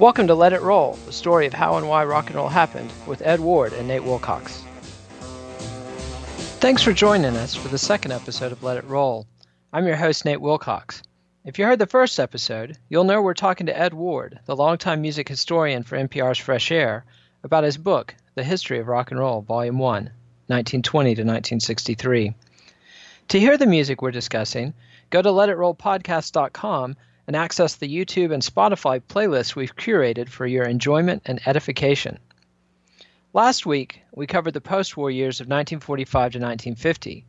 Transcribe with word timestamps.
Welcome 0.00 0.26
to 0.26 0.34
Let 0.34 0.52
It 0.52 0.60
Roll, 0.60 0.94
the 1.06 1.12
story 1.12 1.46
of 1.46 1.52
how 1.54 1.76
and 1.76 1.88
why 1.88 2.04
rock 2.04 2.26
and 2.26 2.34
roll 2.34 2.48
happened, 2.48 2.92
with 3.06 3.22
Ed 3.22 3.38
Ward 3.38 3.72
and 3.74 3.86
Nate 3.86 4.02
Wilcox. 4.02 4.64
Thanks 6.58 6.82
for 6.82 6.92
joining 6.92 7.36
us 7.36 7.54
for 7.54 7.68
the 7.68 7.78
second 7.78 8.10
episode 8.10 8.50
of 8.50 8.64
Let 8.64 8.76
It 8.76 8.84
Roll. 8.86 9.24
I'm 9.72 9.86
your 9.86 9.94
host, 9.94 10.24
Nate 10.24 10.40
Wilcox. 10.40 11.00
If 11.44 11.60
you 11.60 11.64
heard 11.64 11.78
the 11.78 11.86
first 11.86 12.18
episode, 12.18 12.76
you'll 12.88 13.04
know 13.04 13.22
we're 13.22 13.34
talking 13.34 13.66
to 13.66 13.78
Ed 13.78 13.94
Ward, 13.94 14.40
the 14.46 14.56
longtime 14.56 15.00
music 15.00 15.28
historian 15.28 15.84
for 15.84 15.96
NPR's 15.96 16.38
Fresh 16.38 16.72
Air, 16.72 17.04
about 17.44 17.62
his 17.62 17.78
book, 17.78 18.16
The 18.34 18.42
History 18.42 18.80
of 18.80 18.88
Rock 18.88 19.12
and 19.12 19.20
Roll, 19.20 19.42
Volume 19.42 19.78
1, 19.78 19.92
1920 19.92 21.08
to 21.10 21.20
1963. 21.20 22.34
To 23.28 23.38
hear 23.38 23.56
the 23.56 23.66
music 23.66 24.02
we're 24.02 24.10
discussing, 24.10 24.74
go 25.10 25.22
to 25.22 25.28
letitrollpodcast.com 25.28 26.96
and 27.26 27.34
access 27.34 27.76
the 27.76 27.88
YouTube 27.88 28.32
and 28.32 28.42
Spotify 28.42 29.00
playlists 29.00 29.54
we've 29.54 29.76
curated 29.76 30.28
for 30.28 30.46
your 30.46 30.64
enjoyment 30.64 31.22
and 31.24 31.40
edification. 31.46 32.18
Last 33.32 33.66
week, 33.66 34.00
we 34.12 34.26
covered 34.26 34.54
the 34.54 34.60
post 34.60 34.96
war 34.96 35.10
years 35.10 35.40
of 35.40 35.46
1945 35.46 36.10
to 36.12 36.38
1950. 36.38 37.24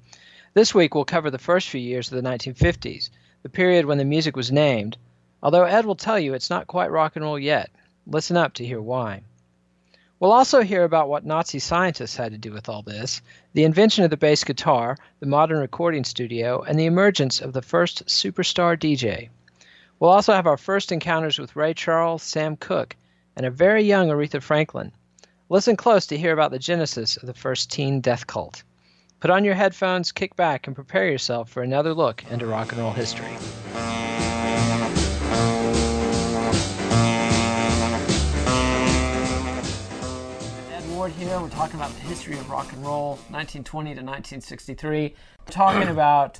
This 0.53 0.76
week, 0.76 0.94
we'll 0.94 1.05
cover 1.05 1.31
the 1.31 1.38
first 1.38 1.70
few 1.70 1.81
years 1.81 2.12
of 2.12 2.16
the 2.22 2.30
1950s, 2.30 3.09
the 3.41 3.50
period 3.50 3.86
when 3.86 3.98
the 3.98 4.05
music 4.05 4.36
was 4.36 4.52
named, 4.52 4.98
although 5.41 5.63
Ed 5.63 5.86
will 5.86 5.95
tell 5.95 6.20
you 6.20 6.34
it's 6.34 6.50
not 6.50 6.67
quite 6.67 6.91
rock 6.91 7.16
and 7.16 7.25
roll 7.25 7.39
yet. 7.39 7.70
Listen 8.05 8.38
up 8.38 8.53
to 8.53 8.66
hear 8.66 8.81
why. 8.81 9.22
We'll 10.20 10.31
also 10.31 10.62
hear 10.62 10.84
about 10.84 11.09
what 11.09 11.25
Nazi 11.25 11.59
scientists 11.59 12.16
had 12.16 12.31
to 12.31 12.38
do 12.38 12.52
with 12.52 12.70
all 12.70 12.84
this, 12.84 13.22
the 13.53 13.66
invention 13.66 14.03
of 14.03 14.09
the 14.09 14.17
bass 14.17 14.44
guitar, 14.44 14.98
the 15.20 15.25
modern 15.25 15.59
recording 15.59 16.03
studio, 16.03 16.62
and 16.62 16.80
the 16.80 16.86
emergence 16.86 17.41
of 17.41 17.52
the 17.52 17.62
first 17.62 18.05
superstar 18.05 18.77
DJ. 18.77 19.30
We'll 20.05 20.14
also 20.14 20.34
have 20.34 20.45
our 20.45 20.55
first 20.55 20.91
encounters 20.91 21.40
with 21.40 21.55
Ray 21.55 21.73
Charles, 21.73 22.22
Sam 22.22 22.58
Cooke, 22.58 22.95
and 23.36 23.44
a 23.44 23.50
very 23.50 23.81
young 23.81 24.09
Aretha 24.09 24.39
Franklin. 24.39 24.92
Listen 25.50 25.75
close 25.75 26.06
to 26.06 26.16
hear 26.16 26.31
about 26.31 26.52
the 26.52 26.59
genesis 26.59 27.17
of 27.17 27.25
the 27.25 27.34
first 27.34 27.72
teen 27.72 28.02
death 28.02 28.28
cult. 28.28 28.61
Put 29.20 29.31
on 29.31 29.44
your 29.44 29.56
headphones, 29.56 30.11
kick 30.11 30.36
back, 30.36 30.67
and 30.67 30.76
prepare 30.76 31.09
yourself 31.09 31.50
for 31.50 31.64
another 31.64 31.95
look 31.95 32.23
into 32.30 32.45
rock 32.45 32.72
and 32.72 32.81
roll 32.81 32.92
history. 32.92 33.36
Here. 41.20 41.39
We're 41.39 41.50
talking 41.50 41.76
about 41.76 41.94
the 41.94 42.00
history 42.00 42.33
of 42.33 42.50
rock 42.50 42.73
and 42.73 42.83
roll, 42.83 43.09
1920 43.30 43.89
to 43.92 44.02
1963. 44.02 45.14
We're 45.39 45.52
talking 45.52 45.89
about 45.89 46.39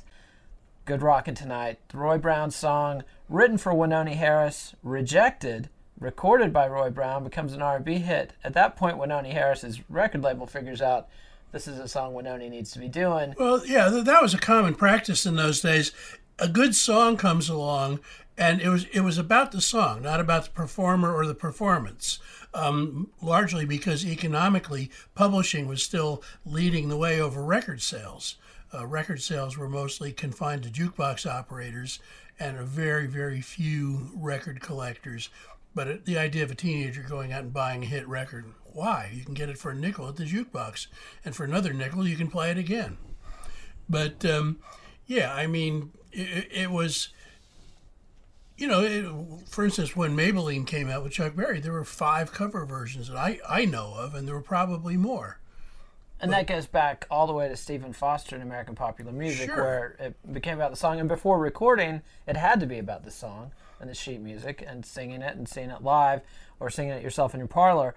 Good 0.86 1.02
Rockin' 1.02 1.34
Tonight, 1.34 1.80
the 1.88 1.98
Roy 1.98 2.16
Brown 2.16 2.52
song, 2.52 3.02
written 3.28 3.58
for 3.58 3.72
Wynonie 3.72 4.14
Harris, 4.14 4.76
rejected, 4.84 5.68
recorded 5.98 6.52
by 6.52 6.68
Roy 6.68 6.90
Brown, 6.90 7.24
becomes 7.24 7.52
an 7.52 7.60
R&B 7.60 7.98
hit. 7.98 8.34
At 8.44 8.54
that 8.54 8.76
point, 8.76 8.96
Wynonie 8.96 9.32
Harris's 9.32 9.80
record 9.90 10.22
label 10.22 10.46
figures 10.46 10.80
out 10.80 11.08
this 11.50 11.66
is 11.66 11.80
a 11.80 11.88
song 11.88 12.14
Wynonie 12.14 12.48
needs 12.48 12.70
to 12.70 12.78
be 12.78 12.86
doing. 12.86 13.34
Well, 13.36 13.66
yeah, 13.66 13.88
that 13.88 14.22
was 14.22 14.32
a 14.32 14.38
common 14.38 14.76
practice 14.76 15.26
in 15.26 15.34
those 15.34 15.60
days. 15.60 15.90
A 16.38 16.48
good 16.48 16.76
song 16.76 17.16
comes 17.16 17.48
along, 17.48 17.98
and 18.38 18.60
it 18.60 18.68
was 18.68 18.84
it 18.92 19.00
was 19.00 19.18
about 19.18 19.50
the 19.50 19.60
song, 19.60 20.02
not 20.02 20.20
about 20.20 20.44
the 20.44 20.50
performer 20.50 21.12
or 21.12 21.26
the 21.26 21.34
performance. 21.34 22.20
Um, 22.54 23.10
largely 23.20 23.66
because 23.66 24.06
economically, 24.06 24.90
publishing 25.16 25.66
was 25.66 25.82
still 25.82 26.22
leading 26.44 26.88
the 26.88 26.96
way 26.96 27.20
over 27.20 27.42
record 27.42 27.82
sales. 27.82 28.36
Uh, 28.76 28.86
record 28.86 29.22
sales 29.22 29.56
were 29.56 29.68
mostly 29.68 30.12
confined 30.12 30.62
to 30.62 30.68
jukebox 30.68 31.30
operators 31.30 31.98
and 32.38 32.58
a 32.58 32.64
very, 32.64 33.06
very 33.06 33.40
few 33.40 34.10
record 34.14 34.60
collectors. 34.60 35.30
But 35.74 36.04
the 36.04 36.18
idea 36.18 36.42
of 36.42 36.50
a 36.50 36.54
teenager 36.54 37.02
going 37.02 37.32
out 37.32 37.42
and 37.42 37.52
buying 37.52 37.82
a 37.82 37.86
hit 37.86 38.06
record, 38.08 38.46
why? 38.64 39.10
You 39.14 39.24
can 39.24 39.34
get 39.34 39.48
it 39.48 39.58
for 39.58 39.70
a 39.70 39.74
nickel 39.74 40.08
at 40.08 40.16
the 40.16 40.24
jukebox, 40.24 40.86
and 41.24 41.34
for 41.34 41.44
another 41.44 41.72
nickel, 41.72 42.06
you 42.06 42.16
can 42.16 42.28
play 42.28 42.50
it 42.50 42.58
again. 42.58 42.98
But 43.88 44.24
um, 44.24 44.58
yeah, 45.06 45.32
I 45.32 45.46
mean, 45.46 45.92
it, 46.12 46.48
it 46.50 46.70
was 46.70 47.10
you 48.56 48.66
know, 48.66 48.80
it, 48.80 49.48
for 49.48 49.64
instance, 49.64 49.94
when 49.94 50.16
Maybelline 50.16 50.66
came 50.66 50.88
out 50.88 51.02
with 51.02 51.12
Chuck 51.12 51.36
Berry, 51.36 51.60
there 51.60 51.72
were 51.72 51.84
five 51.84 52.32
cover 52.32 52.64
versions 52.64 53.08
that 53.08 53.16
I, 53.16 53.38
I 53.46 53.64
know 53.66 53.94
of, 53.96 54.14
and 54.14 54.26
there 54.26 54.34
were 54.34 54.40
probably 54.40 54.96
more. 54.96 55.38
And 56.20 56.32
that 56.32 56.46
goes 56.46 56.66
back 56.66 57.06
all 57.10 57.26
the 57.26 57.32
way 57.34 57.48
to 57.48 57.56
Stephen 57.56 57.92
Foster 57.92 58.36
in 58.36 58.42
American 58.42 58.74
popular 58.74 59.12
music, 59.12 59.50
Sure. 59.50 59.56
where 59.62 59.96
it 60.00 60.32
became 60.32 60.54
about 60.56 60.70
the 60.70 60.76
song. 60.76 60.98
And 60.98 61.08
before 61.08 61.38
recording, 61.38 62.02
it 62.26 62.36
had 62.36 62.58
to 62.60 62.66
be 62.66 62.78
about 62.78 63.04
the 63.04 63.10
song 63.10 63.52
and 63.80 63.90
the 63.90 63.94
sheet 63.94 64.20
music 64.20 64.64
and 64.66 64.84
singing 64.86 65.20
it 65.20 65.36
and 65.36 65.46
seeing 65.46 65.70
it 65.70 65.82
live 65.82 66.22
or 66.58 66.70
singing 66.70 66.92
it 66.94 67.02
yourself 67.02 67.34
in 67.34 67.38
your 67.40 67.48
parlor. 67.48 67.94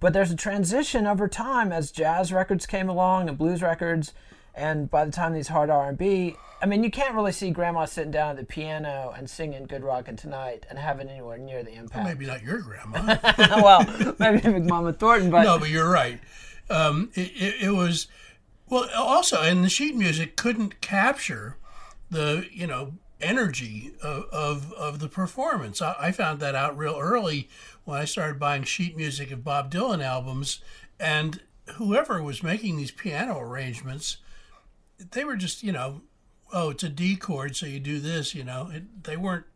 But 0.00 0.14
there's 0.14 0.30
a 0.30 0.36
transition 0.36 1.06
over 1.06 1.28
time 1.28 1.72
as 1.72 1.90
jazz 1.92 2.32
records 2.32 2.64
came 2.66 2.88
along 2.88 3.28
and 3.28 3.36
blues 3.36 3.62
records, 3.62 4.14
and 4.54 4.90
by 4.90 5.04
the 5.04 5.12
time 5.12 5.32
these 5.34 5.48
hard 5.48 5.70
R&B, 5.70 6.34
I 6.60 6.66
mean, 6.66 6.82
you 6.84 6.90
can't 6.90 7.14
really 7.14 7.32
see 7.32 7.50
Grandma 7.50 7.84
sitting 7.84 8.10
down 8.10 8.30
at 8.30 8.36
the 8.36 8.44
piano 8.44 9.12
and 9.16 9.28
singing 9.28 9.64
"Good 9.66 9.82
Rockin' 9.82 10.16
Tonight" 10.16 10.64
and 10.70 10.78
having 10.78 11.08
anywhere 11.08 11.36
near 11.38 11.62
the 11.62 11.72
impact. 11.74 12.04
Maybe 12.06 12.26
not 12.26 12.42
your 12.42 12.60
grandma. 12.60 13.16
well, 13.62 14.14
maybe 14.18 14.38
Big 14.40 14.66
Mama 14.68 14.92
Thornton, 14.92 15.30
but 15.30 15.42
no, 15.42 15.58
but 15.58 15.70
you're 15.70 15.90
right. 15.90 16.20
Um, 16.72 17.10
it, 17.14 17.62
it, 17.64 17.70
was 17.74 18.06
well. 18.68 18.88
Also, 18.96 19.42
and 19.42 19.62
the 19.62 19.68
sheet 19.68 19.94
music 19.94 20.36
couldn't 20.36 20.80
capture 20.80 21.56
the 22.10 22.46
you 22.50 22.66
know 22.66 22.94
energy 23.20 23.92
of 24.02 24.24
of, 24.32 24.72
of 24.72 24.98
the 24.98 25.08
performance. 25.08 25.82
I, 25.82 25.94
I 25.98 26.12
found 26.12 26.40
that 26.40 26.54
out 26.54 26.76
real 26.76 26.96
early 26.98 27.48
when 27.84 27.98
I 27.98 28.06
started 28.06 28.38
buying 28.38 28.64
sheet 28.64 28.96
music 28.96 29.30
of 29.30 29.44
Bob 29.44 29.70
Dylan 29.70 30.02
albums, 30.02 30.60
and 30.98 31.40
whoever 31.74 32.22
was 32.22 32.42
making 32.42 32.76
these 32.76 32.90
piano 32.90 33.38
arrangements, 33.38 34.16
they 35.10 35.24
were 35.24 35.36
just 35.36 35.62
you 35.62 35.72
know, 35.72 36.00
oh, 36.52 36.70
it's 36.70 36.82
a 36.82 36.88
D 36.88 37.16
chord, 37.16 37.54
so 37.54 37.66
you 37.66 37.80
do 37.80 38.00
this. 38.00 38.34
You 38.34 38.44
know, 38.44 38.70
it, 38.72 39.04
they 39.04 39.18
weren't 39.18 39.46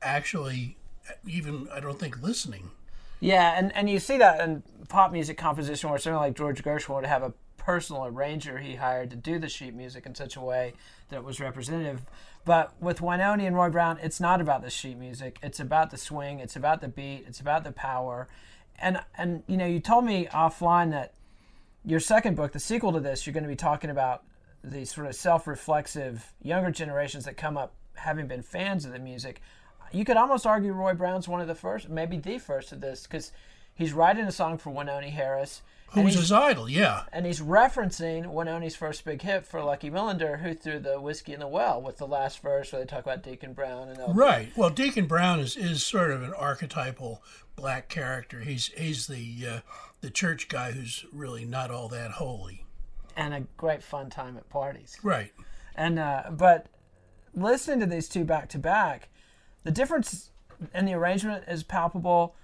actually 0.00 0.76
even 1.26 1.68
I 1.70 1.80
don't 1.80 1.98
think 1.98 2.22
listening. 2.22 2.70
Yeah, 3.22 3.56
and, 3.56 3.74
and 3.76 3.88
you 3.88 4.00
see 4.00 4.18
that 4.18 4.40
in 4.40 4.64
pop 4.88 5.12
music 5.12 5.38
composition 5.38 5.88
where 5.88 5.98
someone 6.00 6.22
like 6.22 6.36
George 6.36 6.60
Gershwin 6.60 6.96
would 6.96 7.06
have 7.06 7.22
a 7.22 7.32
personal 7.56 8.04
arranger 8.04 8.58
he 8.58 8.74
hired 8.74 9.10
to 9.10 9.16
do 9.16 9.38
the 9.38 9.48
sheet 9.48 9.74
music 9.74 10.06
in 10.06 10.14
such 10.16 10.34
a 10.34 10.40
way 10.40 10.72
that 11.08 11.18
it 11.18 11.24
was 11.24 11.38
representative. 11.38 12.02
But 12.44 12.74
with 12.82 12.98
Wynonie 12.98 13.46
and 13.46 13.54
Roy 13.54 13.70
Brown, 13.70 13.98
it's 14.02 14.18
not 14.18 14.40
about 14.40 14.62
the 14.62 14.70
sheet 14.70 14.98
music. 14.98 15.38
It's 15.40 15.60
about 15.60 15.92
the 15.92 15.96
swing. 15.96 16.40
It's 16.40 16.56
about 16.56 16.80
the 16.80 16.88
beat. 16.88 17.22
It's 17.28 17.38
about 17.38 17.62
the 17.62 17.70
power. 17.70 18.26
And 18.80 19.00
and 19.16 19.44
you 19.46 19.56
know, 19.56 19.66
you 19.66 19.78
told 19.78 20.04
me 20.04 20.26
offline 20.32 20.90
that 20.90 21.14
your 21.84 22.00
second 22.00 22.34
book, 22.34 22.50
the 22.50 22.58
sequel 22.58 22.92
to 22.92 22.98
this, 22.98 23.24
you're 23.24 23.34
going 23.34 23.44
to 23.44 23.48
be 23.48 23.54
talking 23.54 23.90
about 23.90 24.24
the 24.64 24.84
sort 24.84 25.06
of 25.06 25.14
self-reflexive 25.14 26.32
younger 26.42 26.72
generations 26.72 27.24
that 27.26 27.36
come 27.36 27.56
up 27.56 27.76
having 27.94 28.26
been 28.26 28.42
fans 28.42 28.84
of 28.84 28.92
the 28.92 28.98
music. 28.98 29.40
You 29.92 30.04
could 30.04 30.16
almost 30.16 30.46
argue 30.46 30.72
Roy 30.72 30.94
Brown's 30.94 31.28
one 31.28 31.40
of 31.40 31.48
the 31.48 31.54
first, 31.54 31.88
maybe 31.88 32.16
the 32.16 32.38
first 32.38 32.72
of 32.72 32.80
this, 32.80 33.02
because 33.02 33.32
he's 33.74 33.92
writing 33.92 34.24
a 34.24 34.32
song 34.32 34.58
for 34.58 34.70
Wynonie 34.70 35.10
Harris. 35.10 35.62
Who 35.92 36.00
was 36.00 36.14
his 36.14 36.32
idol? 36.32 36.70
Yeah. 36.70 37.02
and 37.12 37.26
he's 37.26 37.40
referencing 37.40 38.24
Wynonie's 38.32 38.74
first 38.74 39.04
big 39.04 39.20
hit 39.20 39.44
for 39.44 39.62
Lucky 39.62 39.90
Millinder, 39.90 40.40
who 40.40 40.54
threw 40.54 40.78
the 40.78 40.98
whiskey 40.98 41.34
in 41.34 41.40
the 41.40 41.46
well 41.46 41.82
with 41.82 41.98
the 41.98 42.06
last 42.06 42.40
verse 42.40 42.72
where 42.72 42.80
they 42.80 42.86
talk 42.86 43.00
about 43.00 43.22
Deacon 43.22 43.52
Brown 43.52 43.88
and. 43.90 44.16
Right. 44.16 44.48
Well, 44.56 44.70
Deacon 44.70 45.04
Brown 45.06 45.40
is, 45.40 45.54
is 45.54 45.84
sort 45.84 46.10
of 46.10 46.22
an 46.22 46.32
archetypal 46.32 47.22
black 47.56 47.90
character. 47.90 48.40
He's 48.40 48.68
he's 48.68 49.06
the 49.06 49.46
uh, 49.46 49.60
the 50.00 50.08
church 50.08 50.48
guy 50.48 50.72
who's 50.72 51.04
really 51.12 51.44
not 51.44 51.70
all 51.70 51.88
that 51.88 52.12
holy. 52.12 52.64
and 53.14 53.34
a 53.34 53.40
great 53.58 53.82
fun 53.82 54.08
time 54.08 54.38
at 54.38 54.48
parties. 54.48 54.96
Right. 55.02 55.32
And 55.74 55.98
uh, 55.98 56.22
but 56.30 56.68
listening 57.34 57.80
to 57.80 57.86
these 57.86 58.08
two 58.08 58.24
back 58.24 58.48
to 58.50 58.58
back, 58.58 59.08
the 59.64 59.70
difference 59.70 60.30
in 60.74 60.84
the 60.84 60.94
arrangement 60.94 61.44
is 61.48 61.62
palpable. 61.62 62.34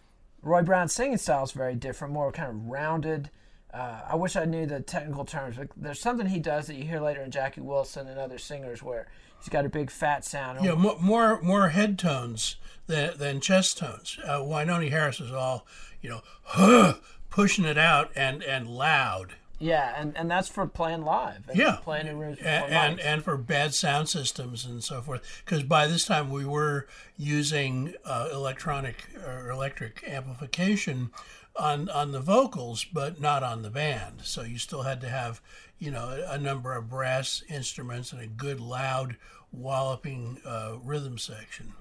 Roy 0.43 0.63
Brown's 0.63 0.93
singing 0.93 1.19
style 1.19 1.45
is 1.45 1.53
very 1.53 1.75
different, 1.75 2.13
more 2.15 2.33
kind 2.33 2.51
of 2.51 2.67
rounded. 2.67 3.31
Uh, 3.73 4.01
I 4.09 4.17
wish 4.17 4.37
I 4.37 4.45
knew 4.45 4.67
the 4.67 4.81
technical 4.81 5.25
terms, 5.25 5.57
but 5.57 5.69
there's 5.77 6.01
something 6.01 6.27
he 6.27 6.39
does 6.39 6.69
that 6.69 6.77
you 6.77 6.85
hear 6.85 7.01
later 7.01 7.23
in 7.23 7.31
Jackie 7.31 7.61
Wilson 7.61 8.07
and 8.07 8.19
other 8.19 8.39
singers 8.39 8.83
where 8.83 9.09
he's 9.39 9.49
got 9.49 9.67
a 9.67 9.69
big 9.69 9.91
fat 9.91 10.25
sound. 10.25 10.65
Yeah. 10.65 10.75
More 10.75 10.99
more, 11.01 11.43
more 11.43 11.69
head 11.69 11.99
tones 11.99 12.57
than, 12.87 13.19
than 13.19 13.41
chest 13.41 13.79
tones. 13.79 14.19
Uh, 14.25 14.39
Wynonie 14.39 14.91
Harris 14.91 15.21
is 15.21 15.33
all 15.33 15.67
you 16.01 16.11
know, 16.11 16.23
huh, 16.43 16.95
pushing 17.31 17.65
it 17.65 17.79
out 17.79 18.11
and 18.15 18.43
and 18.43 18.69
loud. 18.69 19.35
Yeah, 19.61 19.95
and, 19.97 20.17
and 20.17 20.31
that's 20.31 20.49
for 20.49 20.67
playing 20.67 21.03
live. 21.03 21.49
And 21.49 21.59
Yeah. 21.59 21.77
playing 21.83 22.07
in 22.07 22.19
rooms 22.19 22.39
and 22.41 22.73
and, 22.73 23.01
and 23.01 23.25
for 23.25 23.37
bad 23.37 23.75
sound 23.75 24.09
systems 24.09 24.65
and 24.65 24.85
so 24.85 25.01
forth. 25.03 25.23
Because 25.45 25.63
by 25.65 25.87
this 25.87 26.05
time 26.05 26.31
we 26.31 26.45
were 26.45 26.87
using 27.17 27.95
uh, 28.05 28.29
electronic 28.33 29.05
or 29.27 29.51
electric 29.51 30.05
amplification 30.07 31.11
on 31.57 31.89
on 31.89 32.13
the 32.13 32.21
vocals, 32.21 32.85
but 32.85 33.21
not 33.21 33.43
on 33.43 33.63
the 33.63 33.71
band. 33.71 34.21
So 34.23 34.43
you 34.43 34.59
still 34.59 34.83
had 34.83 35.01
to 35.01 35.09
have 35.09 35.41
you 35.79 35.91
know 35.91 36.09
a, 36.09 36.35
a 36.35 36.39
number 36.39 36.75
of 36.77 36.89
brass 36.89 37.43
instruments 37.49 38.13
and 38.13 38.21
a 38.23 38.27
good 38.29 38.61
loud 38.61 39.17
walloping 39.51 40.41
uh, 40.47 40.77
rhythm 40.85 41.19
section. 41.19 41.73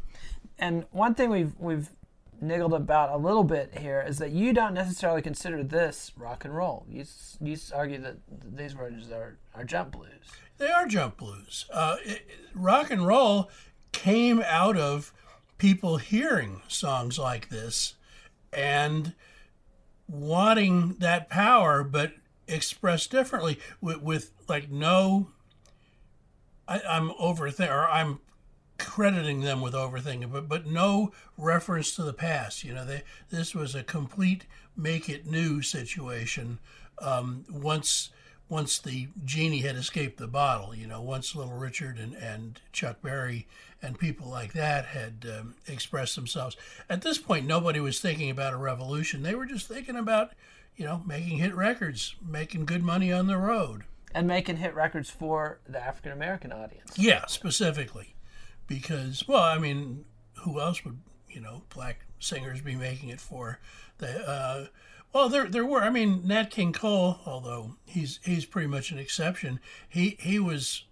and 0.58 0.86
one 0.92 1.14
thing 1.14 1.30
we've 1.30 1.54
we've 1.60 1.90
niggled 2.42 2.74
about 2.74 3.12
a 3.12 3.18
little 3.18 3.44
bit 3.44 3.78
here 3.80 4.04
is 4.08 4.18
that 4.20 4.32
you 4.32 4.54
don't 4.54 4.74
necessarily 4.74 5.22
consider 5.22 5.64
this 5.64 6.12
rock 6.16 6.46
and 6.46 6.56
roll. 6.56 6.86
You 6.90 7.06
you 7.42 7.58
argue 7.74 8.00
that 8.00 8.18
these 8.56 8.76
words 8.76 9.12
are 9.12 9.38
are 9.56 9.64
jump 9.64 9.92
blues. 9.92 10.12
They 10.58 10.72
are 10.72 10.88
jump 10.88 11.18
blues. 11.18 11.66
Uh, 11.72 11.98
it, 12.04 12.28
rock 12.54 12.90
and 12.92 13.06
roll 13.06 13.50
came 13.92 14.42
out 14.46 14.78
of 14.78 15.14
people 15.58 15.98
hearing 15.98 16.62
songs 16.68 17.18
like 17.18 17.50
this 17.50 17.96
and 18.54 19.14
wanting 20.08 20.96
that 21.00 21.30
power, 21.30 21.84
but 21.84 22.14
expressed 22.48 23.12
differently 23.12 23.60
with, 23.82 24.02
with 24.02 24.32
like 24.48 24.70
no. 24.70 25.30
I, 26.68 26.82
I'm 26.82 27.12
overthinking, 27.12 27.72
or 27.72 27.88
I'm 27.88 28.20
crediting 28.78 29.42
them 29.42 29.62
with 29.62 29.74
overthinking, 29.74 30.32
but 30.32 30.48
but 30.48 30.66
no 30.66 31.12
reference 31.38 31.96
to 31.96 32.04
the 32.04 32.14
past. 32.14 32.64
You 32.64 32.74
know, 32.74 32.86
they 32.86 33.04
this 33.30 33.54
was 33.54 33.76
a 33.76 33.84
complete 33.84 34.46
make 34.76 35.10
it 35.10 35.26
new 35.26 35.62
situation. 35.62 36.60
Um, 37.00 37.46
once 37.50 38.12
once 38.50 38.80
the 38.80 39.10
genie 39.26 39.60
had 39.60 39.76
escaped 39.76 40.18
the 40.18 40.28
bottle, 40.28 40.74
you 40.74 40.88
know, 40.88 41.02
once 41.02 41.36
Little 41.36 41.58
Richard 41.58 41.98
and, 41.98 42.14
and 42.14 42.62
Chuck 42.72 43.02
Berry 43.02 43.46
and 43.82 44.00
people 44.00 44.30
like 44.30 44.54
that 44.54 44.86
had 44.86 45.26
um, 45.38 45.56
expressed 45.68 46.16
themselves. 46.16 46.56
At 46.90 47.02
this 47.02 47.18
point, 47.18 47.46
nobody 47.46 47.80
was 47.80 48.00
thinking 48.00 48.30
about 48.30 48.54
a 48.54 48.58
revolution. 48.58 49.22
They 49.22 49.36
were 49.36 49.46
just 49.46 49.68
thinking 49.68 49.98
about, 49.98 50.32
you 50.78 50.86
know, 50.86 51.02
making 51.06 51.40
hit 51.40 51.54
records, 51.56 52.16
making 52.26 52.66
good 52.66 52.84
money 52.84 53.12
on 53.12 53.28
the 53.28 53.38
road. 53.38 53.84
And 54.14 54.28
making 54.28 54.58
hit 54.58 54.74
records 54.74 55.10
for 55.10 55.60
the 55.68 55.80
African 55.80 56.14
American 56.14 56.54
audience. 56.54 56.98
Yeah, 56.98 57.26
specifically 57.28 58.16
because 58.68 59.28
well, 59.28 59.44
I 59.44 59.58
mean, 59.58 60.06
who 60.44 60.60
else 60.60 60.84
would 60.86 61.00
you 61.30 61.42
know 61.42 61.64
black 61.74 62.06
singers 62.20 62.62
be 62.62 62.76
making 62.76 63.10
it 63.10 63.20
for? 63.20 63.60
The 63.98 64.28
uh, 64.28 64.66
well, 65.14 65.30
there 65.30 65.48
there 65.48 65.66
were. 65.66 65.82
I 65.82 65.90
mean, 65.90 66.28
Nat 66.28 66.52
King 66.52 66.74
Cole, 66.74 67.20
although 67.26 67.76
he's 67.86 68.20
he's 68.24 68.46
pretty 68.46 68.68
much 68.68 68.92
an 68.92 69.00
exception. 69.00 69.60
He 69.88 70.18
he 70.20 70.40
was 70.40 70.84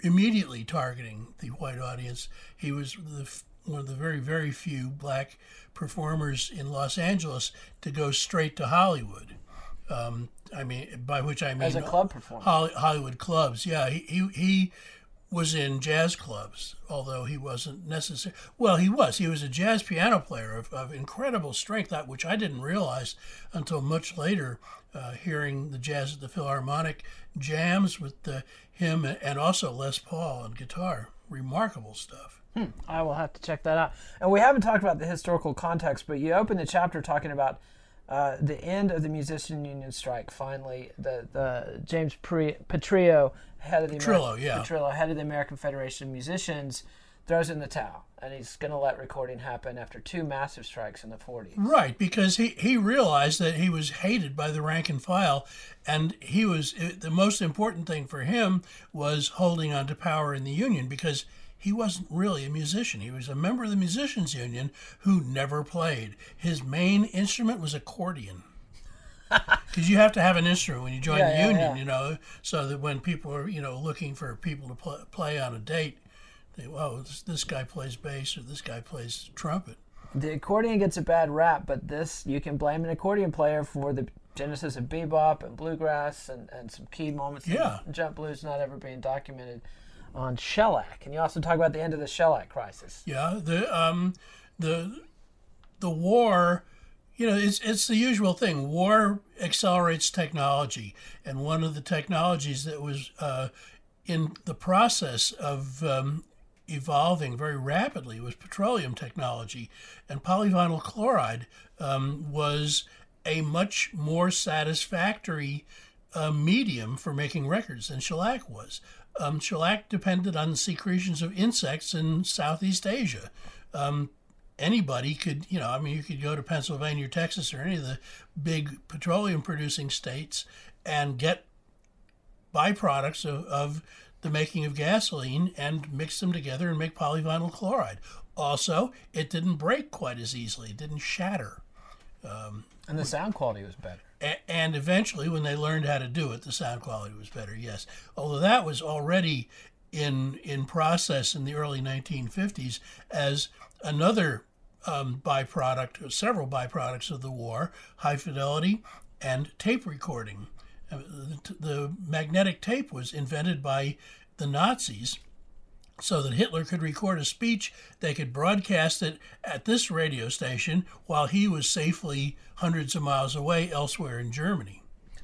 immediately 0.00 0.64
targeting 0.64 1.28
the 1.38 1.48
white 1.48 1.78
audience. 1.78 2.28
He 2.56 2.72
was 2.72 2.94
the 2.94 3.28
one 3.64 3.80
of 3.80 3.86
the 3.86 3.94
very 3.94 4.18
very 4.18 4.50
few 4.50 4.88
black 4.88 5.38
performers 5.74 6.50
in 6.54 6.70
Los 6.70 6.98
Angeles 6.98 7.52
to 7.80 7.90
go 7.90 8.10
straight 8.10 8.56
to 8.56 8.66
Hollywood. 8.66 9.36
Um, 9.88 10.28
I 10.54 10.64
mean, 10.64 11.02
by 11.06 11.20
which 11.20 11.42
I 11.42 11.54
mean 11.54 11.62
as 11.62 11.74
a 11.74 11.82
club 11.82 12.10
performer, 12.10 12.44
Hollywood 12.44 13.18
clubs. 13.18 13.66
Yeah, 13.66 13.88
he 13.88 14.00
he, 14.00 14.28
he 14.28 14.72
was 15.32 15.54
in 15.54 15.80
jazz 15.80 16.14
clubs, 16.14 16.76
although 16.90 17.24
he 17.24 17.38
wasn't 17.38 17.88
necessary. 17.88 18.34
Well, 18.58 18.76
he 18.76 18.88
was. 18.88 19.18
He 19.18 19.26
was 19.26 19.42
a 19.42 19.48
jazz 19.48 19.82
piano 19.82 20.20
player 20.20 20.54
of, 20.56 20.72
of 20.72 20.92
incredible 20.92 21.54
strength, 21.54 21.92
which 22.06 22.26
I 22.26 22.36
didn't 22.36 22.60
realize 22.60 23.16
until 23.52 23.80
much 23.80 24.18
later, 24.18 24.60
uh, 24.94 25.12
hearing 25.12 25.70
the 25.70 25.78
jazz 25.78 26.12
at 26.14 26.20
the 26.20 26.28
Philharmonic 26.28 27.02
jams 27.38 27.98
with 27.98 28.22
the, 28.24 28.44
him 28.70 29.04
and 29.04 29.38
also 29.38 29.72
Les 29.72 29.98
Paul 29.98 30.42
on 30.42 30.52
guitar. 30.52 31.08
Remarkable 31.30 31.94
stuff. 31.94 32.42
Hmm. 32.54 32.66
I 32.86 33.00
will 33.00 33.14
have 33.14 33.32
to 33.32 33.40
check 33.40 33.62
that 33.62 33.78
out. 33.78 33.92
And 34.20 34.30
we 34.30 34.40
haven't 34.40 34.60
talked 34.60 34.82
about 34.82 34.98
the 34.98 35.06
historical 35.06 35.54
context, 35.54 36.06
but 36.06 36.18
you 36.18 36.34
opened 36.34 36.60
the 36.60 36.66
chapter 36.66 37.00
talking 37.00 37.30
about 37.30 37.58
uh, 38.08 38.36
the 38.40 38.62
end 38.62 38.90
of 38.90 39.02
the 39.02 39.08
musician 39.08 39.64
union 39.64 39.90
strike. 39.90 40.30
Finally, 40.30 40.90
the 40.98 41.26
the 41.32 41.80
James 41.82 42.14
Petrillo 42.22 43.32
head 43.62 43.82
of 43.84 43.90
the 43.90 43.96
Petrillo, 43.96 44.36
Ameri- 44.36 44.42
yeah. 44.42 44.58
Petrillo, 44.58 44.92
head 44.92 45.10
of 45.10 45.16
the 45.16 45.22
American 45.22 45.56
Federation 45.56 46.08
of 46.08 46.12
Musicians, 46.12 46.82
throws 47.26 47.48
in 47.48 47.60
the 47.60 47.68
towel, 47.68 48.04
and 48.20 48.34
he's 48.34 48.56
going 48.56 48.72
to 48.72 48.76
let 48.76 48.98
recording 48.98 49.38
happen 49.38 49.78
after 49.78 50.00
two 50.00 50.24
massive 50.24 50.66
strikes 50.66 51.04
in 51.04 51.10
the 51.10 51.16
40s. 51.16 51.52
Right, 51.56 51.96
because 51.96 52.36
he 52.36 52.48
he 52.48 52.76
realized 52.76 53.40
that 53.40 53.54
he 53.54 53.70
was 53.70 53.90
hated 53.90 54.34
by 54.36 54.50
the 54.50 54.62
rank 54.62 54.88
and 54.88 55.00
file, 55.00 55.46
and 55.86 56.16
he 56.20 56.44
was 56.44 56.74
eh, 56.78 56.92
the 56.98 57.10
most 57.10 57.40
important 57.40 57.86
thing 57.86 58.06
for 58.06 58.22
him 58.22 58.62
was 58.92 59.28
holding 59.28 59.72
on 59.72 59.86
to 59.86 59.94
power 59.94 60.34
in 60.34 60.44
the 60.44 60.52
union 60.52 60.88
because 60.88 61.24
he 61.56 61.72
wasn't 61.72 62.08
really 62.10 62.44
a 62.44 62.50
musician. 62.50 63.00
He 63.00 63.12
was 63.12 63.28
a 63.28 63.36
member 63.36 63.62
of 63.62 63.70
the 63.70 63.76
musicians 63.76 64.34
union 64.34 64.72
who 65.00 65.20
never 65.20 65.62
played. 65.62 66.16
His 66.36 66.64
main 66.64 67.04
instrument 67.04 67.60
was 67.60 67.72
accordion 67.72 68.42
because 69.68 69.88
you 69.88 69.96
have 69.96 70.12
to 70.12 70.20
have 70.20 70.36
an 70.36 70.46
instrument 70.46 70.84
when 70.84 70.92
you 70.92 71.00
join 71.00 71.18
yeah, 71.18 71.30
the 71.30 71.48
union, 71.48 71.70
yeah. 71.70 71.76
you 71.76 71.84
know, 71.84 72.16
so 72.42 72.66
that 72.68 72.80
when 72.80 73.00
people 73.00 73.34
are, 73.34 73.48
you 73.48 73.60
know, 73.60 73.78
looking 73.78 74.14
for 74.14 74.34
people 74.36 74.68
to 74.68 74.74
pl- 74.74 75.06
play 75.10 75.40
on 75.40 75.54
a 75.54 75.58
date, 75.58 75.98
they, 76.56 76.66
well, 76.66 76.98
this, 76.98 77.22
this 77.22 77.44
guy 77.44 77.64
plays 77.64 77.96
bass 77.96 78.36
or 78.36 78.42
this 78.42 78.60
guy 78.60 78.80
plays 78.80 79.30
trumpet. 79.34 79.76
The 80.14 80.32
accordion 80.32 80.78
gets 80.78 80.96
a 80.98 81.02
bad 81.02 81.30
rap, 81.30 81.66
but 81.66 81.88
this, 81.88 82.24
you 82.26 82.40
can 82.40 82.56
blame 82.58 82.84
an 82.84 82.90
accordion 82.90 83.32
player 83.32 83.64
for 83.64 83.92
the 83.92 84.06
genesis 84.34 84.76
of 84.76 84.84
bebop 84.84 85.42
and 85.42 85.56
bluegrass 85.56 86.28
and, 86.28 86.48
and 86.52 86.70
some 86.70 86.86
key 86.86 87.10
moments 87.10 87.46
yeah. 87.46 87.80
jump 87.90 88.16
blues 88.16 88.42
not 88.42 88.60
ever 88.60 88.76
being 88.76 89.00
documented 89.00 89.62
on 90.14 90.36
shellac. 90.36 91.02
And 91.04 91.14
you 91.14 91.20
also 91.20 91.40
talk 91.40 91.54
about 91.54 91.72
the 91.72 91.80
end 91.80 91.94
of 91.94 92.00
the 92.00 92.06
shellac 92.06 92.50
crisis. 92.50 93.02
Yeah, 93.06 93.40
the, 93.42 93.74
um, 93.74 94.14
the, 94.58 95.00
the 95.80 95.90
war 95.90 96.64
you 97.16 97.26
know, 97.26 97.36
it's 97.36 97.60
it's 97.60 97.86
the 97.86 97.96
usual 97.96 98.32
thing. 98.32 98.70
War 98.70 99.20
accelerates 99.40 100.10
technology, 100.10 100.94
and 101.24 101.40
one 101.40 101.62
of 101.62 101.74
the 101.74 101.80
technologies 101.80 102.64
that 102.64 102.80
was 102.82 103.10
uh, 103.18 103.48
in 104.06 104.32
the 104.44 104.54
process 104.54 105.32
of 105.32 105.82
um, 105.84 106.24
evolving 106.68 107.36
very 107.36 107.56
rapidly 107.56 108.20
was 108.20 108.34
petroleum 108.34 108.94
technology, 108.94 109.70
and 110.08 110.22
polyvinyl 110.22 110.82
chloride 110.82 111.46
um, 111.78 112.30
was 112.30 112.84
a 113.24 113.40
much 113.40 113.90
more 113.92 114.30
satisfactory 114.30 115.64
uh, 116.14 116.30
medium 116.30 116.96
for 116.96 117.12
making 117.12 117.46
records 117.46 117.88
than 117.88 118.00
shellac 118.00 118.48
was. 118.48 118.80
Um, 119.20 119.38
shellac 119.38 119.88
depended 119.88 120.36
on 120.36 120.50
the 120.50 120.56
secretions 120.56 121.22
of 121.22 121.38
insects 121.38 121.94
in 121.94 122.24
Southeast 122.24 122.86
Asia. 122.86 123.30
Um, 123.74 124.10
anybody 124.62 125.14
could, 125.14 125.46
you 125.50 125.58
know, 125.58 125.68
I 125.68 125.80
mean, 125.80 125.96
you 125.96 126.02
could 126.02 126.22
go 126.22 126.36
to 126.36 126.42
Pennsylvania 126.42 127.06
or 127.06 127.08
Texas 127.08 127.52
or 127.52 127.60
any 127.62 127.76
of 127.76 127.82
the 127.82 127.98
big 128.40 128.78
petroleum 128.88 129.42
producing 129.42 129.90
states 129.90 130.46
and 130.86 131.18
get 131.18 131.44
byproducts 132.54 133.24
of, 133.24 133.44
of 133.46 133.82
the 134.20 134.30
making 134.30 134.64
of 134.64 134.74
gasoline 134.74 135.52
and 135.56 135.92
mix 135.92 136.20
them 136.20 136.32
together 136.32 136.68
and 136.68 136.78
make 136.78 136.94
polyvinyl 136.94 137.52
chloride. 137.52 137.98
Also, 138.36 138.92
it 139.12 139.28
didn't 139.28 139.56
break 139.56 139.90
quite 139.90 140.18
as 140.18 140.34
easily, 140.34 140.70
it 140.70 140.76
didn't 140.76 140.98
shatter. 140.98 141.60
Um, 142.24 142.64
and 142.88 142.98
the 142.98 143.04
sound 143.04 143.34
quality 143.34 143.64
was 143.64 143.74
better. 143.74 144.00
And 144.48 144.76
eventually, 144.76 145.28
when 145.28 145.42
they 145.42 145.56
learned 145.56 145.86
how 145.86 145.98
to 145.98 146.06
do 146.06 146.30
it, 146.30 146.42
the 146.42 146.52
sound 146.52 146.80
quality 146.80 147.12
was 147.18 147.28
better, 147.28 147.56
yes. 147.56 147.86
Although 148.16 148.38
that 148.38 148.64
was 148.64 148.80
already 148.80 149.48
in, 149.90 150.38
in 150.44 150.64
process 150.64 151.34
in 151.34 151.44
the 151.44 151.54
early 151.56 151.80
1950s 151.80 152.78
as 153.10 153.48
another 153.82 154.44
um, 154.86 155.22
byproduct, 155.24 156.12
several 156.12 156.46
byproducts 156.46 157.10
of 157.10 157.20
the 157.20 157.30
war, 157.30 157.72
high 157.96 158.16
fidelity 158.16 158.82
and 159.20 159.56
tape 159.58 159.86
recording. 159.86 160.46
Uh, 160.90 160.98
the, 160.98 161.54
the 161.58 161.92
magnetic 162.06 162.60
tape 162.60 162.92
was 162.92 163.12
invented 163.12 163.62
by 163.62 163.96
the 164.36 164.46
Nazis 164.46 165.18
so 166.00 166.20
that 166.22 166.34
Hitler 166.34 166.64
could 166.64 166.82
record 166.82 167.18
a 167.18 167.24
speech, 167.24 167.72
they 168.00 168.12
could 168.12 168.32
broadcast 168.32 169.02
it 169.02 169.18
at 169.44 169.64
this 169.64 169.90
radio 169.90 170.28
station 170.28 170.84
while 171.06 171.28
he 171.28 171.46
was 171.46 171.68
safely 171.68 172.36
hundreds 172.56 172.94
of 172.94 173.02
miles 173.02 173.36
away 173.36 173.70
elsewhere 173.70 174.18
in 174.18 174.32
Germany. 174.32 174.81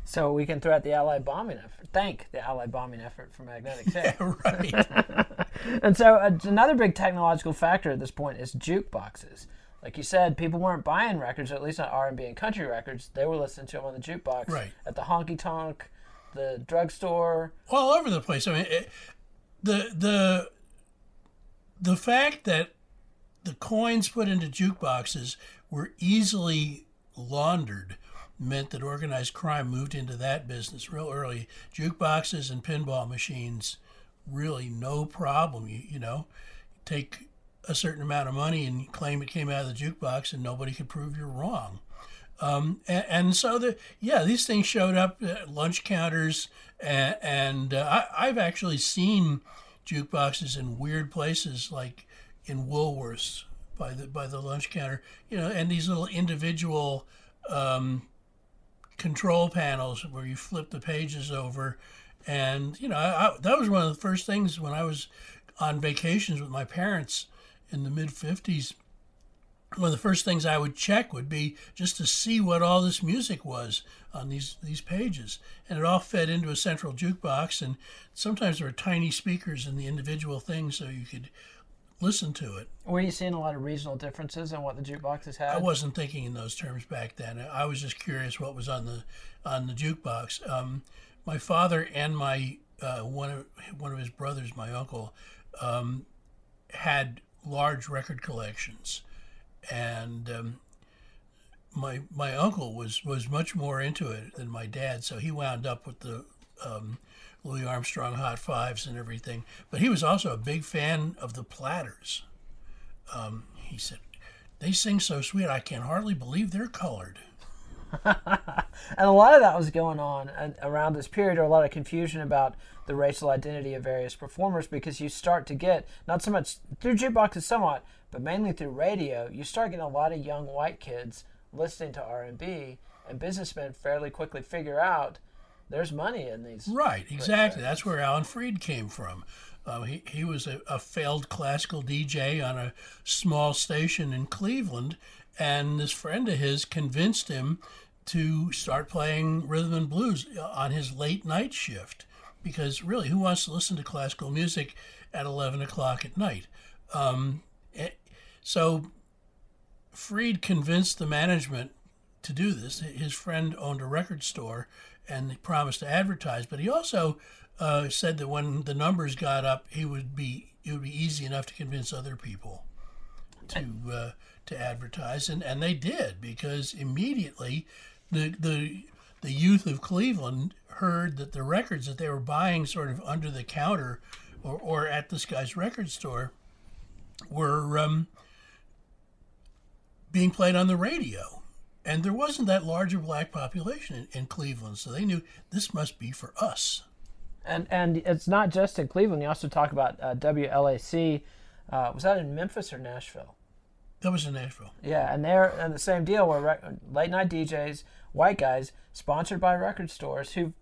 So 0.08 0.32
we 0.32 0.46
can 0.46 0.58
throw 0.58 0.74
out 0.74 0.84
the 0.84 0.94
Allied 0.94 1.22
bombing 1.22 1.58
effort. 1.58 1.86
Thank 1.92 2.28
the 2.32 2.40
Allied 2.40 2.72
bombing 2.72 3.02
effort 3.02 3.30
for 3.34 3.42
magnetic 3.42 3.84
tape. 3.92 4.14
Yeah, 4.18 4.34
right. 4.42 5.46
and 5.82 5.94
so 5.94 6.14
uh, 6.14 6.30
another 6.44 6.74
big 6.74 6.94
technological 6.94 7.52
factor 7.52 7.90
at 7.90 8.00
this 8.00 8.10
point 8.10 8.38
is 8.38 8.54
jukeboxes. 8.54 9.44
Like 9.82 9.98
you 9.98 10.02
said, 10.02 10.38
people 10.38 10.60
weren't 10.60 10.82
buying 10.82 11.18
records, 11.18 11.52
at 11.52 11.62
least 11.62 11.78
not 11.78 11.92
R&B 11.92 12.24
and 12.24 12.34
country 12.34 12.64
records. 12.64 13.10
They 13.12 13.26
were 13.26 13.36
listening 13.36 13.66
to 13.66 13.76
them 13.76 13.84
on 13.84 13.92
the 13.92 14.00
jukebox, 14.00 14.48
right. 14.48 14.72
at 14.86 14.96
the 14.96 15.02
honky 15.02 15.38
tonk, 15.38 15.90
the 16.34 16.64
drugstore, 16.66 17.52
all 17.68 17.90
over 17.92 18.08
the 18.08 18.22
place. 18.22 18.48
I 18.48 18.52
mean, 18.54 18.66
it, 18.66 18.88
the 19.62 19.90
the 19.94 20.50
the 21.82 21.96
fact 21.96 22.44
that 22.44 22.70
the 23.44 23.52
coins 23.56 24.08
put 24.08 24.26
into 24.26 24.46
jukeboxes 24.46 25.36
were 25.70 25.92
easily 25.98 26.86
laundered 27.14 27.98
meant 28.38 28.70
that 28.70 28.82
organized 28.82 29.34
crime 29.34 29.68
moved 29.68 29.94
into 29.94 30.16
that 30.16 30.46
business 30.46 30.92
real 30.92 31.10
early. 31.12 31.48
Jukeboxes 31.74 32.50
and 32.50 32.62
pinball 32.62 33.08
machines, 33.08 33.78
really 34.30 34.68
no 34.68 35.04
problem. 35.04 35.68
You, 35.68 35.80
you 35.88 35.98
know, 35.98 36.26
take 36.84 37.28
a 37.64 37.74
certain 37.74 38.02
amount 38.02 38.28
of 38.28 38.34
money 38.34 38.64
and 38.64 38.90
claim 38.92 39.22
it 39.22 39.28
came 39.28 39.48
out 39.48 39.66
of 39.66 39.68
the 39.68 39.74
jukebox, 39.74 40.32
and 40.32 40.42
nobody 40.42 40.72
could 40.72 40.88
prove 40.88 41.16
you're 41.16 41.26
wrong. 41.26 41.80
Um, 42.40 42.80
and, 42.86 43.04
and, 43.08 43.36
so 43.36 43.58
the 43.58 43.76
yeah, 44.00 44.22
these 44.22 44.46
things 44.46 44.64
showed 44.64 44.94
up 44.94 45.22
at 45.22 45.50
lunch 45.50 45.82
counters, 45.82 46.48
and, 46.78 47.16
and 47.20 47.74
uh, 47.74 48.04
I, 48.16 48.28
I've 48.28 48.38
actually 48.38 48.78
seen 48.78 49.40
jukeboxes 49.84 50.56
in 50.56 50.78
weird 50.78 51.10
places 51.10 51.72
like 51.72 52.06
in 52.46 52.66
Woolworths 52.66 53.42
by 53.76 53.92
the 53.92 54.06
by 54.06 54.28
the 54.28 54.40
lunch 54.40 54.70
counter. 54.70 55.02
You 55.28 55.38
know, 55.38 55.48
and 55.48 55.68
these 55.68 55.88
little 55.88 56.06
individual 56.06 57.06
um, 57.50 58.02
control 58.98 59.48
panels 59.48 60.04
where 60.10 60.26
you 60.26 60.36
flip 60.36 60.70
the 60.70 60.80
pages 60.80 61.30
over, 61.30 61.78
and 62.26 62.78
you 62.80 62.88
know 62.88 62.96
I, 62.96 63.28
I, 63.28 63.36
that 63.40 63.58
was 63.58 63.70
one 63.70 63.82
of 63.82 63.88
the 63.88 64.00
first 64.00 64.26
things 64.26 64.60
when 64.60 64.72
I 64.72 64.82
was 64.82 65.06
on 65.60 65.80
vacations 65.80 66.40
with 66.40 66.50
my 66.50 66.64
parents 66.64 67.26
in 67.70 67.84
the 67.84 67.90
mid 67.90 68.08
'50s. 68.08 68.74
One 69.76 69.86
of 69.86 69.92
the 69.92 69.98
first 69.98 70.24
things 70.24 70.46
I 70.46 70.56
would 70.56 70.74
check 70.74 71.12
would 71.12 71.28
be 71.28 71.56
just 71.74 71.98
to 71.98 72.06
see 72.06 72.40
what 72.40 72.62
all 72.62 72.80
this 72.80 73.02
music 73.02 73.44
was 73.44 73.82
on 74.12 74.28
these 74.28 74.56
these 74.62 74.80
pages, 74.80 75.38
and 75.68 75.78
it 75.78 75.84
all 75.84 76.00
fed 76.00 76.28
into 76.28 76.50
a 76.50 76.56
central 76.56 76.92
jukebox. 76.92 77.62
And 77.62 77.76
sometimes 78.14 78.58
there 78.58 78.66
were 78.66 78.72
tiny 78.72 79.10
speakers 79.10 79.66
in 79.66 79.76
the 79.76 79.86
individual 79.86 80.40
things, 80.40 80.76
so 80.76 80.86
you 80.86 81.06
could 81.06 81.30
listen 82.00 82.32
to 82.34 82.56
it. 82.56 82.68
Were 82.84 83.00
you 83.00 83.10
seeing 83.10 83.34
a 83.34 83.40
lot 83.40 83.54
of 83.54 83.62
regional 83.62 83.96
differences 83.96 84.52
in 84.52 84.62
what 84.62 84.76
the 84.76 84.82
jukeboxes 84.82 85.36
had? 85.36 85.50
I 85.56 85.58
wasn't 85.58 85.94
thinking 85.94 86.24
in 86.24 86.34
those 86.34 86.54
terms 86.54 86.84
back 86.84 87.16
then. 87.16 87.44
I 87.52 87.64
was 87.64 87.80
just 87.80 87.98
curious 87.98 88.38
what 88.38 88.54
was 88.54 88.68
on 88.68 88.86
the 88.86 89.04
on 89.44 89.66
the 89.66 89.72
jukebox. 89.72 90.48
Um, 90.48 90.82
my 91.26 91.38
father 91.38 91.88
and 91.94 92.16
my 92.16 92.58
uh, 92.80 93.00
one 93.00 93.30
of 93.30 93.46
one 93.78 93.92
of 93.92 93.98
his 93.98 94.10
brothers, 94.10 94.56
my 94.56 94.72
uncle, 94.72 95.12
um, 95.60 96.06
had 96.70 97.20
large 97.46 97.88
record 97.88 98.22
collections, 98.22 99.02
and 99.70 100.30
um, 100.30 100.60
my 101.74 102.00
my 102.14 102.34
uncle 102.34 102.74
was 102.74 103.04
was 103.04 103.28
much 103.28 103.54
more 103.54 103.80
into 103.80 104.10
it 104.10 104.34
than 104.36 104.48
my 104.48 104.66
dad. 104.66 105.04
So 105.04 105.18
he 105.18 105.30
wound 105.30 105.66
up 105.66 105.86
with 105.86 106.00
the 106.00 106.24
um, 106.64 106.98
Louis 107.44 107.64
Armstrong 107.64 108.14
Hot 108.14 108.38
Fives 108.38 108.86
and 108.86 108.98
everything. 108.98 109.44
But 109.70 109.80
he 109.80 109.88
was 109.88 110.02
also 110.02 110.32
a 110.32 110.36
big 110.36 110.64
fan 110.64 111.16
of 111.20 111.34
the 111.34 111.44
Platters. 111.44 112.24
Um, 113.14 113.44
he 113.54 113.78
said, 113.78 113.98
"They 114.58 114.72
sing 114.72 115.00
so 115.00 115.20
sweet, 115.20 115.48
I 115.48 115.60
can 115.60 115.82
hardly 115.82 116.14
believe 116.14 116.50
they're 116.50 116.68
colored." 116.68 117.18
and 118.04 118.16
a 118.98 119.10
lot 119.10 119.34
of 119.34 119.40
that 119.40 119.56
was 119.56 119.70
going 119.70 119.98
on 119.98 120.30
around 120.62 120.92
this 120.92 121.08
period, 121.08 121.38
or 121.38 121.42
a 121.42 121.48
lot 121.48 121.64
of 121.64 121.70
confusion 121.70 122.20
about 122.20 122.54
the 122.86 122.94
racial 122.94 123.30
identity 123.30 123.74
of 123.74 123.82
various 123.82 124.14
performers, 124.14 124.66
because 124.66 125.00
you 125.00 125.08
start 125.08 125.46
to 125.46 125.54
get 125.54 125.88
not 126.06 126.22
so 126.22 126.30
much 126.30 126.56
through 126.80 126.96
jukeboxes, 126.96 127.42
somewhat, 127.42 127.84
but 128.10 128.20
mainly 128.20 128.52
through 128.52 128.70
radio. 128.70 129.28
You 129.32 129.44
start 129.44 129.70
getting 129.70 129.84
a 129.84 129.88
lot 129.88 130.12
of 130.12 130.24
young 130.24 130.46
white 130.46 130.80
kids 130.80 131.24
listening 131.52 131.92
to 131.92 132.04
R&B, 132.04 132.78
and 133.08 133.18
businessmen 133.18 133.72
fairly 133.72 134.10
quickly 134.10 134.42
figure 134.42 134.80
out 134.80 135.18
there's 135.70 135.92
money 135.92 136.28
in 136.28 136.44
these. 136.44 136.68
Right, 136.68 137.04
exactly. 137.10 137.62
That's 137.62 137.84
where 137.84 138.00
Alan 138.00 138.24
Freed 138.24 138.60
came 138.60 138.88
from. 138.88 139.24
Uh, 139.66 139.82
he, 139.82 140.02
he 140.06 140.24
was 140.24 140.46
a, 140.46 140.60
a, 140.66 140.78
failed 140.78 141.28
classical 141.28 141.82
DJ 141.82 142.42
on 142.42 142.56
a 142.56 142.72
small 143.04 143.52
station 143.52 144.14
in 144.14 144.24
Cleveland, 144.24 144.96
and 145.38 145.78
this 145.78 145.92
friend 145.92 146.26
of 146.28 146.38
his 146.38 146.64
convinced 146.64 147.28
him 147.28 147.58
to 148.06 148.50
start 148.50 148.88
playing 148.88 149.46
rhythm 149.46 149.74
and 149.74 149.90
blues 149.90 150.26
on 150.40 150.70
his 150.70 150.96
late 150.96 151.26
night 151.26 151.52
shift. 151.52 152.06
Because 152.42 152.82
really, 152.82 153.08
who 153.08 153.18
wants 153.18 153.44
to 153.44 153.52
listen 153.52 153.76
to 153.76 153.82
classical 153.82 154.30
music 154.30 154.74
at 155.12 155.26
11 155.26 155.60
o'clock 155.60 156.04
at 156.04 156.16
night? 156.16 156.46
Um, 156.94 157.42
it, 157.74 157.80
eh, 157.80 158.10
so 158.42 158.90
Freed 159.92 160.40
convinced 160.40 160.98
the 160.98 161.06
management 161.06 161.72
to 162.22 162.32
do 162.32 162.52
this. 162.52 162.80
His 162.80 163.12
friend 163.12 163.54
owned 163.58 163.82
a 163.82 163.86
record 163.86 164.22
store 164.22 164.68
and 165.08 165.30
he 165.30 165.36
promised 165.38 165.80
to 165.80 165.90
advertise. 165.90 166.46
But 166.46 166.60
he 166.60 166.68
also 166.68 167.18
uh, 167.60 167.88
said 167.88 168.18
that 168.18 168.28
when 168.28 168.62
the 168.62 168.74
numbers 168.74 169.14
got 169.14 169.44
up, 169.44 169.66
he 169.68 169.84
would 169.84 170.14
be 170.14 170.52
it 170.64 170.72
would 170.72 170.82
be 170.82 171.04
easy 171.04 171.24
enough 171.24 171.46
to 171.46 171.54
convince 171.54 171.92
other 171.92 172.16
people 172.16 172.64
to 173.48 173.66
uh, 173.90 174.10
to 174.46 174.60
advertise, 174.60 175.28
and, 175.28 175.42
and 175.42 175.62
they 175.62 175.74
did 175.74 176.20
because 176.20 176.74
immediately 176.74 177.66
the 178.10 178.34
the 178.38 178.84
the 179.20 179.32
youth 179.32 179.66
of 179.66 179.80
Cleveland 179.80 180.54
heard 180.68 181.16
that 181.16 181.32
the 181.32 181.42
records 181.42 181.86
that 181.86 181.98
they 181.98 182.08
were 182.08 182.20
buying 182.20 182.64
sort 182.64 182.88
of 182.88 183.00
under 183.04 183.30
the 183.30 183.42
counter 183.42 184.00
or, 184.44 184.58
or 184.62 184.86
at 184.86 185.08
this 185.08 185.24
guy's 185.24 185.56
record 185.56 185.90
store 185.90 186.32
were 187.28 187.76
um, 187.78 188.06
being 190.12 190.30
played 190.30 190.54
on 190.54 190.68
the 190.68 190.76
radio 190.76 191.37
and 191.88 192.02
there 192.02 192.12
wasn't 192.12 192.46
that 192.48 192.64
large 192.64 192.92
a 192.92 192.98
black 192.98 193.32
population 193.32 193.96
in, 193.96 194.20
in, 194.20 194.26
Cleveland, 194.26 194.76
so 194.76 194.92
they 194.92 195.06
knew 195.06 195.22
this 195.50 195.72
must 195.72 195.98
be 195.98 196.10
for 196.10 196.34
us. 196.38 196.82
And 197.46 197.66
and 197.70 197.96
it's 197.98 198.28
not 198.28 198.50
just 198.50 198.78
in 198.78 198.88
Cleveland. 198.88 199.22
You 199.22 199.28
also 199.28 199.48
talk 199.48 199.72
about 199.72 199.96
uh, 200.02 200.14
WLAC. 200.14 201.22
Uh, 201.72 201.90
was 201.94 202.02
that 202.02 202.18
in 202.18 202.34
Memphis 202.34 202.72
or 202.74 202.78
Nashville? 202.78 203.36
That 204.00 204.12
was 204.12 204.26
in 204.26 204.34
Nashville. 204.34 204.74
Yeah, 204.82 205.12
and 205.12 205.24
they're 205.24 205.48
and 205.58 205.74
the 205.74 205.78
same 205.78 206.04
deal 206.04 206.28
where 206.28 206.40
rec- 206.40 206.62
late 206.92 207.10
night 207.10 207.30
DJs, 207.30 207.84
white 208.12 208.36
guys, 208.36 208.72
sponsored 208.92 209.40
by 209.40 209.54
record 209.56 209.90
stores 209.90 210.34
who 210.34 210.52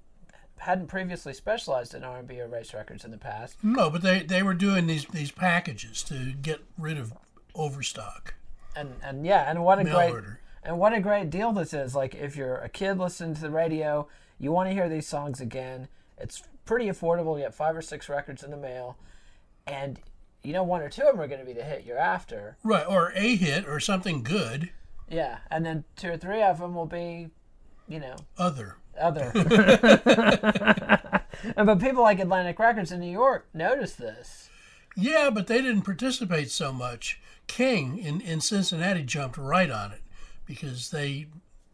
hadn't 0.59 0.87
previously 0.87 1.35
specialized 1.35 1.93
in 1.93 2.03
R&B 2.03 2.41
or 2.41 2.49
race 2.49 2.73
records 2.73 3.05
in 3.05 3.11
the 3.11 3.19
past. 3.19 3.57
No, 3.63 3.91
but 3.91 4.03
they, 4.03 4.21
they 4.23 4.43
were 4.43 4.55
doing 4.55 4.87
these 4.87 5.07
these 5.07 5.33
packages 5.33 6.05
to 6.05 6.33
get 6.41 6.65
rid 6.79 6.99
of 6.99 7.13
overstock. 7.55 8.35
And 8.77 8.95
and 9.03 9.27
yeah, 9.27 9.51
and 9.51 9.65
what 9.65 9.81
a 9.81 9.85
Mail 9.85 9.97
great 9.97 10.13
order. 10.13 10.41
And 10.67 10.79
what 10.81 10.93
a 10.93 11.01
great 11.01 11.31
deal 11.31 11.53
this 11.53 11.73
is. 11.73 11.95
Like, 11.95 12.17
if 12.17 12.35
you're 12.35 12.57
a 12.57 12.69
kid 12.69 12.99
listening 12.99 13.37
to 13.37 13.41
the 13.41 13.51
radio, 13.51 14.09
you 14.39 14.51
want 14.51 14.69
to 14.69 14.75
hear 14.75 14.89
these 14.89 15.07
songs 15.07 15.41
again. 15.41 15.87
It's 16.19 16.43
pretty 16.65 16.87
affordable. 16.87 17.37
You 17.37 17.45
get 17.45 17.55
five 17.55 17.77
or 17.77 17.83
six 17.83 18.09
records 18.09 18.43
in 18.43 18.51
the 18.51 18.57
mail. 18.57 18.97
And 19.69 20.01
you 20.43 20.53
know, 20.53 20.65
one 20.65 20.81
or 20.81 20.89
two 20.89 21.03
of 21.03 21.13
them 21.13 21.21
are 21.21 21.29
going 21.29 21.41
to 21.41 21.47
be 21.47 21.53
the 21.53 21.63
hit 21.63 21.85
you're 21.85 21.99
after. 21.99 22.57
Right, 22.65 22.87
or 22.87 23.13
a 23.15 23.37
hit 23.37 23.67
or 23.67 23.81
something 23.81 24.23
good. 24.23 24.71
Yeah, 25.09 25.39
and 25.51 25.65
then 25.65 25.85
two 25.97 26.13
or 26.13 26.17
three 26.17 26.43
of 26.43 26.59
them 26.59 26.75
will 26.75 26.87
be, 26.87 27.31
you 27.89 28.01
know, 28.01 28.17
other. 28.37 28.77
Other. 29.01 29.31
and 31.57 31.67
but 31.67 31.81
people 31.81 32.03
like 32.03 32.19
Atlantic 32.19 32.59
Records 32.59 32.91
in 32.93 33.01
New 33.01 33.11
York 33.11 33.47
noticed 33.55 33.99
this. 33.99 34.49
Yeah, 34.97 35.31
but 35.31 35.47
they 35.47 35.61
didn't 35.61 35.83
participate 35.83 36.51
so 36.51 36.73
much. 36.73 37.21
King 37.47 37.99
in, 37.99 38.21
in 38.21 38.41
Cincinnati 38.41 39.03
jumped 39.03 39.37
right 39.37 39.71
on 39.71 39.93
it 39.93 40.01
because 40.47 40.91
they 40.91 41.27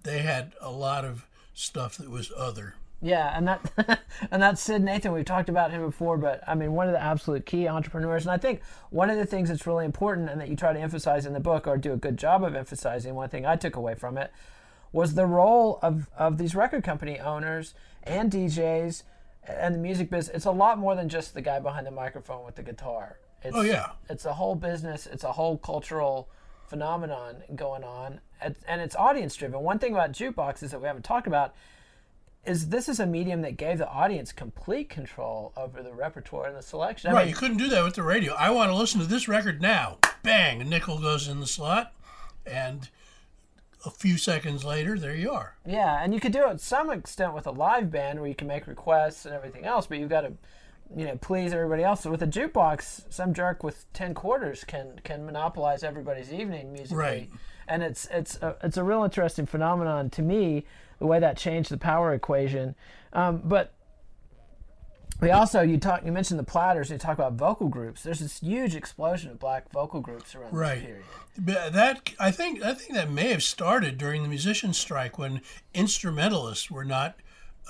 they 0.02 0.18
had 0.18 0.52
a 0.60 0.70
lot 0.70 1.04
of 1.04 1.26
stuff 1.54 1.96
that 1.98 2.10
was 2.10 2.32
other. 2.36 2.74
Yeah, 3.00 3.36
and 3.36 3.48
that 3.48 4.00
and 4.30 4.42
that's 4.42 4.62
Syd 4.62 4.82
Nathan. 4.82 5.12
We've 5.12 5.24
talked 5.24 5.48
about 5.48 5.72
him 5.72 5.84
before, 5.84 6.16
but 6.16 6.42
I 6.46 6.54
mean, 6.54 6.72
one 6.72 6.86
of 6.86 6.92
the 6.92 7.02
absolute 7.02 7.44
key 7.44 7.68
entrepreneurs. 7.68 8.24
And 8.24 8.32
I 8.32 8.38
think 8.38 8.62
one 8.90 9.10
of 9.10 9.16
the 9.16 9.26
things 9.26 9.48
that's 9.48 9.66
really 9.66 9.84
important 9.84 10.30
and 10.30 10.40
that 10.40 10.48
you 10.48 10.56
try 10.56 10.72
to 10.72 10.80
emphasize 10.80 11.26
in 11.26 11.32
the 11.32 11.40
book, 11.40 11.66
or 11.66 11.76
do 11.76 11.92
a 11.92 11.96
good 11.96 12.16
job 12.16 12.44
of 12.44 12.54
emphasizing, 12.54 13.14
one 13.14 13.28
thing 13.28 13.44
I 13.44 13.56
took 13.56 13.76
away 13.76 13.94
from 13.94 14.16
it 14.16 14.32
was 14.92 15.14
the 15.14 15.26
role 15.26 15.78
of 15.82 16.08
of 16.16 16.38
these 16.38 16.54
record 16.54 16.84
company 16.84 17.18
owners 17.18 17.74
and 18.04 18.30
DJs 18.30 19.02
and 19.48 19.74
the 19.74 19.78
music 19.78 20.08
business. 20.08 20.36
It's 20.36 20.46
a 20.46 20.52
lot 20.52 20.78
more 20.78 20.94
than 20.94 21.08
just 21.08 21.34
the 21.34 21.42
guy 21.42 21.58
behind 21.58 21.86
the 21.86 21.90
microphone 21.90 22.44
with 22.44 22.54
the 22.54 22.62
guitar. 22.62 23.18
It's, 23.42 23.56
oh 23.56 23.62
yeah, 23.62 23.90
it's 24.08 24.24
a 24.24 24.34
whole 24.34 24.54
business. 24.54 25.06
It's 25.06 25.24
a 25.24 25.32
whole 25.32 25.58
cultural 25.58 26.28
phenomenon 26.72 27.42
going 27.54 27.84
on, 27.84 28.18
and 28.40 28.80
it's 28.80 28.96
audience 28.96 29.36
driven. 29.36 29.60
One 29.60 29.78
thing 29.78 29.92
about 29.92 30.12
jukeboxes 30.12 30.70
that 30.70 30.80
we 30.80 30.86
haven't 30.86 31.02
talked 31.02 31.26
about 31.26 31.54
is 32.46 32.70
this 32.70 32.88
is 32.88 32.98
a 32.98 33.04
medium 33.04 33.42
that 33.42 33.58
gave 33.58 33.76
the 33.76 33.88
audience 33.90 34.32
complete 34.32 34.88
control 34.88 35.52
over 35.54 35.82
the 35.82 35.92
repertoire 35.92 36.46
and 36.46 36.56
the 36.56 36.62
selection. 36.62 37.10
I 37.10 37.12
right, 37.12 37.26
mean, 37.26 37.28
you 37.28 37.36
couldn't 37.36 37.58
do 37.58 37.68
that 37.68 37.84
with 37.84 37.94
the 37.94 38.02
radio. 38.02 38.32
I 38.32 38.48
want 38.48 38.70
to 38.70 38.74
listen 38.74 39.00
to 39.00 39.06
this 39.06 39.28
record 39.28 39.60
now. 39.60 39.98
Bang, 40.22 40.62
a 40.62 40.64
nickel 40.64 40.98
goes 40.98 41.28
in 41.28 41.40
the 41.40 41.46
slot, 41.46 41.92
and 42.46 42.88
a 43.84 43.90
few 43.90 44.16
seconds 44.16 44.64
later, 44.64 44.98
there 44.98 45.14
you 45.14 45.30
are. 45.30 45.56
Yeah, 45.66 46.02
and 46.02 46.14
you 46.14 46.20
could 46.20 46.32
do 46.32 46.48
it 46.48 46.52
to 46.52 46.58
some 46.58 46.88
extent 46.88 47.34
with 47.34 47.46
a 47.46 47.50
live 47.50 47.90
band 47.90 48.18
where 48.18 48.30
you 48.30 48.34
can 48.34 48.48
make 48.48 48.66
requests 48.66 49.26
and 49.26 49.34
everything 49.34 49.66
else, 49.66 49.86
but 49.86 49.98
you've 49.98 50.08
got 50.08 50.22
to 50.22 50.32
you 50.96 51.06
know 51.06 51.16
please 51.16 51.52
everybody 51.52 51.82
else. 51.82 52.02
So 52.02 52.11
with 52.11 52.22
a 52.22 52.26
jukebox, 52.26 53.12
some 53.12 53.34
jerk 53.34 53.62
with 53.62 53.90
ten 53.92 54.14
quarters 54.14 54.64
can 54.64 55.00
can 55.04 55.25
monopolize 55.25 55.82
everybody's 55.82 56.32
evening 56.32 56.72
musically. 56.72 56.96
Right. 56.96 57.30
And 57.68 57.82
it's 57.82 58.08
it's 58.11 58.37
a, 58.42 58.56
it's 58.62 58.76
a 58.76 58.84
real 58.84 59.04
interesting 59.04 59.46
phenomenon 59.46 60.11
to 60.11 60.22
me 60.22 60.64
the 60.99 61.06
way 61.06 61.18
that 61.20 61.37
changed 61.37 61.70
the 61.70 61.78
power 61.78 62.12
equation. 62.14 62.75
Um, 63.12 63.42
but 63.44 63.75
we 65.20 65.30
also 65.30 65.61
you 65.62 65.78
talk 65.78 66.04
you 66.04 66.12
mentioned 66.12 66.40
the 66.40 66.44
platters 66.44 66.90
you 66.90 66.99
talk 66.99 67.16
about 67.16 67.34
vocal 67.34 67.68
groups. 67.68 68.02
There's 68.02 68.18
this 68.18 68.40
huge 68.40 68.75
explosion 68.75 69.30
of 69.30 69.38
black 69.38 69.70
vocal 69.70 70.00
groups 70.00 70.34
around 70.34 70.52
right. 70.52 70.75
this 70.75 70.84
period. 70.84 71.04
But 71.38 71.72
that 71.72 72.12
I 72.18 72.30
think 72.30 72.62
I 72.62 72.75
think 72.75 72.94
that 72.94 73.11
may 73.11 73.28
have 73.28 73.42
started 73.42 73.99
during 73.99 74.22
the 74.22 74.28
musician 74.28 74.72
strike 74.72 75.18
when 75.18 75.40
instrumentalists 75.72 76.70
were 76.70 76.84
not 76.84 77.16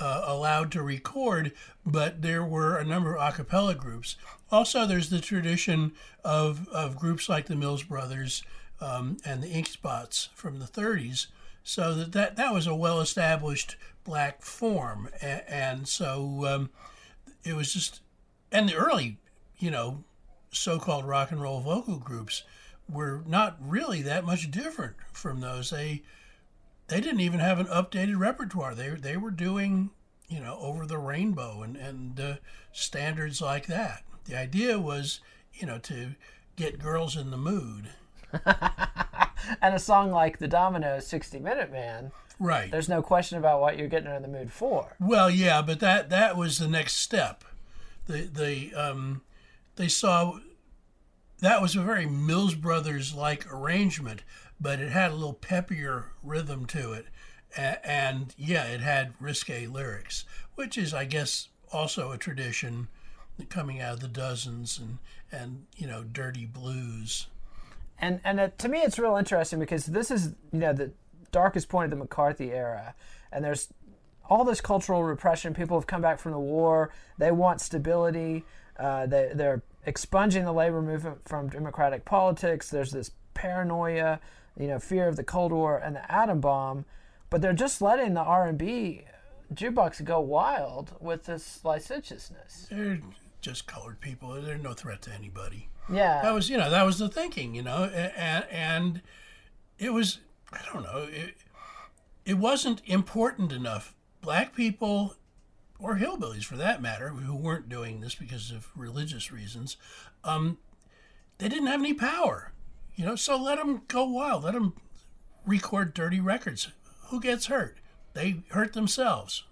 uh, 0.01 0.23
allowed 0.27 0.73
to 0.73 0.83
record, 0.83 1.53
but 1.85 2.23
there 2.23 2.45
were 2.45 2.77
a 2.77 2.85
number 2.85 3.17
of 3.17 3.33
a 3.33 3.37
cappella 3.37 3.75
groups. 3.75 4.17
Also, 4.51 4.87
there's 4.87 5.11
the 5.11 5.21
tradition 5.21 5.93
of, 6.25 6.69
of 6.69 6.97
groups 6.97 7.29
like 7.29 7.47
the 7.47 7.57
Mills 7.57 7.83
Brothers 7.83 8.43
um, 8.81 9.17
and 9.25 9.43
the 9.43 9.49
Ink 9.49 9.67
Spots 9.69 10.29
from 10.35 10.59
the 10.59 10.67
30s. 10.67 11.27
So 11.65 11.95
that, 11.95 12.13
that, 12.13 12.37
that 12.37 12.53
was 12.53 12.67
a 12.67 12.75
well 12.75 13.01
established 13.01 13.77
black 14.05 14.43
form. 14.43 15.09
And, 15.21 15.43
and 15.49 15.89
so 15.89 16.45
um, 16.47 16.71
it 17.45 17.55
was 17.55 17.73
just, 17.73 18.01
and 18.51 18.69
the 18.69 18.75
early, 18.75 19.19
you 19.59 19.71
know, 19.71 20.05
so 20.51 20.79
called 20.79 21.07
rock 21.07 21.31
and 21.31 21.41
roll 21.41 21.61
vocal 21.61 21.99
groups 21.99 22.43
were 22.89 23.23
not 23.27 23.57
really 23.61 24.03
that 24.03 24.25
much 24.25 24.51
different 24.51 24.97
from 25.13 25.41
those. 25.41 25.71
They 25.71 26.03
they 26.89 27.01
didn't 27.01 27.21
even 27.21 27.41
have 27.41 27.59
an 27.59 27.67
updated 27.67 28.19
repertoire. 28.19 28.75
They 28.75 28.91
they 28.91 29.17
were 29.17 29.31
doing 29.31 29.91
you 30.29 30.41
know 30.41 30.59
over 30.61 30.87
the 30.87 30.99
rainbow 30.99 31.63
and 31.63 31.77
and 31.77 32.21
uh, 32.21 32.35
standards 32.73 33.41
like 33.41 33.67
that. 33.67 34.05
The 34.25 34.39
idea 34.39 34.79
was 34.79 35.21
you 35.55 35.67
know 35.67 35.79
to 35.79 36.15
get 36.57 36.79
girls 36.79 37.17
in 37.17 37.31
the 37.31 37.37
mood. 37.37 37.91
and 39.61 39.75
a 39.75 39.79
song 39.79 40.11
like 40.11 40.39
the 40.39 40.49
Dominoes 40.49 41.07
60 41.07 41.39
Minute 41.39 41.71
Man. 41.71 42.13
Right. 42.39 42.71
There's 42.71 42.89
no 42.89 43.03
question 43.03 43.39
about 43.39 43.61
what 43.61 43.79
you're 43.79 43.89
getting 43.89 44.09
her 44.09 44.17
in 44.17 44.23
the 44.23 44.29
mood 44.29 44.53
for. 44.53 44.97
Well, 44.99 45.31
yeah, 45.31 45.63
but 45.63 45.81
that 45.81 46.11
that 46.11 46.37
was 46.37 46.59
the 46.59 46.69
next 46.69 46.97
step. 46.97 47.45
The 48.07 48.23
the 48.23 48.75
um, 48.75 49.23
they 49.77 49.89
saw 49.89 50.39
that 51.41 51.61
was 51.61 51.77
a 51.77 51.83
very 51.83 52.07
Mills 52.07 52.55
Brothers 52.55 53.15
like 53.15 53.53
arrangement, 53.53 54.23
but 54.63 54.79
it 54.81 54.93
had 54.93 55.11
a 55.11 55.15
little 55.15 55.35
peppier 55.35 56.05
rhythm 56.23 56.67
to 56.67 56.93
it, 56.93 57.07
and, 57.57 58.35
yeah, 58.39 58.65
it 58.65 58.81
had 58.81 59.13
risque 59.21 59.67
lyrics, 59.67 60.25
which 60.55 60.79
is, 60.79 60.95
I 60.95 61.05
guess, 61.05 61.49
also 61.73 62.13
a 62.13 62.19
tradition 62.19 62.89
coming 63.49 63.81
out 63.81 63.95
of 63.95 64.01
the 64.01 64.09
dozens 64.09 64.79
and 64.79 64.99
and 65.33 65.65
you 65.77 65.87
know 65.87 66.05
dirty 66.05 66.45
blues. 66.45 67.27
And 67.99 68.21
and 68.25 68.39
it, 68.39 68.59
to 68.59 68.69
me, 68.69 68.81
it's 68.81 68.99
real 68.99 69.17
interesting 69.17 69.59
because 69.59 69.87
this 69.87 70.11
is 70.11 70.35
you 70.53 70.59
know 70.59 70.73
the 70.73 70.93
darkest 71.31 71.69
point 71.69 71.87
of 71.87 71.91
the 71.91 71.97
McCarthy 71.97 72.53
era, 72.53 72.95
and 73.33 73.45
there's 73.45 73.69
all 74.29 74.45
this 74.45 74.61
cultural 74.61 75.03
repression. 75.03 75.55
People 75.55 75.79
have 75.79 75.87
come 75.87 76.03
back 76.03 76.19
from 76.19 76.33
the 76.33 76.39
war. 76.39 76.93
They 77.19 77.33
want 77.33 77.61
stability. 77.61 78.45
Uh, 78.79 79.07
they, 79.07 79.33
they're 79.35 79.63
expunging 79.85 80.45
the 80.45 80.53
labor 80.53 80.81
movement 80.81 81.19
from 81.29 81.49
democratic 81.49 82.05
politics. 82.05 82.71
There's 82.71 82.93
this 82.93 83.11
paranoia, 83.35 84.21
you 84.59 84.67
know, 84.67 84.79
fear 84.79 85.09
of 85.09 85.17
the 85.17 85.25
Cold 85.25 85.53
War 85.53 85.79
and 85.79 85.97
the 85.97 86.13
atom 86.13 86.41
bomb, 86.41 86.85
but 87.31 87.41
they're 87.41 87.53
just 87.53 87.81
letting 87.81 88.15
the 88.15 88.21
R&B 88.21 89.05
jukebox 89.55 90.05
go 90.05 90.21
wild 90.21 90.93
with 91.01 91.25
this 91.25 91.65
licentiousness. 91.65 92.67
They're 92.71 93.01
just 93.41 93.67
colored 93.67 94.01
people. 94.01 94.41
They're 94.41 94.59
no 94.59 94.73
threat 94.73 95.03
to 95.03 95.13
anybody. 95.13 95.69
Yeah, 95.93 96.23
that 96.23 96.33
was 96.33 96.49
you 96.49 96.57
know 96.57 96.71
that 96.71 96.85
was 96.87 96.99
the 96.99 97.09
thinking, 97.09 97.55
you 97.55 97.63
know, 97.63 97.85
and 97.85 98.47
and 98.51 99.03
it 99.79 99.93
was 99.93 100.21
I 100.53 100.61
don't 100.73 100.85
know 100.85 101.09
it, 101.11 101.35
it 102.25 102.39
wasn't 102.39 102.83
important 102.87 103.53
enough. 103.53 103.95
Black 104.21 104.55
people 104.55 105.17
or 105.83 105.97
hillbillies 105.97 106.45
for 106.45 106.57
that 106.57 106.81
matter, 106.81 107.09
who 107.09 107.35
weren't 107.35 107.69
doing 107.69 108.01
this 108.01 108.15
because 108.15 108.53
of 108.53 108.71
religious 108.77 109.33
reasons, 109.33 109.77
um, 110.23 110.59
they 111.39 111.49
didn't 111.49 111.67
have 111.67 111.81
any 111.81 111.93
power. 111.93 112.52
You 112.95 113.07
know, 113.07 113.17
so 113.17 113.41
let 113.41 113.59
them 113.59 113.83
go 113.89 114.05
wild. 114.05 114.45
Let 114.45 114.55
them 114.55 114.75
record 115.47 115.95
dirty 115.95 116.21
records. 116.21 116.69
Who 117.07 117.21
gets 117.21 117.47
hurt? 117.47 117.79
They 118.15 118.43
hurt 118.51 118.75
themselves. 118.75 119.45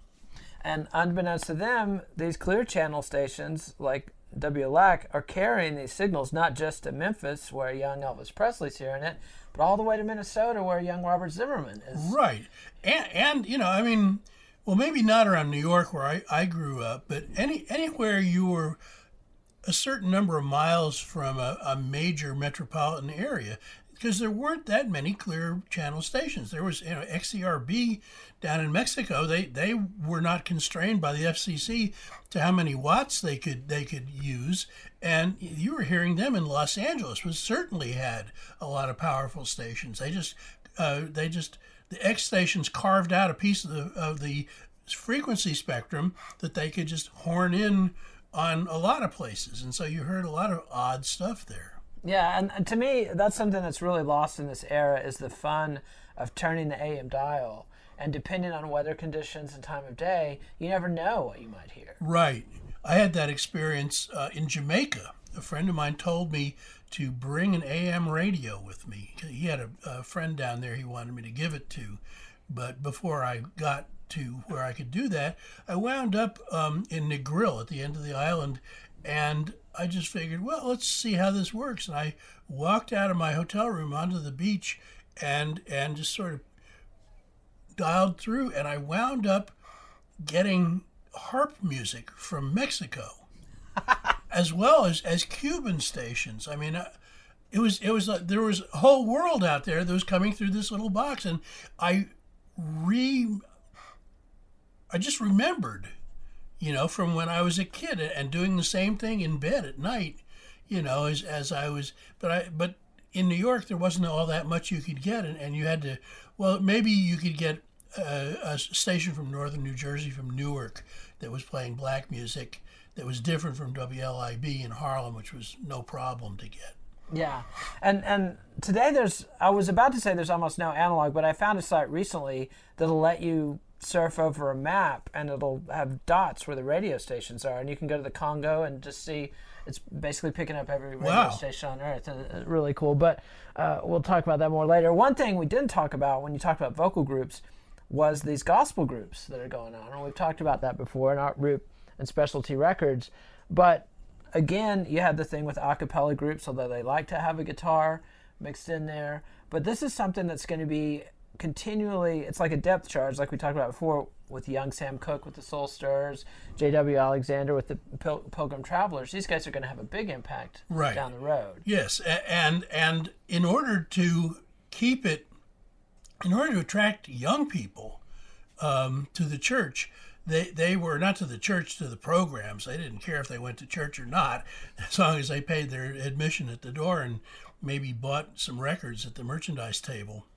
And 0.63 0.87
unbeknownst 0.93 1.47
to 1.47 1.53
them, 1.53 2.01
these 2.15 2.37
clear 2.37 2.63
channel 2.63 3.01
stations 3.01 3.73
like 3.79 4.13
WLAC 4.37 5.05
are 5.11 5.21
carrying 5.21 5.75
these 5.75 5.91
signals 5.91 6.31
not 6.31 6.55
just 6.55 6.83
to 6.83 6.91
Memphis, 6.91 7.51
where 7.51 7.73
young 7.73 8.01
Elvis 8.01 8.33
Presley's 8.33 8.77
hearing 8.77 9.03
it, 9.03 9.17
but 9.53 9.63
all 9.63 9.75
the 9.75 9.83
way 9.83 9.97
to 9.97 10.03
Minnesota, 10.03 10.63
where 10.63 10.79
young 10.79 11.03
Robert 11.03 11.31
Zimmerman 11.31 11.81
is. 11.89 12.13
Right. 12.13 12.45
And, 12.83 13.07
and 13.11 13.45
you 13.47 13.57
know, 13.57 13.67
I 13.67 13.81
mean, 13.81 14.19
well, 14.65 14.75
maybe 14.75 15.01
not 15.01 15.27
around 15.27 15.49
New 15.49 15.59
York 15.59 15.93
where 15.93 16.03
I, 16.03 16.23
I 16.29 16.45
grew 16.45 16.83
up, 16.83 17.05
but 17.07 17.25
any 17.35 17.65
anywhere 17.69 18.19
you 18.19 18.45
were 18.45 18.77
a 19.65 19.73
certain 19.73 20.09
number 20.09 20.37
of 20.37 20.43
miles 20.43 20.99
from 20.99 21.37
a, 21.37 21.57
a 21.63 21.75
major 21.75 22.33
metropolitan 22.33 23.09
area, 23.09 23.57
because 23.93 24.17
there 24.17 24.31
weren't 24.31 24.65
that 24.65 24.89
many 24.89 25.13
clear 25.13 25.61
channel 25.69 26.01
stations. 26.01 26.49
There 26.49 26.63
was, 26.63 26.81
you 26.81 26.89
know, 26.89 27.05
XERB 27.07 28.01
down 28.41 28.59
in 28.59 28.71
Mexico. 28.71 29.27
They 29.27 29.45
they 29.45 29.75
were 29.75 30.21
not 30.21 30.43
constrained 30.43 31.01
by 31.01 31.13
the 31.13 31.25
FCC 31.25 31.93
to 32.31 32.41
how 32.41 32.51
many 32.51 32.73
watts 32.73 33.21
they 33.21 33.37
could 33.37 33.67
they 33.67 33.85
could 33.85 34.09
use, 34.09 34.65
and 35.01 35.35
you 35.39 35.75
were 35.75 35.83
hearing 35.83 36.15
them 36.15 36.35
in 36.35 36.45
Los 36.45 36.77
Angeles, 36.79 37.23
which 37.23 37.35
certainly 37.35 37.91
had 37.91 38.31
a 38.59 38.67
lot 38.67 38.89
of 38.89 38.97
powerful 38.97 39.45
stations. 39.45 39.99
They 39.99 40.09
just 40.09 40.33
uh, 40.79 41.01
they 41.07 41.29
just 41.29 41.59
the 41.89 42.03
X 42.03 42.23
stations 42.23 42.69
carved 42.69 43.13
out 43.13 43.29
a 43.29 43.35
piece 43.35 43.63
of 43.63 43.69
the 43.69 43.91
of 43.95 44.19
the 44.19 44.47
frequency 44.89 45.53
spectrum 45.53 46.15
that 46.39 46.55
they 46.55 46.69
could 46.69 46.87
just 46.87 47.07
horn 47.07 47.53
in 47.53 47.91
on 48.33 48.67
a 48.67 48.77
lot 48.77 49.03
of 49.03 49.11
places, 49.11 49.61
and 49.61 49.75
so 49.75 49.85
you 49.85 50.03
heard 50.03 50.25
a 50.25 50.31
lot 50.31 50.51
of 50.51 50.63
odd 50.71 51.05
stuff 51.05 51.45
there. 51.45 51.81
Yeah, 52.03 52.37
and, 52.37 52.51
and 52.55 52.65
to 52.67 52.75
me, 52.75 53.09
that's 53.13 53.35
something 53.35 53.61
that's 53.61 53.81
really 53.81 54.01
lost 54.03 54.39
in 54.39 54.47
this 54.47 54.65
era 54.69 54.99
is 54.99 55.17
the 55.17 55.29
fun 55.29 55.81
of 56.17 56.33
turning 56.33 56.69
the 56.69 56.81
AM 56.81 57.09
dial. 57.09 57.67
And 57.97 58.11
depending 58.11 58.51
on 58.51 58.69
weather 58.69 58.95
conditions 58.95 59.53
and 59.53 59.63
time 59.63 59.85
of 59.85 59.95
day, 59.95 60.39
you 60.57 60.69
never 60.69 60.87
know 60.87 61.25
what 61.25 61.41
you 61.41 61.47
might 61.47 61.71
hear. 61.71 61.95
Right. 61.99 62.45
I 62.83 62.95
had 62.95 63.13
that 63.13 63.29
experience 63.29 64.09
uh, 64.11 64.29
in 64.33 64.47
Jamaica. 64.47 65.13
A 65.37 65.41
friend 65.41 65.69
of 65.69 65.75
mine 65.75 65.95
told 65.95 66.31
me 66.31 66.55
to 66.91 67.11
bring 67.11 67.53
an 67.53 67.63
AM 67.63 68.09
radio 68.09 68.59
with 68.59 68.87
me. 68.87 69.13
He 69.27 69.45
had 69.45 69.59
a, 69.59 69.69
a 69.85 70.03
friend 70.03 70.35
down 70.35 70.61
there 70.61 70.75
he 70.75 70.83
wanted 70.83 71.13
me 71.13 71.21
to 71.21 71.29
give 71.29 71.53
it 71.53 71.69
to. 71.71 71.99
But 72.49 72.81
before 72.81 73.23
I 73.23 73.43
got 73.55 73.87
to 74.11 74.43
where 74.47 74.63
I 74.63 74.73
could 74.73 74.91
do 74.91 75.07
that, 75.09 75.37
I 75.67 75.75
wound 75.75 76.15
up 76.15 76.39
um, 76.51 76.83
in 76.89 77.09
Negril 77.09 77.59
at 77.59 77.67
the 77.67 77.81
end 77.81 77.95
of 77.95 78.03
the 78.03 78.13
island. 78.13 78.59
And 79.03 79.53
I 79.77 79.87
just 79.87 80.07
figured, 80.07 80.43
well, 80.43 80.67
let's 80.67 80.87
see 80.87 81.13
how 81.13 81.31
this 81.31 81.53
works. 81.53 81.87
And 81.87 81.95
I 81.95 82.15
walked 82.47 82.93
out 82.93 83.11
of 83.11 83.17
my 83.17 83.33
hotel 83.33 83.69
room 83.69 83.93
onto 83.93 84.19
the 84.19 84.31
beach 84.31 84.79
and 85.21 85.61
and 85.67 85.95
just 85.95 86.13
sort 86.13 86.33
of 86.33 86.41
dialed 87.75 88.19
through. 88.19 88.51
And 88.53 88.67
I 88.67 88.77
wound 88.77 89.25
up 89.25 89.51
getting 90.25 90.83
harp 91.13 91.57
music 91.61 92.11
from 92.11 92.53
Mexico 92.53 93.27
as 94.31 94.53
well 94.53 94.85
as 94.85 95.01
as 95.01 95.23
Cuban 95.23 95.79
stations. 95.79 96.47
I 96.47 96.55
mean, 96.55 96.75
uh, 96.75 96.89
it 97.51 97.59
was 97.59 97.79
it 97.79 97.91
was 97.91 98.07
like 98.07 98.27
there 98.27 98.41
was 98.41 98.63
a 98.73 98.77
whole 98.77 99.05
world 99.05 99.43
out 99.43 99.65
there 99.65 99.83
that 99.83 99.93
was 99.93 100.03
coming 100.03 100.33
through 100.33 100.51
this 100.51 100.71
little 100.71 100.89
box, 100.89 101.25
and 101.25 101.39
I 101.79 102.07
re 102.57 103.39
I 104.93 104.97
just 104.97 105.19
remembered, 105.19 105.89
you 106.59 106.73
know, 106.73 106.87
from 106.87 107.15
when 107.15 107.29
I 107.29 107.41
was 107.41 107.57
a 107.57 107.65
kid 107.65 107.99
and 107.99 108.29
doing 108.29 108.57
the 108.57 108.63
same 108.63 108.97
thing 108.97 109.21
in 109.21 109.37
bed 109.37 109.65
at 109.65 109.79
night, 109.79 110.17
you 110.67 110.81
know, 110.81 111.05
as 111.05 111.23
as 111.23 111.51
I 111.51 111.69
was. 111.69 111.93
But 112.19 112.31
I 112.31 112.49
but 112.55 112.75
in 113.13 113.27
New 113.27 113.35
York 113.35 113.67
there 113.67 113.77
wasn't 113.77 114.05
all 114.05 114.25
that 114.25 114.45
much 114.45 114.71
you 114.71 114.81
could 114.81 115.01
get, 115.01 115.25
and, 115.25 115.37
and 115.37 115.55
you 115.55 115.65
had 115.65 115.81
to. 115.83 115.97
Well, 116.37 116.59
maybe 116.59 116.91
you 116.91 117.17
could 117.17 117.37
get 117.37 117.61
a, 117.97 118.35
a 118.43 118.57
station 118.57 119.13
from 119.13 119.31
northern 119.31 119.63
New 119.63 119.73
Jersey, 119.73 120.09
from 120.09 120.29
Newark, 120.29 120.83
that 121.19 121.31
was 121.31 121.43
playing 121.43 121.75
black 121.75 122.11
music 122.11 122.61
that 122.95 123.05
was 123.05 123.19
different 123.19 123.55
from 123.55 123.73
WLIB 123.73 124.63
in 124.63 124.71
Harlem, 124.71 125.15
which 125.15 125.33
was 125.33 125.55
no 125.65 125.81
problem 125.81 126.37
to 126.37 126.49
get. 126.49 126.75
Yeah, 127.13 127.43
and 127.81 128.03
and 128.05 128.37
today 128.61 128.91
there's 128.91 129.25
I 129.39 129.49
was 129.49 129.67
about 129.67 129.91
to 129.93 129.99
say 129.99 130.13
there's 130.13 130.29
almost 130.29 130.57
no 130.57 130.71
analog, 130.71 131.13
but 131.13 131.25
I 131.25 131.33
found 131.33 131.59
a 131.59 131.61
site 131.61 131.89
recently 131.89 132.49
that'll 132.77 132.99
let 132.99 133.21
you 133.21 133.59
surf 133.81 134.19
over 134.19 134.51
a 134.51 134.55
map 134.55 135.09
and 135.13 135.29
it'll 135.29 135.61
have 135.71 136.05
dots 136.05 136.47
where 136.47 136.55
the 136.55 136.63
radio 136.63 136.97
stations 136.97 137.45
are, 137.45 137.59
and 137.59 137.69
you 137.69 137.75
can 137.75 137.87
go 137.87 137.97
to 137.97 138.03
the 138.03 138.11
Congo 138.11 138.63
and 138.63 138.81
just 138.81 139.03
see. 139.03 139.31
It's 139.67 139.77
basically 139.77 140.31
picking 140.31 140.55
up 140.55 140.71
every 140.71 140.95
radio 140.95 141.03
wow. 141.03 141.29
station 141.29 141.69
on 141.69 141.81
Earth. 141.81 142.07
And 142.07 142.47
really 142.47 142.73
cool, 142.73 142.95
but 142.95 143.23
uh, 143.55 143.81
we'll 143.83 144.01
talk 144.01 144.23
about 144.23 144.39
that 144.39 144.49
more 144.49 144.65
later. 144.65 144.91
One 144.91 145.13
thing 145.13 145.35
we 145.35 145.45
didn't 145.45 145.67
talk 145.67 145.93
about 145.93 146.23
when 146.23 146.33
you 146.33 146.39
talked 146.39 146.59
about 146.59 146.75
vocal 146.75 147.03
groups 147.03 147.43
was 147.87 148.21
these 148.23 148.41
gospel 148.41 148.85
groups 148.85 149.25
that 149.25 149.39
are 149.39 149.47
going 149.47 149.75
on, 149.75 149.91
and 149.91 150.01
we've 150.01 150.15
talked 150.15 150.41
about 150.41 150.61
that 150.61 150.77
before 150.77 151.11
in 151.11 151.19
Art 151.19 151.35
Rupe 151.37 151.67
and 151.99 152.07
specialty 152.07 152.55
records. 152.55 153.11
But 153.51 153.87
again, 154.33 154.87
you 154.89 155.01
have 155.01 155.17
the 155.17 155.25
thing 155.25 155.45
with 155.45 155.57
a 155.61 155.75
cappella 155.75 156.15
groups, 156.15 156.47
although 156.47 156.67
they 156.67 156.81
like 156.81 157.07
to 157.07 157.19
have 157.19 157.37
a 157.37 157.43
guitar 157.43 158.01
mixed 158.39 158.69
in 158.69 158.85
there. 158.85 159.23
But 159.49 159.63
this 159.63 159.83
is 159.83 159.93
something 159.93 160.25
that's 160.25 160.45
going 160.45 160.61
to 160.61 160.65
be 160.65 161.03
continually, 161.41 162.19
it's 162.19 162.39
like 162.39 162.51
a 162.51 162.57
depth 162.57 162.87
charge, 162.87 163.17
like 163.17 163.31
we 163.31 163.37
talked 163.37 163.57
about 163.57 163.71
before 163.71 164.07
with 164.29 164.47
young 164.47 164.71
Sam 164.71 164.99
Cooke 164.99 165.25
with 165.25 165.33
the 165.33 165.41
Soul 165.41 165.67
Stirrers, 165.67 166.23
J.W. 166.55 166.95
Alexander 166.97 167.55
with 167.55 167.67
the 167.67 167.77
Pil- 167.99 168.19
Pilgrim 168.31 168.61
Travelers. 168.61 169.11
These 169.11 169.25
guys 169.25 169.47
are 169.47 169.51
going 169.51 169.63
to 169.63 169.67
have 169.67 169.79
a 169.79 169.83
big 169.83 170.11
impact 170.11 170.61
right. 170.69 170.93
down 170.93 171.13
the 171.13 171.17
road. 171.17 171.61
Yes, 171.65 171.99
and 171.99 172.65
and 172.71 173.11
in 173.27 173.43
order 173.43 173.87
to 173.89 174.37
keep 174.69 175.03
it, 175.03 175.27
in 176.23 176.31
order 176.31 176.53
to 176.53 176.59
attract 176.59 177.09
young 177.09 177.49
people 177.49 178.01
um, 178.61 179.07
to 179.15 179.23
the 179.23 179.39
church, 179.39 179.91
they 180.27 180.51
they 180.51 180.75
were 180.75 180.99
not 180.99 181.15
to 181.17 181.25
the 181.25 181.39
church 181.39 181.75
to 181.79 181.87
the 181.87 181.97
programs. 181.97 182.65
They 182.65 182.77
didn't 182.77 182.99
care 182.99 183.19
if 183.19 183.27
they 183.27 183.39
went 183.39 183.57
to 183.57 183.65
church 183.65 183.99
or 183.99 184.05
not, 184.05 184.45
as 184.77 184.99
long 184.99 185.17
as 185.17 185.29
they 185.29 185.41
paid 185.41 185.71
their 185.71 185.85
admission 185.85 186.49
at 186.49 186.61
the 186.61 186.71
door 186.71 187.01
and 187.01 187.19
maybe 187.63 187.93
bought 187.93 188.39
some 188.39 188.61
records 188.61 189.07
at 189.07 189.15
the 189.15 189.23
merchandise 189.23 189.81
table. 189.81 190.27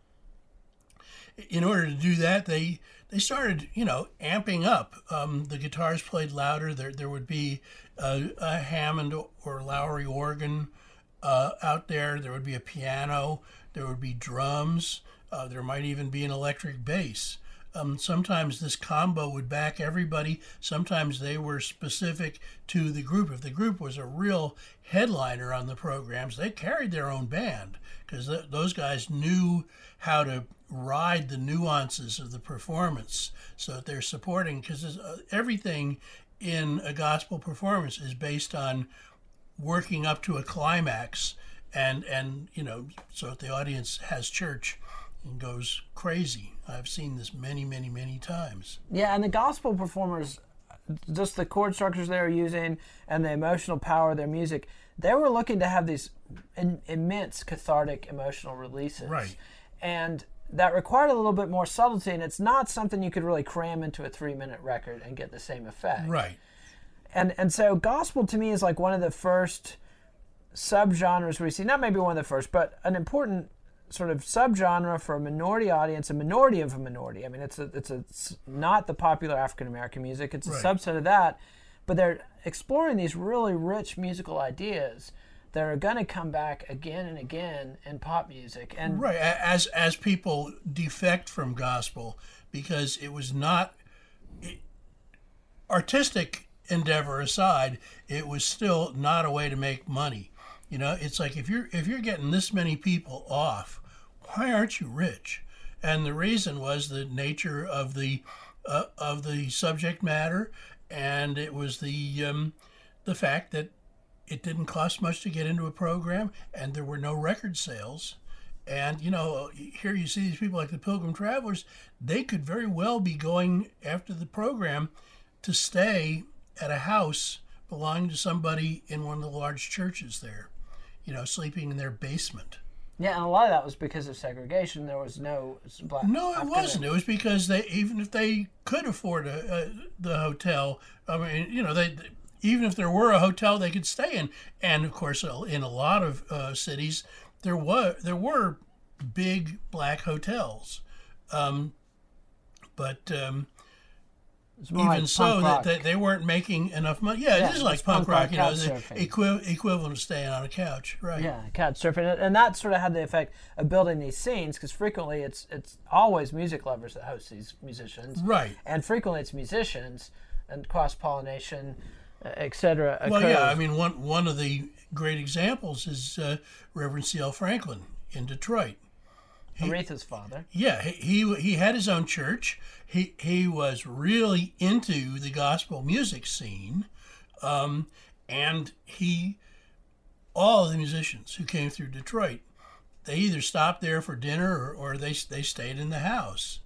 In 1.51 1.65
order 1.65 1.87
to 1.87 1.93
do 1.93 2.15
that, 2.17 2.47
they 2.47 2.81
they 3.09 3.19
started 3.19 3.69
you 3.75 3.85
know 3.85 4.09
amping 4.21 4.65
up. 4.65 4.95
Um, 5.11 5.45
the 5.47 5.59
guitars 5.59 6.03
played 6.03 6.33
louder. 6.33 6.75
There 6.75 6.93
there 6.93 7.11
would 7.11 7.27
be 7.27 7.61
a, 7.99 8.31
a 8.39 8.57
Hammond 8.59 9.15
or 9.15 9.61
Lowrey 9.61 10.09
organ. 10.09 10.69
uh, 11.23 11.51
out 11.63 11.89
there. 11.89 12.21
There 12.21 12.33
would 12.33 12.45
be 12.45 12.55
a 12.55 12.61
piano, 12.61 13.41
there 13.73 13.87
would 13.87 14.01
be 14.01 14.13
drums, 14.13 15.01
uh, 15.33 15.49
there 15.49 15.63
might 15.63 15.85
even 15.85 16.11
be 16.11 16.25
an 16.25 16.31
electric 16.31 16.85
bass. 16.85 17.39
Um, 17.77 17.99
sometimes 17.99 18.61
this 18.61 18.77
combo 18.77 19.29
would 19.31 19.49
back 19.49 19.81
everybody. 19.81 20.41
Sometimes 20.61 21.19
they 21.19 21.37
were 21.39 21.59
specific 21.61 22.39
to 22.69 22.93
the 22.93 23.03
group. 23.03 23.33
If 23.33 23.41
the 23.41 23.51
group 23.51 23.81
was 23.81 23.99
a 23.99 24.05
real 24.07 24.57
headliner 24.83 25.53
on 25.53 25.67
the 25.67 25.75
programs, 25.75 26.37
they 26.37 26.51
carried 26.51 26.93
their 26.93 27.11
own 27.11 27.27
band 27.27 27.79
because 28.07 28.29
th- 28.29 28.45
those 28.51 28.73
guys 28.75 29.11
knew 29.11 29.65
how 30.05 30.23
to 30.23 30.45
ride 30.71 31.31
the 31.31 31.39
nuances 31.39 32.19
of 32.19 32.31
the 32.31 32.39
performance 32.39 33.31
so 33.57 33.73
that 33.73 33.87
they're 33.87 34.03
supporting 34.03 34.61
because 34.61 34.99
uh, 34.99 35.17
everything 35.31 35.97
in 36.41 36.79
a 36.85 36.93
gospel 36.93 37.39
performance 37.39 37.99
is 37.99 38.13
based 38.13 38.55
on 38.55 38.87
working 39.59 40.05
up 40.05 40.23
to 40.23 40.37
a 40.37 40.43
climax 40.43 41.37
and 41.73 42.05
and 42.05 42.49
you 42.53 42.63
know 42.63 42.87
so 43.13 43.31
that 43.31 43.39
the 43.39 43.49
audience 43.49 43.97
has 43.97 44.29
church 44.29 44.79
and 45.25 45.41
goes 45.41 45.81
crazy 45.95 46.53
i've 46.69 46.89
seen 46.89 47.17
this 47.17 47.33
many 47.33 47.65
many 47.65 47.89
many 47.89 48.19
times 48.19 48.81
Yeah, 48.91 49.15
and 49.15 49.25
the 49.25 49.29
gospel 49.31 49.75
performers, 49.75 50.39
just 51.11 51.37
the 51.37 51.47
chord 51.47 51.75
structures 51.75 52.09
they 52.09 52.21
were 52.21 52.29
using 52.29 52.77
and 53.09 53.25
the 53.25 53.31
emotional 53.31 53.79
power 53.79 54.11
of 54.11 54.19
their 54.19 54.27
music, 54.27 54.69
they 54.99 55.15
were 55.15 55.31
looking 55.31 55.59
to 55.61 55.67
have 55.67 55.87
these 55.87 56.11
in, 56.57 56.81
immense 56.87 57.43
cathartic 57.43 58.07
emotional 58.11 58.55
releases. 58.55 59.09
Right. 59.09 59.35
And 59.85 60.25
that 60.51 60.75
required 60.75 61.11
a 61.11 61.15
little 61.15 61.33
bit 61.35 61.51
more 61.51 61.67
subtlety, 61.67 62.11
and 62.11 62.23
it's 62.23 62.41
not 62.41 62.71
something 62.71 63.03
you 63.03 63.11
could 63.11 63.23
really 63.23 63.43
cram 63.43 63.83
into 63.83 64.03
a 64.05 64.09
three 64.09 64.35
minute 64.35 64.59
record 64.63 65.03
and 65.05 65.15
get 65.15 65.31
the 65.31 65.39
same 65.39 65.67
effect. 65.67 66.09
right 66.09 66.39
And 67.15 67.35
and 67.37 67.53
so 67.53 67.77
gospel 67.77 68.27
to 68.27 68.39
me 68.39 68.51
is 68.51 68.63
like 68.63 68.81
one 68.81 68.95
of 68.95 69.01
the 69.03 69.11
first 69.11 69.77
subgenres 70.55 71.39
we 71.41 71.51
see, 71.51 71.65
not 71.65 71.81
maybe 71.81 71.99
one 72.01 72.17
of 72.17 72.23
the 72.23 72.27
first, 72.29 72.51
but 72.51 72.79
an 72.85 72.97
important 72.97 73.51
sort 73.91 74.11
of 74.11 74.23
subgenre 74.23 75.01
for 75.01 75.15
a 75.17 75.21
minority 75.21 75.71
audience, 75.71 76.11
a 76.11 76.15
minority 76.15 76.61
of 76.61 76.75
a 76.75 76.79
minority. 76.79 77.25
I 77.25 77.29
mean, 77.29 77.43
it's 77.43 77.59
a, 77.59 77.65
it's 77.75 77.91
a, 77.91 77.97
it's 77.97 78.37
not 78.47 78.87
the 78.87 78.95
popular 78.95 79.37
African 79.37 79.67
American 79.67 80.03
music; 80.03 80.35
it's 80.35 80.47
a 80.47 80.51
Right. 80.51 80.65
subset 80.65 80.97
of 80.97 81.05
that. 81.05 81.39
But 81.87 81.99
they're 81.99 82.21
exploring 82.47 82.97
these 82.97 83.15
really 83.15 83.55
rich 83.55 83.99
musical 83.99 84.39
ideas 84.39 85.13
that 85.55 85.63
are 85.63 85.77
going 85.77 85.97
to 85.97 86.05
come 86.05 86.31
back 86.31 86.69
again 86.69 87.07
and 87.07 87.17
again 87.17 87.79
in 87.87 87.99
pop 87.99 88.29
music. 88.29 88.75
And 88.77 89.01
right 89.01 89.17
as 89.17 89.67
as 89.69 89.97
people 89.97 90.53
defect 90.71 91.29
from 91.29 91.55
gospel 91.55 92.19
because 92.51 92.97
it 92.99 93.13
was 93.13 93.33
not 93.33 93.75
it, 94.43 94.59
artistic 95.71 96.49
endeavor 96.69 97.21
aside 97.21 97.79
it 98.09 98.27
was 98.27 98.45
still 98.45 98.93
not 98.97 99.25
a 99.25 99.31
way 99.31 99.51
to 99.51 99.57
make 99.57 99.87
money 99.87 100.31
you 100.71 100.79
know 100.79 100.97
it's 100.99 101.21
like 101.21 101.37
if 101.37 101.47
you're 101.47 101.69
if 101.73 101.87
you're 101.87 101.99
getting 101.99 102.31
this 102.31 102.55
many 102.55 102.75
people 102.75 103.27
off 103.29 103.83
why 104.29 104.51
aren't 104.51 104.81
you 104.81 104.89
rich 104.89 105.43
and 105.83 106.07
the 106.07 106.15
reason 106.15 106.59
was 106.59 106.89
the 106.89 107.05
nature 107.05 107.67
of 107.67 107.93
the 107.93 108.23
uh, 108.65 108.85
of 108.97 109.25
the 109.25 109.51
subject 109.51 110.03
matter 110.03 110.51
and 110.91 111.37
it 111.37 111.53
was 111.53 111.81
the 111.81 112.25
um, 112.25 112.55
the 113.05 113.15
fact 113.15 113.51
that 113.53 113.69
it 114.27 114.43
didn't 114.43 114.67
cost 114.67 115.03
much 115.03 115.21
to 115.23 115.29
get 115.29 115.47
into 115.47 115.67
a 115.67 115.71
program 115.71 116.33
and 116.53 116.75
there 116.75 116.85
were 116.85 116.99
no 116.99 117.13
record 117.15 117.57
sales 117.57 118.17
and 118.67 119.01
you 119.01 119.11
know 119.11 119.51
here 119.55 119.95
you 119.95 120.07
see 120.07 120.21
these 120.21 120.39
people 120.39 120.59
like 120.59 120.71
the 120.71 120.79
pilgrim 120.79 121.13
travelers 121.13 121.65
they 122.01 122.23
could 122.23 122.45
very 122.45 122.67
well 122.67 123.01
be 123.01 123.15
going 123.15 123.71
after 123.85 124.13
the 124.13 124.27
program 124.27 124.89
to 125.43 125.53
stay 125.53 126.25
at 126.61 126.71
a 126.71 126.79
house 126.79 127.41
belonging 127.69 128.09
to 128.09 128.17
somebody 128.17 128.83
in 128.89 129.05
one 129.05 129.19
of 129.19 129.23
the 129.23 129.39
large 129.39 129.71
churches 129.71 130.21
there 130.21 130.49
you 131.05 131.13
know 131.13 131.25
sleeping 131.25 131.71
in 131.71 131.77
their 131.77 131.91
basement 131.91 132.59
yeah, 132.99 133.17
and 133.17 133.25
a 133.25 133.29
lot 133.29 133.47
of 133.47 133.51
that 133.51 133.65
was 133.65 133.75
because 133.75 134.07
of 134.07 134.17
segregation. 134.17 134.87
There 134.87 134.99
was 134.99 135.19
no 135.19 135.59
black. 135.83 136.07
no 136.07 136.33
it 136.33 136.47
wasn't 136.47 136.85
it 136.85 136.93
was 136.93 137.03
because 137.03 137.49
they 137.49 137.65
even 137.67 138.01
if 138.01 138.13
they 138.13 138.47
could 138.65 138.87
afford 138.87 139.27
a, 139.27 139.53
a, 139.53 139.89
the 139.99 140.17
hotel 140.19 140.81
i 141.09 141.17
mean 141.19 141.49
you 141.51 141.63
know 141.63 141.75
they 141.75 141.97
even 142.45 142.65
if 142.65 142.75
there 142.77 142.91
were 142.91 143.11
a 143.11 143.19
hotel 143.19 143.59
they 143.59 143.71
could 143.71 143.87
stay 143.87 144.13
in. 144.17 144.29
And 144.63 144.85
of 144.85 144.93
course 144.93 145.25
in 145.25 145.63
a 145.63 145.69
lot 145.69 146.03
of 146.03 146.23
uh, 146.31 146.55
cities 146.55 147.03
there 147.43 147.57
were 147.57 147.97
there 148.03 148.17
were 148.17 148.59
big 149.15 149.59
black 149.71 150.03
hotels. 150.03 150.81
Um, 151.33 151.73
but 152.77 153.11
um, 153.11 153.47
even 154.63 154.87
like 154.87 155.07
so 155.09 155.41
that 155.41 155.65
they, 155.65 155.79
they 155.79 155.97
weren't 155.97 156.25
making 156.25 156.71
enough 156.71 157.03
money. 157.03 157.23
Yeah, 157.23 157.37
Yeah, 157.39 157.51
it 157.51 157.57
is 157.57 157.63
like 157.63 157.83
punk 157.83 158.07
punk 158.07 158.09
rock 158.09 158.21
rock 158.23 158.31
you 158.33 158.39
know 158.39 158.55
the 158.55 158.83
equi- 159.01 159.41
equivalent 159.53 159.93
of 159.93 159.99
staying 160.01 160.29
on 160.29 160.45
a 160.45 160.49
couch 160.49 160.97
right. 161.01 161.23
Yeah, 161.23 161.43
couch 161.53 161.81
surfing, 161.81 162.11
And- 162.13 162.21
and 162.21 162.37
that 162.37 162.57
sort 162.57 162.75
of 162.75 162.81
had 162.81 162.95
the 162.95 163.03
effect 163.03 163.35
of 163.57 163.69
building 163.69 163.99
these 163.99 164.17
scenes 164.17 164.57
because 164.57 164.71
frequently 164.71 165.23
it's 165.23 165.47
it's 165.51 165.79
always 165.91 166.33
music 166.33 166.67
lovers 166.67 166.95
that 166.95 167.05
host 167.05 167.31
these 167.31 167.55
musicians, 167.63 168.23
right. 168.23 168.57
And 168.65 168.85
frequently 168.85 169.21
it's 169.21 169.33
musicians 169.35 170.11
and 170.49 170.69
cross 170.69 170.95
pollination, 170.95 171.77
etc. 172.25 173.07
Well, 173.09 173.23
yeah, 173.23 173.45
I 173.45 173.55
mean, 173.55 173.77
one 173.77 174.03
one 174.03 174.27
of 174.27 174.39
the 174.39 174.69
great 174.93 175.19
examples 175.19 175.87
is 175.87 176.19
uh, 176.19 176.39
Reverend 176.73 177.07
C.L. 177.07 177.33
Franklin 177.33 177.83
in 178.13 178.27
Detroit. 178.27 178.77
Aretha's 179.61 180.03
father. 180.03 180.47
Yeah, 180.51 180.83
he, 180.83 180.93
he 180.93 181.35
he 181.37 181.53
had 181.55 181.75
his 181.75 181.89
own 181.89 182.07
church. 182.07 182.61
He 182.85 183.15
he 183.19 183.47
was 183.47 183.87
really 183.87 184.55
into 184.59 185.19
the 185.19 185.31
gospel 185.31 185.83
music 185.83 186.27
scene, 186.27 186.87
um, 187.43 187.87
and 188.29 188.73
he 188.85 189.39
all 190.35 190.69
the 190.69 190.77
musicians 190.77 191.35
who 191.35 191.45
came 191.45 191.71
through 191.71 191.89
Detroit, 191.89 192.41
they 193.05 193.17
either 193.17 193.41
stopped 193.41 193.81
there 193.81 194.03
for 194.03 194.17
dinner 194.17 194.59
or, 194.59 194.75
or 194.75 194.97
they 194.97 195.13
they 195.13 195.43
stayed 195.43 195.79
in 195.79 195.91
the 195.91 196.01
house, 196.01 196.61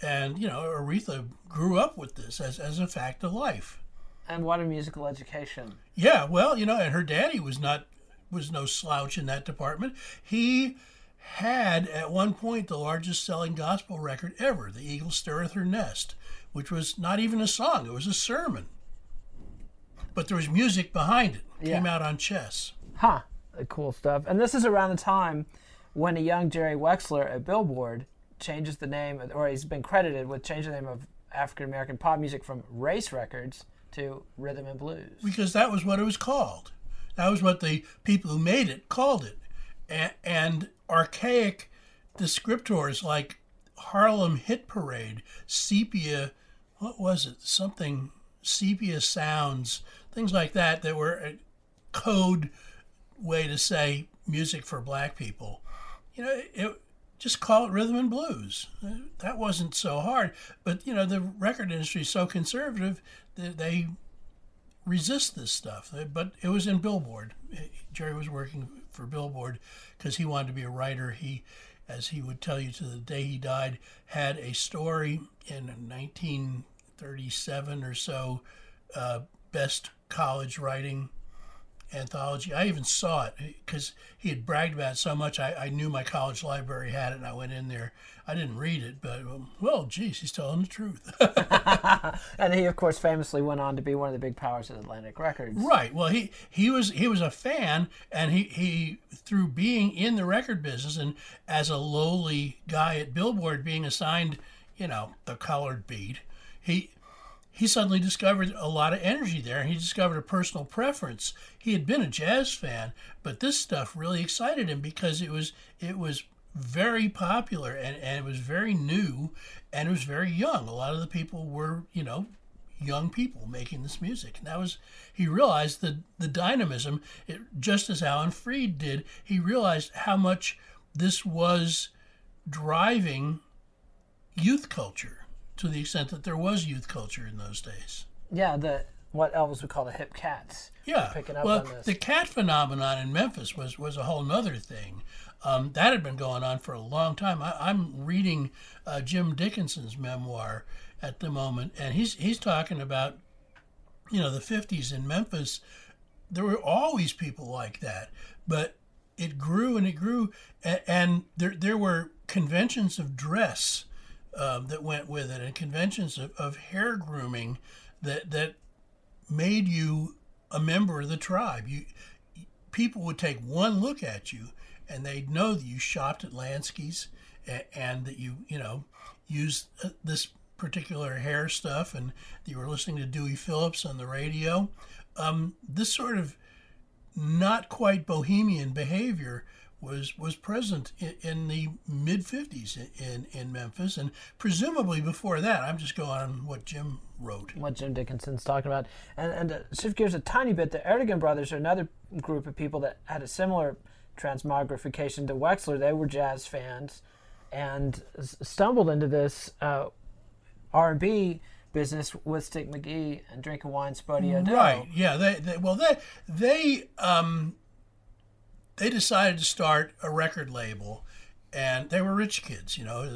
and 0.00 0.38
you 0.38 0.48
know 0.48 0.60
Aretha 0.62 1.28
grew 1.48 1.78
up 1.78 1.98
with 1.98 2.14
this 2.14 2.40
as 2.40 2.58
as 2.58 2.78
a 2.78 2.86
fact 2.86 3.22
of 3.22 3.34
life. 3.34 3.81
And 4.28 4.44
what 4.44 4.60
a 4.60 4.64
musical 4.64 5.06
education. 5.06 5.74
Yeah, 5.94 6.24
well, 6.24 6.56
you 6.56 6.64
know, 6.66 6.78
and 6.78 6.92
her 6.92 7.02
daddy 7.02 7.40
was 7.40 7.58
not 7.58 7.86
was 8.30 8.50
no 8.50 8.64
slouch 8.64 9.18
in 9.18 9.26
that 9.26 9.44
department. 9.44 9.94
He 10.22 10.76
had 11.18 11.86
at 11.88 12.10
one 12.10 12.32
point 12.32 12.68
the 12.68 12.78
largest 12.78 13.24
selling 13.24 13.54
gospel 13.54 13.98
record 13.98 14.34
ever, 14.38 14.70
"The 14.70 14.84
Eagle 14.90 15.10
Stirreth 15.10 15.52
Her 15.52 15.64
Nest," 15.64 16.14
which 16.52 16.70
was 16.70 16.98
not 16.98 17.20
even 17.20 17.40
a 17.40 17.46
song; 17.46 17.86
it 17.86 17.92
was 17.92 18.06
a 18.06 18.14
sermon. 18.14 18.66
But 20.14 20.28
there 20.28 20.36
was 20.36 20.48
music 20.48 20.92
behind 20.92 21.36
it. 21.36 21.42
Came 21.64 21.84
Yeah. 21.84 21.94
out 21.94 22.02
on 22.02 22.16
chess. 22.16 22.72
Huh. 22.96 23.20
Cool 23.68 23.92
stuff. 23.92 24.24
And 24.26 24.40
this 24.40 24.54
is 24.54 24.64
around 24.64 24.90
the 24.90 24.96
time 24.96 25.46
when 25.92 26.16
a 26.16 26.20
young 26.20 26.48
Jerry 26.48 26.74
Wexler 26.74 27.30
at 27.30 27.44
Billboard 27.44 28.06
changes 28.40 28.78
the 28.78 28.86
name, 28.86 29.22
or 29.34 29.46
he's 29.46 29.64
been 29.64 29.82
credited 29.82 30.26
with 30.26 30.42
changing 30.42 30.72
the 30.72 30.80
name 30.80 30.88
of 30.88 31.06
African 31.32 31.66
American 31.66 31.98
pop 31.98 32.18
music 32.18 32.44
from 32.44 32.64
Race 32.70 33.12
Records 33.12 33.64
to 33.92 34.22
Rhythm 34.36 34.66
and 34.66 34.78
Blues. 34.78 35.20
because 35.24 35.52
that 35.52 35.70
was 35.70 35.84
what 35.84 35.98
it 35.98 36.04
was 36.04 36.16
called. 36.16 36.72
That 37.16 37.28
was 37.28 37.42
what 37.42 37.60
the 37.60 37.84
people 38.04 38.30
who 38.30 38.38
made 38.38 38.68
it 38.68 38.88
called 38.88 39.24
it. 39.24 39.38
And, 39.88 40.12
and 40.24 40.68
archaic 40.88 41.70
descriptors 42.18 43.02
like 43.02 43.38
Harlem 43.76 44.36
Hit 44.36 44.66
Parade, 44.66 45.22
sepia, 45.46 46.32
what 46.78 47.00
was 47.00 47.26
it? 47.26 47.36
Something 47.40 48.10
sepia 48.42 49.00
sounds, 49.00 49.82
things 50.12 50.32
like 50.32 50.52
that, 50.52 50.82
that 50.82 50.96
were 50.96 51.14
a 51.14 51.36
code 51.92 52.50
way 53.20 53.46
to 53.46 53.58
say 53.58 54.06
music 54.26 54.64
for 54.64 54.80
black 54.80 55.16
people. 55.16 55.60
You 56.14 56.24
know, 56.24 56.40
it, 56.54 56.80
just 57.18 57.38
call 57.38 57.66
it 57.66 57.70
rhythm 57.70 57.94
and 57.96 58.10
blues. 58.10 58.66
That 59.18 59.38
wasn't 59.38 59.76
so 59.76 60.00
hard. 60.00 60.32
But, 60.64 60.84
you 60.84 60.92
know, 60.92 61.06
the 61.06 61.20
record 61.20 61.70
industry 61.70 62.00
is 62.00 62.10
so 62.10 62.26
conservative 62.26 63.00
that 63.36 63.56
they 63.56 63.86
resist 64.84 65.36
this 65.36 65.52
stuff. 65.52 65.94
But 66.12 66.32
it 66.40 66.48
was 66.48 66.66
in 66.66 66.78
Billboard. 66.78 67.34
Jerry 67.92 68.14
was 68.14 68.28
working 68.28 68.68
for 68.90 69.06
Billboard 69.06 69.60
because 69.96 70.16
he 70.16 70.24
wanted 70.24 70.48
to 70.48 70.54
be 70.54 70.62
a 70.62 70.70
writer. 70.70 71.12
He, 71.12 71.44
as 71.88 72.08
he 72.08 72.20
would 72.22 72.40
tell 72.40 72.58
you 72.60 72.72
to 72.72 72.84
the 72.84 72.96
day 72.96 73.22
he 73.24 73.38
died, 73.38 73.78
had 74.06 74.38
a 74.38 74.54
story 74.54 75.20
in 75.46 75.66
1937 75.66 77.84
or 77.84 77.94
so, 77.94 78.40
uh, 78.94 79.20
best 79.52 79.90
college 80.08 80.58
writing 80.58 81.10
anthology. 81.94 82.52
I 82.52 82.66
even 82.66 82.84
saw 82.84 83.26
it 83.26 83.34
because 83.64 83.92
he 84.16 84.28
had 84.28 84.46
bragged 84.46 84.74
about 84.74 84.92
it 84.92 84.98
so 84.98 85.14
much. 85.14 85.38
I, 85.38 85.54
I 85.54 85.68
knew 85.68 85.88
my 85.88 86.02
college 86.02 86.42
library 86.42 86.90
had 86.90 87.12
it, 87.12 87.16
and 87.16 87.26
I 87.26 87.32
went 87.32 87.52
in 87.52 87.68
there. 87.68 87.92
I 88.26 88.34
didn't 88.34 88.56
read 88.56 88.82
it, 88.82 88.96
but 89.00 89.20
um, 89.20 89.50
well, 89.60 89.84
geez, 89.86 90.20
he's 90.20 90.30
telling 90.30 90.62
the 90.62 90.68
truth. 90.68 91.12
And 92.38 92.54
he, 92.54 92.64
of 92.64 92.76
course, 92.76 92.98
famously 92.98 93.42
went 93.42 93.60
on 93.60 93.76
to 93.76 93.82
be 93.82 93.94
one 93.94 94.08
of 94.08 94.12
the 94.12 94.18
big 94.18 94.36
powers 94.36 94.70
at 94.70 94.76
Atlantic 94.76 95.18
Records. 95.18 95.56
Right. 95.56 95.94
Well, 95.94 96.08
he 96.08 96.30
he 96.50 96.70
was 96.70 96.90
he 96.90 97.08
was 97.08 97.20
a 97.20 97.30
fan, 97.30 97.88
and 98.10 98.32
he 98.32 98.44
he 98.44 98.98
through 99.14 99.48
being 99.48 99.94
in 99.94 100.16
the 100.16 100.24
record 100.24 100.62
business 100.62 100.96
and 100.96 101.14
as 101.46 101.70
a 101.70 101.76
lowly 101.76 102.60
guy 102.68 102.98
at 102.98 103.14
Billboard, 103.14 103.64
being 103.64 103.84
assigned, 103.84 104.38
you 104.76 104.88
know, 104.88 105.10
the 105.24 105.36
colored 105.36 105.86
beat, 105.86 106.20
he 106.60 106.90
he 107.52 107.66
suddenly 107.66 108.00
discovered 108.00 108.54
a 108.56 108.68
lot 108.68 108.94
of 108.94 109.00
energy 109.02 109.40
there 109.40 109.60
and 109.60 109.68
he 109.68 109.74
discovered 109.74 110.16
a 110.16 110.22
personal 110.22 110.64
preference. 110.64 111.34
He 111.58 111.74
had 111.74 111.86
been 111.86 112.00
a 112.00 112.08
jazz 112.08 112.52
fan, 112.54 112.92
but 113.22 113.40
this 113.40 113.60
stuff 113.60 113.94
really 113.94 114.22
excited 114.22 114.68
him 114.68 114.80
because 114.80 115.20
it 115.20 115.30
was 115.30 115.52
it 115.78 115.98
was 115.98 116.24
very 116.54 117.08
popular 117.08 117.72
and, 117.72 117.96
and 117.98 118.18
it 118.18 118.24
was 118.24 118.38
very 118.38 118.72
new 118.74 119.30
and 119.72 119.88
it 119.88 119.92
was 119.92 120.04
very 120.04 120.30
young. 120.30 120.66
A 120.66 120.74
lot 120.74 120.94
of 120.94 121.00
the 121.00 121.06
people 121.06 121.46
were, 121.46 121.82
you 121.92 122.02
know, 122.02 122.26
young 122.80 123.10
people 123.10 123.46
making 123.46 123.82
this 123.82 124.00
music. 124.00 124.38
And 124.38 124.46
that 124.46 124.58
was 124.58 124.78
he 125.12 125.28
realized 125.28 125.82
the 125.82 125.98
the 126.18 126.28
dynamism, 126.28 127.02
it, 127.26 127.42
just 127.60 127.90
as 127.90 128.02
Alan 128.02 128.30
Freed 128.30 128.78
did. 128.78 129.04
He 129.22 129.38
realized 129.38 129.92
how 129.94 130.16
much 130.16 130.58
this 130.94 131.22
was 131.22 131.90
driving 132.48 133.40
youth 134.34 134.70
culture 134.70 135.21
to 135.62 135.68
the 135.68 135.80
extent 135.80 136.08
that 136.08 136.24
there 136.24 136.36
was 136.36 136.66
youth 136.66 136.88
culture 136.88 137.24
in 137.24 137.38
those 137.38 137.60
days. 137.60 138.06
Yeah, 138.32 138.56
the 138.56 138.84
what 139.12 139.32
Elvis 139.32 139.62
would 139.62 139.70
call 139.70 139.84
the 139.84 139.92
hip 139.92 140.12
cats. 140.12 140.72
Yeah, 140.84 141.12
picking 141.14 141.36
up 141.36 141.44
well, 141.44 141.60
on 141.60 141.66
this. 141.66 141.86
the 141.86 141.94
cat 141.94 142.26
phenomenon 142.26 142.98
in 142.98 143.12
Memphis 143.12 143.56
was 143.56 143.78
was 143.78 143.96
a 143.96 144.02
whole 144.02 144.24
nother 144.24 144.56
thing. 144.56 145.02
Um, 145.44 145.70
that 145.74 145.92
had 145.92 146.02
been 146.02 146.16
going 146.16 146.42
on 146.42 146.58
for 146.58 146.72
a 146.72 146.80
long 146.80 147.14
time. 147.14 147.40
I, 147.42 147.54
I'm 147.60 148.04
reading 148.04 148.50
uh, 148.86 149.02
Jim 149.02 149.36
Dickinson's 149.36 149.96
memoir 149.96 150.64
at 151.00 151.20
the 151.20 151.30
moment, 151.30 151.74
and 151.78 151.94
he's 151.94 152.14
he's 152.14 152.40
talking 152.40 152.80
about 152.80 153.18
you 154.10 154.18
know 154.18 154.30
the 154.30 154.40
50s 154.40 154.92
in 154.92 155.06
Memphis. 155.06 155.60
There 156.28 156.44
were 156.44 156.60
always 156.60 157.12
people 157.12 157.48
like 157.48 157.78
that, 157.78 158.10
but 158.48 158.74
it 159.16 159.38
grew 159.38 159.76
and 159.76 159.86
it 159.86 159.92
grew, 159.92 160.32
and, 160.64 160.80
and 160.88 161.24
there 161.36 161.54
there 161.56 161.78
were 161.78 162.10
conventions 162.26 162.98
of 162.98 163.14
dress 163.14 163.84
um, 164.36 164.66
that 164.66 164.82
went 164.82 165.08
with 165.08 165.30
it, 165.30 165.40
and 165.40 165.54
conventions 165.54 166.18
of, 166.18 166.32
of 166.38 166.56
hair 166.56 166.96
grooming 166.96 167.58
that 168.00 168.30
that 168.30 168.54
made 169.30 169.68
you 169.68 170.16
a 170.50 170.60
member 170.60 171.00
of 171.00 171.08
the 171.08 171.16
tribe. 171.16 171.68
You 171.68 171.84
people 172.70 173.02
would 173.02 173.18
take 173.18 173.38
one 173.40 173.80
look 173.80 174.02
at 174.02 174.32
you 174.32 174.48
and 174.88 175.04
they'd 175.04 175.30
know 175.30 175.54
that 175.54 175.64
you 175.64 175.78
shopped 175.78 176.24
at 176.24 176.32
Lansky's 176.32 177.08
and, 177.46 177.64
and 177.74 178.04
that 178.04 178.18
you 178.18 178.36
you 178.48 178.58
know 178.58 178.84
used 179.26 179.66
uh, 179.84 179.90
this 180.04 180.28
particular 180.56 181.14
hair 181.16 181.48
stuff 181.48 181.94
and 181.94 182.12
you 182.44 182.58
were 182.58 182.68
listening 182.68 182.96
to 182.96 183.06
Dewey 183.06 183.34
Phillips 183.34 183.84
on 183.84 183.98
the 183.98 184.06
radio. 184.06 184.68
Um, 185.16 185.54
this 185.68 185.92
sort 185.92 186.18
of 186.18 186.36
not 187.16 187.68
quite 187.68 188.06
bohemian 188.06 188.70
behavior 188.70 189.44
was 189.82 190.16
was 190.16 190.36
present 190.36 190.92
in, 190.98 191.14
in 191.22 191.48
the 191.48 191.68
mid 191.88 192.24
50s 192.24 192.78
in, 193.00 193.26
in 193.32 193.50
Memphis 193.52 193.96
and 193.98 194.12
presumably 194.38 195.00
before 195.00 195.40
that 195.40 195.62
I'm 195.62 195.76
just 195.76 195.96
going 195.96 196.08
on 196.08 196.46
what 196.46 196.64
Jim 196.64 197.00
wrote 197.20 197.54
what 197.56 197.74
Jim 197.74 197.92
Dickinson's 197.92 198.44
talking 198.44 198.70
about 198.70 198.86
and 199.16 199.32
and 199.32 199.48
to 199.50 199.64
shift 199.78 199.96
gears 199.96 200.14
a 200.14 200.20
tiny 200.20 200.52
bit 200.52 200.70
the 200.70 200.78
Ertegun 200.78 201.18
brothers 201.18 201.52
are 201.52 201.56
another 201.56 201.88
group 202.20 202.46
of 202.46 202.54
people 202.54 202.78
that 202.80 202.98
had 203.06 203.22
a 203.22 203.26
similar 203.26 203.76
transmogrification 204.16 205.26
to 205.26 205.34
Wexler 205.34 205.78
they 205.78 205.92
were 205.92 206.06
jazz 206.06 206.46
fans 206.46 207.02
and 207.52 208.02
s- 208.18 208.36
stumbled 208.40 208.88
into 208.88 209.08
this 209.08 209.50
uh, 209.60 209.86
R&B 210.72 211.40
business 211.72 212.14
with 212.24 212.44
Stick 212.44 212.70
McGhee 212.70 213.20
and 213.30 213.42
drinking 213.42 213.72
wine 213.72 213.94
Spo-Dee-O-Dee. 213.94 214.52
Right. 214.52 214.86
Yeah. 214.94 215.16
They, 215.16 215.34
they 215.34 215.56
well 215.56 215.74
they 215.74 215.96
they 216.28 216.88
um 216.98 217.54
they 218.82 218.90
decided 218.90 219.38
to 219.38 219.44
start 219.44 219.92
a 220.02 220.10
record 220.10 220.50
label, 220.50 221.04
and 221.52 221.88
they 221.90 222.00
were 222.00 222.16
rich 222.16 222.42
kids. 222.42 222.76
You 222.76 222.84
know, 222.84 223.08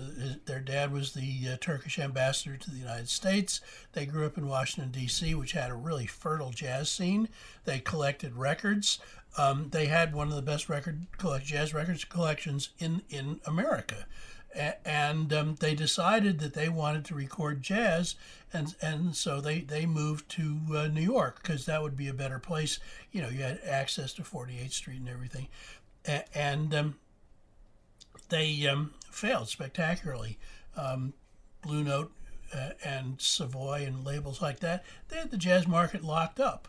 their 0.44 0.60
dad 0.60 0.92
was 0.92 1.12
the 1.12 1.40
uh, 1.52 1.56
Turkish 1.60 1.98
ambassador 1.98 2.56
to 2.56 2.70
the 2.70 2.76
United 2.76 3.08
States. 3.08 3.60
They 3.92 4.06
grew 4.06 4.26
up 4.26 4.38
in 4.38 4.46
Washington 4.46 4.92
D.C., 4.92 5.34
which 5.34 5.52
had 5.52 5.72
a 5.72 5.74
really 5.74 6.06
fertile 6.06 6.50
jazz 6.50 6.88
scene. 6.88 7.28
They 7.64 7.80
collected 7.80 8.36
records. 8.36 9.00
Um, 9.36 9.70
they 9.72 9.86
had 9.86 10.14
one 10.14 10.28
of 10.28 10.36
the 10.36 10.40
best 10.40 10.68
record 10.68 11.06
collect, 11.18 11.46
jazz 11.46 11.74
records 11.74 12.04
collections 12.04 12.68
in 12.78 13.02
in 13.10 13.40
America. 13.44 14.06
And 14.56 15.32
um, 15.34 15.56
they 15.60 15.74
decided 15.74 16.38
that 16.40 16.54
they 16.54 16.68
wanted 16.68 17.04
to 17.06 17.14
record 17.14 17.62
jazz, 17.62 18.14
and 18.52 18.74
and 18.80 19.14
so 19.14 19.40
they, 19.40 19.60
they 19.60 19.84
moved 19.84 20.30
to 20.30 20.58
uh, 20.74 20.86
New 20.86 21.02
York 21.02 21.42
because 21.42 21.66
that 21.66 21.82
would 21.82 21.96
be 21.96 22.08
a 22.08 22.14
better 22.14 22.38
place. 22.38 22.78
You 23.12 23.20
know, 23.22 23.28
you 23.28 23.42
had 23.42 23.60
access 23.68 24.12
to 24.14 24.22
48th 24.22 24.72
Street 24.72 25.00
and 25.00 25.08
everything, 25.08 25.48
A- 26.08 26.24
and 26.36 26.74
um, 26.74 26.94
they 28.28 28.66
um, 28.66 28.94
failed 29.10 29.48
spectacularly. 29.48 30.38
Um, 30.76 31.12
Blue 31.62 31.82
Note 31.84 32.12
uh, 32.54 32.70
and 32.84 33.20
Savoy 33.20 33.84
and 33.86 34.04
labels 34.04 34.40
like 34.40 34.60
that, 34.60 34.84
they 35.08 35.16
had 35.16 35.30
the 35.30 35.36
jazz 35.36 35.66
market 35.66 36.02
locked 36.04 36.40
up, 36.40 36.68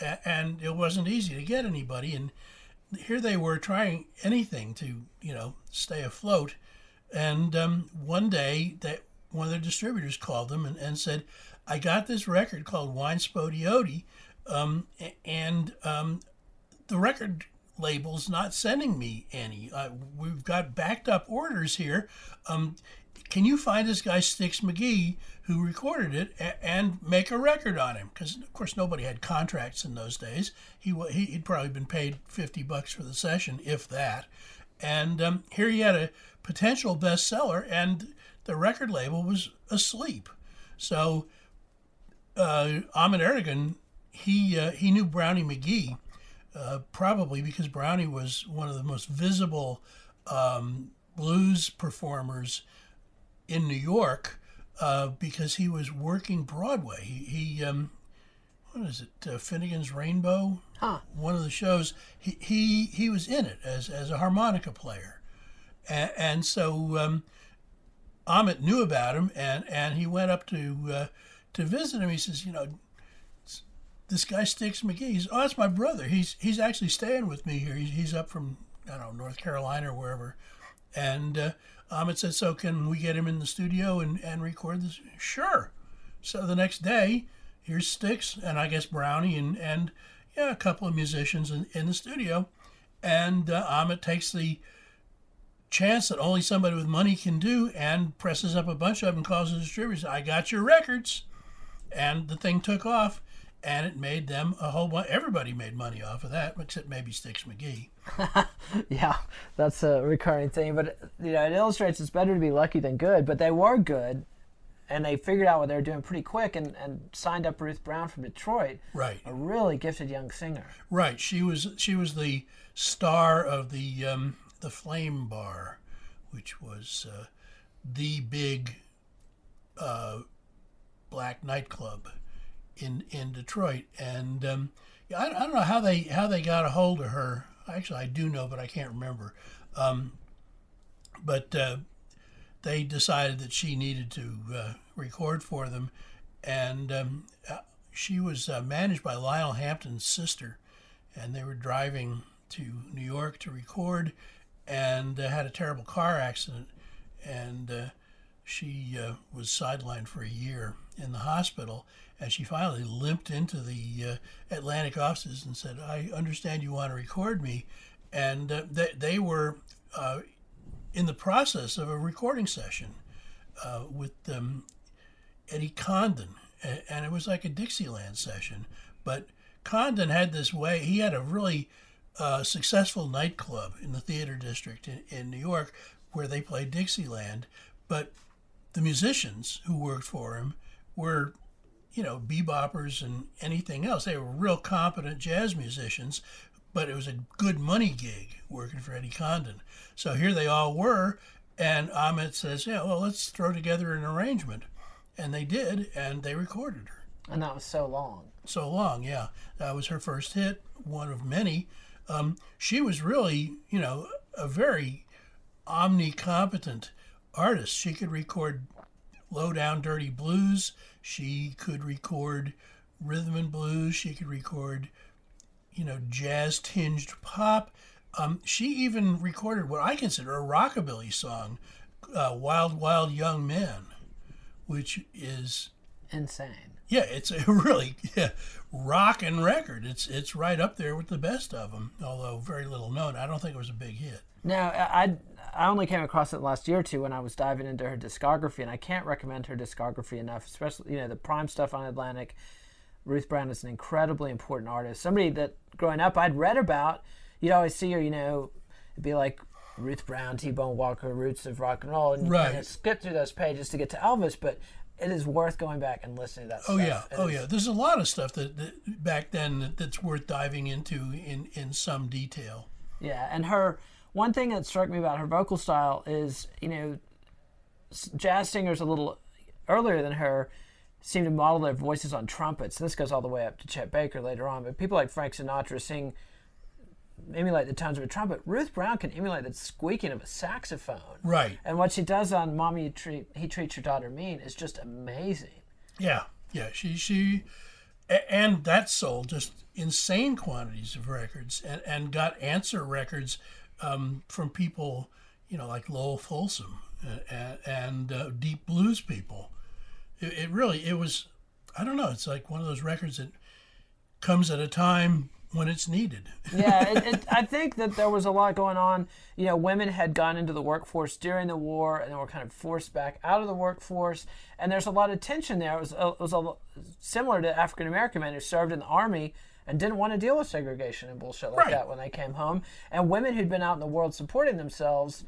A- 0.00 0.26
and 0.28 0.62
it 0.62 0.76
wasn't 0.76 1.08
easy 1.08 1.34
to 1.34 1.42
get 1.42 1.64
anybody. 1.64 2.14
And 2.14 2.30
here 2.98 3.20
they 3.20 3.36
were 3.36 3.58
trying 3.58 4.04
anything 4.22 4.74
to 4.74 5.02
you 5.20 5.34
know 5.34 5.54
stay 5.70 6.02
afloat. 6.02 6.54
And 7.14 7.54
um, 7.54 7.90
one 8.04 8.28
day, 8.28 8.76
that 8.80 9.02
one 9.30 9.46
of 9.46 9.50
their 9.52 9.60
distributors 9.60 10.16
called 10.16 10.48
them 10.48 10.66
and, 10.66 10.76
and 10.76 10.98
said, 10.98 11.24
"I 11.66 11.78
got 11.78 12.06
this 12.06 12.26
record 12.26 12.64
called 12.64 12.94
Wine 12.94 13.18
Spo-Dee-O-Dee, 13.18 14.04
um, 14.46 14.86
and 15.24 15.72
um, 15.84 16.20
the 16.88 16.98
record 16.98 17.44
label's 17.78 18.28
not 18.28 18.52
sending 18.52 18.98
me 18.98 19.26
any. 19.32 19.70
Uh, 19.72 19.90
we've 20.16 20.44
got 20.44 20.74
backed 20.74 21.08
up 21.08 21.24
orders 21.28 21.76
here. 21.76 22.08
Um, 22.48 22.76
can 23.30 23.44
you 23.44 23.56
find 23.56 23.88
this 23.88 24.02
guy 24.02 24.20
Sticks 24.20 24.60
McGhee 24.60 25.16
who 25.42 25.64
recorded 25.64 26.14
it 26.14 26.56
and 26.62 26.98
make 27.02 27.30
a 27.30 27.38
record 27.38 27.78
on 27.78 27.96
him? 27.96 28.10
Because 28.12 28.36
of 28.36 28.52
course 28.52 28.76
nobody 28.76 29.04
had 29.04 29.20
contracts 29.20 29.84
in 29.84 29.94
those 29.94 30.16
days. 30.16 30.52
He- 30.78 30.92
he'd 31.10 31.44
probably 31.44 31.70
been 31.70 31.86
paid 31.86 32.18
fifty 32.28 32.62
bucks 32.62 32.92
for 32.92 33.02
the 33.02 33.14
session, 33.14 33.60
if 33.64 33.88
that. 33.88 34.26
And 34.80 35.22
um, 35.22 35.44
here 35.50 35.68
you 35.68 35.82
had 35.82 35.94
a 35.94 36.10
potential 36.42 36.96
bestseller, 36.96 37.66
and 37.70 38.14
the 38.44 38.56
record 38.56 38.90
label 38.90 39.22
was 39.22 39.50
asleep. 39.70 40.28
So 40.76 41.26
uh, 42.36 42.80
Ahmet 42.94 43.20
Ertegun, 43.20 43.76
he 44.10 44.58
uh, 44.58 44.72
he 44.72 44.90
knew 44.90 45.04
Brownie 45.04 45.44
McGhee, 45.44 45.98
uh, 46.54 46.80
probably 46.92 47.42
because 47.42 47.68
Brownie 47.68 48.06
was 48.06 48.46
one 48.46 48.68
of 48.68 48.74
the 48.74 48.82
most 48.82 49.08
visible 49.08 49.80
um, 50.26 50.90
blues 51.16 51.70
performers 51.70 52.62
in 53.48 53.68
New 53.68 53.74
York 53.74 54.40
uh, 54.80 55.08
because 55.08 55.56
he 55.56 55.68
was 55.68 55.92
working 55.92 56.42
Broadway. 56.42 57.02
He, 57.02 57.24
he 57.24 57.64
um, 57.64 57.90
what 58.72 58.88
is 58.88 59.02
it, 59.02 59.28
uh, 59.28 59.38
Finian's 59.38 59.92
Rainbow? 59.92 60.58
One 61.14 61.34
of 61.34 61.42
the 61.42 61.50
shows. 61.50 61.94
He 62.18 62.36
he, 62.40 62.84
he 62.86 63.10
was 63.10 63.26
in 63.28 63.46
it 63.46 63.58
as, 63.64 63.88
as 63.88 64.10
a 64.10 64.18
harmonica 64.18 64.72
player, 64.72 65.20
and, 65.88 66.10
and 66.16 66.46
so 66.46 66.98
um, 66.98 67.22
Ahmet 68.26 68.62
knew 68.62 68.82
about 68.82 69.16
him, 69.16 69.30
and, 69.34 69.64
and 69.68 69.98
he 69.98 70.06
went 70.06 70.30
up 70.30 70.46
to 70.46 70.76
uh, 70.90 71.06
to 71.54 71.64
visit 71.64 72.00
him. 72.00 72.10
He 72.10 72.16
says, 72.16 72.44
you 72.46 72.52
know, 72.52 72.66
this 74.08 74.24
guy 74.24 74.44
Sticks 74.44 74.82
McGhee. 74.82 75.12
He's, 75.12 75.28
oh, 75.30 75.40
that's 75.40 75.58
my 75.58 75.68
brother. 75.68 76.04
He's 76.04 76.36
he's 76.38 76.60
actually 76.60 76.88
staying 76.88 77.26
with 77.26 77.46
me 77.46 77.58
here. 77.58 77.74
He's, 77.74 77.90
he's 77.90 78.14
up 78.14 78.28
from 78.28 78.58
I 78.86 78.98
don't 78.98 79.16
know 79.16 79.24
North 79.24 79.36
Carolina 79.36 79.90
or 79.90 79.94
wherever. 79.94 80.36
And 80.94 81.36
uh, 81.38 81.50
Ahmet 81.90 82.18
said, 82.18 82.34
so 82.34 82.54
can 82.54 82.88
we 82.88 82.98
get 82.98 83.16
him 83.16 83.26
in 83.26 83.40
the 83.40 83.46
studio 83.46 84.00
and, 84.00 84.22
and 84.22 84.42
record 84.42 84.82
this? 84.82 85.00
Sure. 85.18 85.72
So 86.22 86.46
the 86.46 86.54
next 86.54 86.82
day, 86.82 87.26
here's 87.62 87.88
Sticks 87.88 88.38
and 88.42 88.58
I 88.58 88.68
guess 88.68 88.86
Brownie 88.86 89.36
and 89.36 89.58
and 89.58 89.90
yeah, 90.36 90.50
a 90.50 90.56
couple 90.56 90.88
of 90.88 90.94
musicians 90.94 91.50
in, 91.50 91.66
in 91.72 91.86
the 91.86 91.94
studio. 91.94 92.48
And 93.02 93.50
uh, 93.50 93.66
Ahmet 93.68 94.02
takes 94.02 94.32
the 94.32 94.58
chance 95.70 96.08
that 96.08 96.18
only 96.18 96.40
somebody 96.40 96.76
with 96.76 96.86
money 96.86 97.16
can 97.16 97.38
do 97.38 97.70
and 97.74 98.16
presses 98.16 98.56
up 98.56 98.68
a 98.68 98.74
bunch 98.74 99.02
of 99.02 99.08
them 99.08 99.16
and 99.18 99.26
calls 99.26 99.52
the 99.52 99.58
distributors, 99.58 100.04
I 100.04 100.20
got 100.20 100.52
your 100.52 100.62
records. 100.62 101.24
And 101.92 102.28
the 102.28 102.36
thing 102.36 102.60
took 102.60 102.86
off 102.86 103.20
and 103.64 103.86
it 103.86 103.96
made 103.96 104.28
them 104.28 104.54
a 104.60 104.70
whole 104.70 104.88
bunch. 104.88 105.08
Everybody 105.08 105.52
made 105.52 105.76
money 105.76 106.02
off 106.02 106.22
of 106.22 106.30
that, 106.30 106.54
except 106.60 106.88
maybe 106.88 107.12
Sticks 107.12 107.44
McGhee. 107.44 107.88
Yeah, 108.88 109.16
that's 109.56 109.82
a 109.82 110.02
recurring 110.02 110.50
thing. 110.50 110.74
But 110.74 110.98
you 111.22 111.32
know, 111.32 111.44
it 111.44 111.52
illustrates 111.52 112.00
it's 112.00 112.10
better 112.10 112.34
to 112.34 112.40
be 112.40 112.50
lucky 112.50 112.80
than 112.80 112.96
good. 112.96 113.24
But 113.24 113.38
they 113.38 113.50
were 113.50 113.78
good, 113.78 114.24
and 114.88 115.04
they 115.04 115.16
figured 115.16 115.46
out 115.46 115.60
what 115.60 115.68
they 115.68 115.74
were 115.74 115.80
doing 115.82 116.02
pretty 116.02 116.22
quick, 116.22 116.56
and, 116.56 116.74
and 116.76 117.08
signed 117.12 117.46
up 117.46 117.60
Ruth 117.60 117.82
Brown 117.84 118.08
from 118.08 118.22
Detroit, 118.24 118.78
Right, 118.92 119.20
a 119.24 119.32
really 119.32 119.76
gifted 119.76 120.10
young 120.10 120.30
singer. 120.30 120.66
right. 120.90 121.18
She 121.20 121.42
was 121.42 121.68
she 121.76 121.94
was 121.94 122.14
the 122.14 122.44
star 122.74 123.42
of 123.44 123.70
the 123.70 124.04
um, 124.06 124.36
the 124.60 124.70
Flame 124.70 125.26
Bar, 125.28 125.78
which 126.30 126.60
was 126.60 127.06
uh, 127.10 127.24
the 127.84 128.20
big 128.20 128.76
uh, 129.78 130.20
black 131.10 131.42
nightclub 131.44 132.08
in 132.76 133.04
in 133.10 133.32
Detroit, 133.32 133.84
and 133.98 134.44
um, 134.44 134.70
I, 135.16 135.26
I 135.26 135.30
don't 135.40 135.54
know 135.54 135.60
how 135.60 135.80
they 135.80 135.98
how 136.00 136.26
they 136.26 136.42
got 136.42 136.64
a 136.64 136.70
hold 136.70 137.00
of 137.00 137.08
her. 137.08 137.46
Actually, 137.68 138.00
I 138.00 138.06
do 138.06 138.28
know, 138.28 138.46
but 138.46 138.58
I 138.58 138.66
can't 138.66 138.90
remember. 138.90 139.32
Um, 139.76 140.12
but 141.24 141.54
uh, 141.54 141.78
they 142.64 142.82
decided 142.82 143.38
that 143.38 143.52
she 143.52 143.76
needed 143.76 144.10
to 144.10 144.38
uh, 144.52 144.72
record 144.96 145.42
for 145.42 145.68
them, 145.68 145.90
and 146.42 146.90
um, 146.90 147.24
uh, 147.48 147.58
she 147.92 148.18
was 148.18 148.48
uh, 148.48 148.62
managed 148.62 149.02
by 149.02 149.14
Lionel 149.14 149.52
Hampton's 149.52 150.04
sister, 150.04 150.56
and 151.14 151.34
they 151.34 151.44
were 151.44 151.54
driving 151.54 152.22
to 152.48 152.62
New 152.92 153.02
York 153.02 153.38
to 153.40 153.50
record, 153.50 154.12
and 154.66 155.20
uh, 155.20 155.28
had 155.28 155.46
a 155.46 155.50
terrible 155.50 155.84
car 155.84 156.18
accident, 156.18 156.68
and 157.22 157.70
uh, 157.70 157.84
she 158.42 158.98
uh, 158.98 159.12
was 159.32 159.48
sidelined 159.48 160.08
for 160.08 160.22
a 160.22 160.28
year 160.28 160.74
in 161.00 161.12
the 161.12 161.18
hospital. 161.18 161.86
And 162.20 162.32
she 162.32 162.44
finally 162.44 162.84
limped 162.84 163.28
into 163.28 163.56
the 163.56 164.18
Atlantic 164.50 164.96
offices 164.96 165.44
and 165.44 165.56
said, 165.56 165.78
"I 165.80 166.10
understand 166.14 166.62
you 166.62 166.72
want 166.72 166.92
to 166.92 166.96
record 166.96 167.42
me," 167.42 167.66
and 168.12 168.48
they, 168.48 168.90
they 168.96 169.18
were 169.18 169.56
uh, 169.96 170.20
in 170.94 171.06
the 171.06 171.14
process 171.14 171.76
of 171.76 171.88
a 171.88 171.98
recording 171.98 172.46
session 172.46 172.94
uh, 173.62 173.82
with 173.90 174.12
um, 174.32 174.64
Eddie 175.50 175.70
Condon, 175.70 176.36
and 176.88 177.04
it 177.04 177.12
was 177.12 177.26
like 177.26 177.44
a 177.44 177.48
Dixieland 177.48 178.16
session. 178.16 178.66
But 179.02 179.26
Condon 179.64 180.08
had 180.08 180.32
this 180.32 180.54
way; 180.54 180.78
he 180.78 181.00
had 181.00 181.12
a 181.12 181.20
really 181.20 181.68
uh, 182.18 182.44
successful 182.44 183.08
nightclub 183.08 183.74
in 183.82 183.92
the 183.92 184.00
theater 184.00 184.36
district 184.36 184.88
in, 184.88 185.02
in 185.08 185.30
New 185.30 185.38
York 185.38 185.72
where 186.12 186.28
they 186.28 186.40
played 186.40 186.70
Dixieland, 186.70 187.46
but 187.88 188.12
the 188.72 188.80
musicians 188.80 189.60
who 189.66 189.76
worked 189.76 190.04
for 190.04 190.36
him 190.36 190.54
were, 190.96 191.34
you 191.92 192.02
know, 192.02 192.22
beboppers 192.24 193.02
and 193.02 193.24
anything 193.40 193.84
else. 193.84 194.04
They 194.04 194.16
were 194.16 194.24
real 194.24 194.56
competent 194.56 195.18
jazz 195.18 195.56
musicians, 195.56 196.22
but 196.74 196.90
it 196.90 196.94
was 196.94 197.06
a 197.06 197.20
good 197.38 197.58
money 197.58 197.88
gig 197.88 198.28
working 198.50 198.80
for 198.80 198.92
Eddie 198.92 199.08
Condon. 199.08 199.62
So 199.94 200.14
here 200.14 200.34
they 200.34 200.46
all 200.46 200.74
were, 200.74 201.18
and 201.56 201.90
Ahmet 201.92 202.34
says, 202.34 202.66
"Yeah, 202.66 202.82
well, 202.82 203.00
let's 203.00 203.30
throw 203.30 203.52
together 203.52 203.94
an 203.94 204.04
arrangement," 204.04 204.64
and 205.16 205.32
they 205.32 205.44
did, 205.44 205.90
and 205.94 206.22
they 206.22 206.34
recorded 206.34 206.88
her. 206.88 207.04
And 207.30 207.42
that 207.42 207.54
was 207.54 207.64
so 207.64 207.86
long. 207.86 208.32
So 208.44 208.68
long, 208.68 209.02
yeah, 209.02 209.28
that 209.56 209.74
was 209.74 209.86
her 209.86 210.00
first 210.00 210.34
hit, 210.34 210.62
one 210.74 211.10
of 211.10 211.24
many. 211.24 211.68
Um, 212.08 212.36
she 212.58 212.82
was 212.82 213.00
really, 213.00 213.56
you 213.70 213.78
know, 213.80 214.08
a 214.34 214.46
very 214.46 215.06
omnicompetent 215.66 216.90
artist. 217.32 217.74
She 217.74 217.94
could 217.94 218.10
record 218.10 218.66
low 219.30 219.52
down 219.52 219.80
dirty 219.80 220.10
blues. 220.10 220.72
She 221.00 221.54
could 221.56 221.84
record 221.84 222.52
rhythm 223.00 223.36
and 223.36 223.50
blues. 223.50 223.94
She 223.94 224.14
could 224.14 224.26
record, 224.26 224.88
you 225.74 225.84
know, 225.84 225.98
jazz 226.08 226.58
tinged 226.58 227.12
pop. 227.22 227.70
Um, 228.18 228.40
she 228.44 228.66
even 228.66 229.20
recorded 229.20 229.68
what 229.68 229.82
I 229.82 229.96
consider 229.96 230.36
a 230.36 230.42
rockabilly 230.42 231.12
song, 231.12 231.58
uh, 232.14 232.34
"Wild 232.38 232.78
Wild 232.80 233.12
Young 233.12 233.46
Men," 233.46 233.86
which 234.66 235.00
is 235.12 235.70
Insane. 236.10 236.78
yeah, 236.88 237.04
it's 237.04 237.30
a 237.30 237.44
really 237.50 237.96
yeah, 238.16 238.30
rockin' 238.72 239.42
record. 239.42 239.84
It's 239.84 240.06
it's 240.06 240.36
right 240.36 240.60
up 240.60 240.76
there 240.76 240.94
with 240.94 241.08
the 241.08 241.18
best 241.18 241.52
of 241.52 241.72
them, 241.72 241.92
although 242.02 242.38
very 242.38 242.66
little 242.66 242.90
known. 242.92 243.16
I 243.16 243.26
don't 243.26 243.40
think 243.42 243.54
it 243.54 243.58
was 243.58 243.70
a 243.70 243.74
big 243.74 243.94
hit. 243.94 244.20
No, 244.44 244.56
I 244.58 245.16
I 245.54 245.66
only 245.68 245.86
came 245.86 246.02
across 246.02 246.32
it 246.32 246.40
last 246.40 246.68
year 246.68 246.78
or 246.78 246.82
two 246.82 247.02
when 247.02 247.12
I 247.12 247.20
was 247.20 247.34
diving 247.34 247.66
into 247.66 247.88
her 247.88 247.96
discography, 247.96 248.60
and 248.60 248.70
I 248.70 248.76
can't 248.76 249.06
recommend 249.06 249.46
her 249.46 249.56
discography 249.56 250.18
enough. 250.18 250.46
Especially 250.46 250.92
you 250.92 250.98
know 250.98 251.08
the 251.08 251.16
prime 251.16 251.48
stuff 251.48 251.74
on 251.74 251.84
Atlantic. 251.86 252.34
Ruth 253.04 253.28
Brown 253.28 253.50
is 253.50 253.62
an 253.64 253.70
incredibly 253.70 254.30
important 254.30 254.68
artist. 254.70 255.00
Somebody 255.02 255.30
that 255.30 255.56
growing 255.76 256.00
up 256.00 256.16
I'd 256.16 256.36
read 256.36 256.56
about. 256.56 257.02
You'd 257.40 257.52
always 257.52 257.74
see 257.74 257.90
her, 257.92 258.00
you 258.00 258.10
know, 258.10 258.50
it'd 258.94 259.04
be 259.04 259.14
like 259.14 259.40
Ruth 259.76 260.06
Brown, 260.06 260.36
T 260.38 260.50
Bone 260.50 260.76
Walker, 260.76 261.12
Roots 261.12 261.44
of 261.46 261.60
Rock 261.60 261.84
and 261.84 261.92
Roll, 261.92 262.14
and 262.14 262.26
you 262.26 262.32
Right. 262.32 262.46
kind 262.46 262.58
of 262.58 262.64
skip 262.64 263.02
through 263.02 263.12
those 263.12 263.32
pages 263.32 263.68
to 263.70 263.76
get 263.76 263.90
to 263.90 263.96
Elvis. 263.96 264.36
But 264.40 264.58
it 264.98 265.10
is 265.10 265.26
worth 265.26 265.58
going 265.58 265.80
back 265.80 266.00
and 266.04 266.16
listening 266.18 266.46
to 266.48 266.54
that. 266.54 266.62
Stuff. 266.62 266.74
Oh 266.76 266.78
stuff. 266.78 267.08
yeah, 267.10 267.16
It 267.16 267.20
oh 267.20 267.26
is- 267.26 267.34
yeah. 267.34 267.46
There's 267.46 267.66
a 267.66 267.72
lot 267.72 267.98
of 268.00 268.08
stuff 268.08 268.32
that, 268.34 268.56
that 268.56 269.02
back 269.02 269.32
then 269.32 269.58
that, 269.60 269.76
that's 269.76 270.02
worth 270.02 270.26
diving 270.26 270.66
into 270.68 270.96
in 271.12 271.48
in 271.52 271.72
some 271.72 272.08
detail. 272.08 272.68
Yeah, 273.00 273.28
and 273.30 273.46
her 273.46 273.78
one 274.12 274.32
thing 274.32 274.50
that 274.50 274.64
struck 274.64 274.88
me 274.88 274.98
about 274.98 275.18
her 275.18 275.26
vocal 275.26 275.56
style 275.56 276.04
is, 276.06 276.46
you 276.62 276.68
know, 276.68 276.98
jazz 278.16 278.48
singers 278.48 278.80
a 278.80 278.84
little 278.84 279.18
earlier 279.68 280.00
than 280.02 280.12
her 280.12 280.48
seem 281.06 281.24
to 281.24 281.30
model 281.30 281.58
their 281.58 281.74
voices 281.74 282.14
on 282.14 282.26
trumpets. 282.26 282.78
This 282.78 282.94
goes 282.94 283.12
all 283.12 283.20
the 283.20 283.28
way 283.28 283.44
up 283.44 283.58
to 283.58 283.66
Chet 283.66 283.92
Baker 283.92 284.22
later 284.22 284.48
on, 284.48 284.64
but 284.64 284.78
people 284.78 284.96
like 284.96 285.10
Frank 285.10 285.34
Sinatra 285.34 285.78
sing 285.78 286.14
emulate 287.34 287.66
the 287.66 287.74
tones 287.74 287.98
of 287.98 288.04
a 288.04 288.06
trumpet. 288.06 288.40
Ruth 288.46 288.72
Brown 288.72 288.96
can 288.96 289.10
emulate 289.10 289.44
the 289.44 289.52
squeaking 289.52 290.12
of 290.12 290.22
a 290.22 290.26
saxophone. 290.26 291.18
Right. 291.22 291.58
And 291.62 291.76
what 291.76 291.92
she 291.92 292.00
does 292.00 292.32
on 292.32 292.56
"Mommy, 292.56 292.84
you 292.84 292.90
treat, 292.90 293.26
he 293.36 293.46
treats 293.48 293.76
your 293.76 293.82
daughter 293.82 294.08
mean" 294.08 294.40
is 294.40 294.54
just 294.54 294.78
amazing. 294.78 295.60
Yeah, 295.98 296.22
yeah. 296.52 296.70
She 296.72 296.96
she, 296.96 297.44
and 298.08 298.64
that 298.64 298.88
sold 298.88 299.28
just 299.28 299.52
insane 299.74 300.36
quantities 300.36 300.96
of 300.96 301.10
records, 301.10 301.60
and 301.60 301.82
and 301.84 302.12
got 302.12 302.40
answer 302.40 302.82
records 302.82 303.36
um, 303.82 304.22
from 304.26 304.48
people, 304.48 305.10
you 305.50 305.58
know, 305.58 305.68
like 305.68 305.90
Lowell 305.90 306.16
Fulson 306.16 306.78
and, 307.28 307.58
and 307.66 308.10
uh, 308.10 308.30
deep 308.30 308.64
blues 308.64 309.02
people. 309.02 309.50
It, 310.24 310.38
it 310.44 310.50
really 310.50 310.84
it 310.86 310.98
was, 310.98 311.26
I 311.78 311.84
don't 311.84 311.96
know. 311.96 312.10
It's 312.10 312.26
like 312.26 312.50
one 312.50 312.60
of 312.60 312.66
those 312.66 312.82
records 312.82 313.18
that 313.18 313.28
comes 314.20 314.50
at 314.50 314.58
a 314.58 314.68
time 314.68 315.30
when 315.52 315.68
it's 315.68 315.86
needed. 315.86 316.28
yeah, 316.56 316.88
it, 316.88 317.06
it, 317.06 317.24
I 317.30 317.42
think 317.42 317.76
that 317.76 317.94
there 317.94 318.10
was 318.10 318.24
a 318.24 318.30
lot 318.32 318.56
going 318.56 318.76
on. 318.76 319.06
You 319.36 319.46
know, 319.46 319.56
women 319.56 319.88
had 319.88 320.12
gone 320.14 320.36
into 320.36 320.52
the 320.52 320.62
workforce 320.62 321.16
during 321.16 321.46
the 321.46 321.56
war 321.56 321.98
and 322.00 322.16
were 322.18 322.26
kind 322.26 322.44
of 322.44 322.52
forced 322.52 322.92
back 322.92 323.18
out 323.22 323.40
of 323.40 323.46
the 323.46 323.54
workforce. 323.54 324.26
And 324.58 324.72
there's 324.72 324.86
a 324.86 324.90
lot 324.90 325.10
of 325.10 325.20
tension 325.20 325.60
there. 325.60 325.76
It 325.76 325.80
was, 325.80 325.92
it 325.92 326.20
was 326.20 326.32
a, 326.32 326.52
similar 327.00 327.40
to 327.42 327.56
African 327.56 327.86
American 327.86 328.20
men 328.22 328.34
who 328.34 328.40
served 328.40 328.72
in 328.72 328.80
the 328.80 328.84
army 328.86 329.32
and 329.66 329.78
didn't 329.78 329.96
want 329.96 330.12
to 330.12 330.18
deal 330.18 330.36
with 330.36 330.48
segregation 330.48 331.08
and 331.08 331.18
bullshit 331.18 331.50
like 331.52 331.66
Right. 331.66 331.70
that 331.70 331.88
when 331.88 331.98
they 331.98 332.10
came 332.10 332.34
home. 332.34 332.62
And 332.90 333.08
women 333.08 333.34
who'd 333.34 333.48
been 333.48 333.62
out 333.62 333.74
in 333.74 333.80
the 333.80 333.86
world 333.86 334.14
supporting 334.14 334.56
themselves 334.56 335.24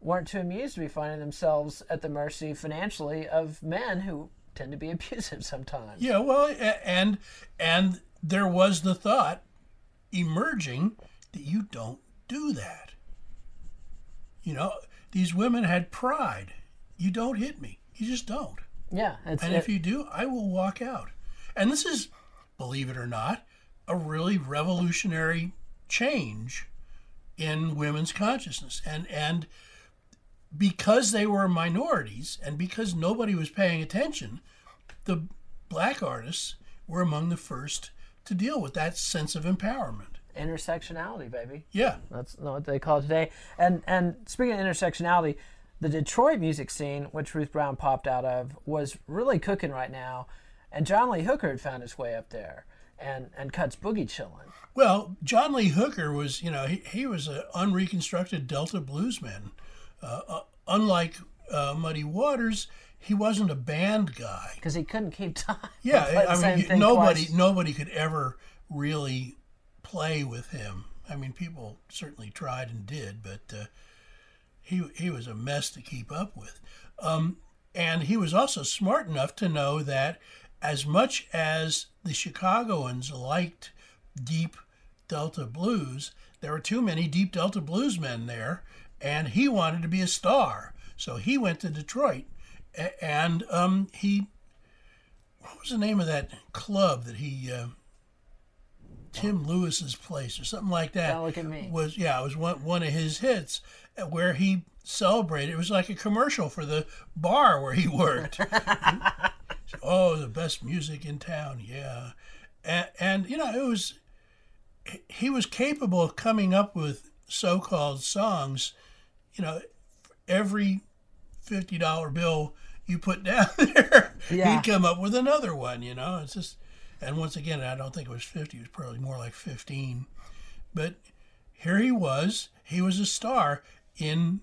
weren't 0.00 0.28
too 0.28 0.38
amused 0.38 0.74
to 0.74 0.80
be 0.80 0.88
finding 0.88 1.20
themselves 1.20 1.82
at 1.90 2.02
the 2.02 2.08
mercy 2.08 2.54
financially 2.54 3.28
of 3.28 3.62
men 3.62 4.00
who 4.00 4.30
tend 4.54 4.70
to 4.72 4.76
be 4.78 4.90
abusive 4.92 5.44
sometimes. 5.44 6.00
Yeah, 6.02 6.18
well, 6.18 6.54
and 6.84 7.18
and 7.58 8.00
there 8.22 8.46
was 8.48 8.82
the 8.82 8.94
thought 8.94 9.42
emerging 10.12 10.92
that 11.32 11.42
you 11.42 11.62
don't 11.70 11.98
do 12.28 12.52
that. 12.52 12.92
You 14.42 14.54
know, 14.54 14.72
these 15.12 15.34
women 15.34 15.64
had 15.64 15.90
pride. 15.90 16.54
You 16.96 17.10
don't 17.10 17.36
hit 17.38 17.60
me. 17.60 17.78
You 17.94 18.06
just 18.06 18.26
don't. 18.26 18.58
Yeah, 18.90 19.16
it's, 19.26 19.42
And 19.42 19.54
it- 19.54 19.58
if 19.58 19.68
you 19.68 19.78
do, 19.78 20.06
I 20.10 20.26
will 20.26 20.48
walk 20.48 20.82
out. 20.82 21.10
And 21.56 21.70
this 21.70 21.84
is, 21.84 22.08
believe 22.58 22.88
it 22.88 22.96
or 22.96 23.06
not, 23.06 23.46
a 23.86 23.94
really 23.96 24.38
revolutionary 24.38 25.52
change 25.88 26.66
in 27.36 27.76
women's 27.76 28.12
consciousness. 28.12 28.80
And 28.86 29.06
and 29.08 29.46
because 30.56 31.12
they 31.12 31.26
were 31.26 31.48
minorities 31.48 32.38
and 32.44 32.58
because 32.58 32.94
nobody 32.94 33.34
was 33.34 33.50
paying 33.50 33.82
attention, 33.82 34.40
the 35.04 35.24
black 35.68 36.02
artists 36.02 36.56
were 36.86 37.00
among 37.02 37.28
the 37.28 37.36
first 37.36 37.90
to 38.24 38.34
deal 38.34 38.60
with 38.60 38.74
that 38.74 38.96
sense 38.98 39.34
of 39.34 39.44
empowerment. 39.44 40.18
intersectionality, 40.36 41.30
baby. 41.30 41.64
Yeah. 41.70 41.96
That's 42.10 42.38
not 42.38 42.52
what 42.52 42.64
they 42.64 42.78
call 42.78 42.98
it 42.98 43.02
today. 43.02 43.30
And 43.58 43.82
and 43.86 44.16
speaking 44.26 44.54
of 44.54 44.60
intersectionality, 44.60 45.36
the 45.80 45.88
Detroit 45.88 46.38
music 46.38 46.70
scene, 46.70 47.04
which 47.04 47.34
Ruth 47.34 47.52
Brown 47.52 47.76
popped 47.76 48.06
out 48.06 48.24
of, 48.24 48.56
was 48.66 48.98
really 49.06 49.38
cooking 49.38 49.70
right 49.70 49.90
now. 49.90 50.26
And 50.72 50.86
John 50.86 51.10
Lee 51.10 51.22
Hooker 51.22 51.48
had 51.48 51.60
found 51.60 51.82
his 51.82 51.96
way 51.98 52.14
up 52.14 52.30
there 52.30 52.66
and, 52.98 53.30
and 53.36 53.52
cuts 53.52 53.76
boogie 53.76 54.06
chillin'. 54.06 54.52
Well, 54.74 55.16
John 55.24 55.52
Lee 55.52 55.68
Hooker 55.68 56.12
was, 56.12 56.42
you 56.42 56.50
know, 56.50 56.66
he, 56.66 56.82
he 56.86 57.06
was 57.06 57.26
an 57.26 57.42
unreconstructed 57.54 58.46
Delta 58.46 58.80
bluesman. 58.80 59.50
Uh, 60.02 60.20
uh, 60.28 60.40
unlike 60.66 61.16
uh, 61.50 61.74
Muddy 61.76 62.04
Waters, 62.04 62.68
he 62.98 63.14
wasn't 63.14 63.50
a 63.50 63.56
band 63.56 64.14
guy. 64.14 64.52
Because 64.54 64.74
he 64.74 64.84
couldn't 64.84 65.12
keep 65.12 65.34
time. 65.34 65.56
Yeah, 65.82 66.26
I 66.28 66.56
mean, 66.56 66.78
nobody 66.78 67.26
twice. 67.26 67.36
nobody 67.36 67.72
could 67.72 67.88
ever 67.88 68.36
really 68.68 69.36
play 69.82 70.22
with 70.24 70.50
him. 70.50 70.84
I 71.08 71.16
mean, 71.16 71.32
people 71.32 71.80
certainly 71.88 72.30
tried 72.30 72.68
and 72.70 72.86
did, 72.86 73.22
but 73.22 73.40
uh, 73.52 73.64
he 74.60 74.84
he 74.94 75.10
was 75.10 75.26
a 75.26 75.34
mess 75.34 75.70
to 75.70 75.80
keep 75.80 76.12
up 76.12 76.36
with. 76.36 76.60
Um, 77.00 77.38
and 77.74 78.04
he 78.04 78.16
was 78.16 78.34
also 78.34 78.62
smart 78.62 79.08
enough 79.08 79.34
to 79.36 79.48
know 79.48 79.80
that 79.82 80.20
as 80.62 80.84
much 80.86 81.26
as 81.32 81.86
the 82.04 82.12
Chicagoans 82.12 83.12
liked 83.12 83.72
deep 84.22 84.56
Delta 85.08 85.46
blues, 85.46 86.12
there 86.40 86.52
were 86.52 86.60
too 86.60 86.82
many 86.82 87.06
deep 87.08 87.32
Delta 87.32 87.60
bluesmen 87.60 88.26
there, 88.26 88.62
and 89.00 89.28
he 89.28 89.48
wanted 89.48 89.82
to 89.82 89.88
be 89.88 90.00
a 90.00 90.06
star. 90.06 90.74
So 90.96 91.16
he 91.16 91.38
went 91.38 91.60
to 91.60 91.70
Detroit, 91.70 92.24
and 93.00 93.44
um, 93.50 93.88
he 93.94 94.28
what 95.40 95.58
was 95.60 95.70
the 95.70 95.78
name 95.78 96.00
of 96.00 96.06
that 96.06 96.30
club 96.52 97.04
that 97.04 97.16
he 97.16 97.50
uh, 97.50 97.68
Tim 99.12 99.46
Lewis's 99.46 99.94
place 99.94 100.38
or 100.38 100.44
something 100.44 100.70
like 100.70 100.92
that? 100.92 101.20
Look 101.20 101.38
at 101.38 101.46
me. 101.46 101.68
Was 101.72 101.96
yeah, 101.96 102.20
it 102.20 102.24
was 102.24 102.36
one 102.36 102.62
one 102.62 102.82
of 102.82 102.90
his 102.90 103.18
hits 103.18 103.60
uh, 103.96 104.02
where 104.02 104.34
he 104.34 104.64
celebrated. 104.84 105.52
It 105.52 105.58
was 105.58 105.70
like 105.70 105.88
a 105.88 105.94
commercial 105.94 106.48
for 106.48 106.64
the 106.64 106.86
bar 107.16 107.62
where 107.62 107.74
he 107.74 107.88
worked. 107.88 108.40
oh, 109.82 110.16
the 110.16 110.28
best 110.28 110.64
music 110.64 111.04
in 111.04 111.18
town, 111.18 111.60
yeah. 111.64 112.12
And, 112.64 112.88
and 112.98 113.30
you 113.30 113.36
know, 113.36 113.52
it 113.52 113.66
was 113.66 113.94
he 115.08 115.30
was 115.30 115.46
capable 115.46 116.02
of 116.02 116.16
coming 116.16 116.54
up 116.54 116.74
with 116.74 117.10
so-called 117.28 118.02
songs. 118.02 118.72
You 119.34 119.44
know, 119.44 119.60
every 120.28 120.80
fifty 121.40 121.78
dollar 121.78 122.10
bill 122.10 122.54
you 122.86 122.98
put 122.98 123.22
down 123.24 123.46
there, 123.58 124.14
Yeah. 124.30 124.56
he'd 124.56 124.64
come 124.70 124.84
up 124.84 124.98
with 125.00 125.14
another 125.14 125.54
one. 125.54 125.82
You 125.82 125.94
know, 125.94 126.20
it's 126.22 126.34
just. 126.34 126.56
And 127.02 127.16
once 127.16 127.34
again, 127.34 127.62
I 127.62 127.74
don't 127.76 127.94
think 127.94 128.08
it 128.08 128.12
was 128.12 128.24
fifty. 128.24 128.58
It 128.58 128.60
was 128.60 128.68
probably 128.68 128.98
more 128.98 129.16
like 129.16 129.32
fifteen. 129.32 130.06
But 130.74 130.96
here 131.52 131.78
he 131.78 131.90
was. 131.90 132.48
He 132.62 132.82
was 132.82 133.00
a 133.00 133.06
star 133.06 133.62
in 133.96 134.40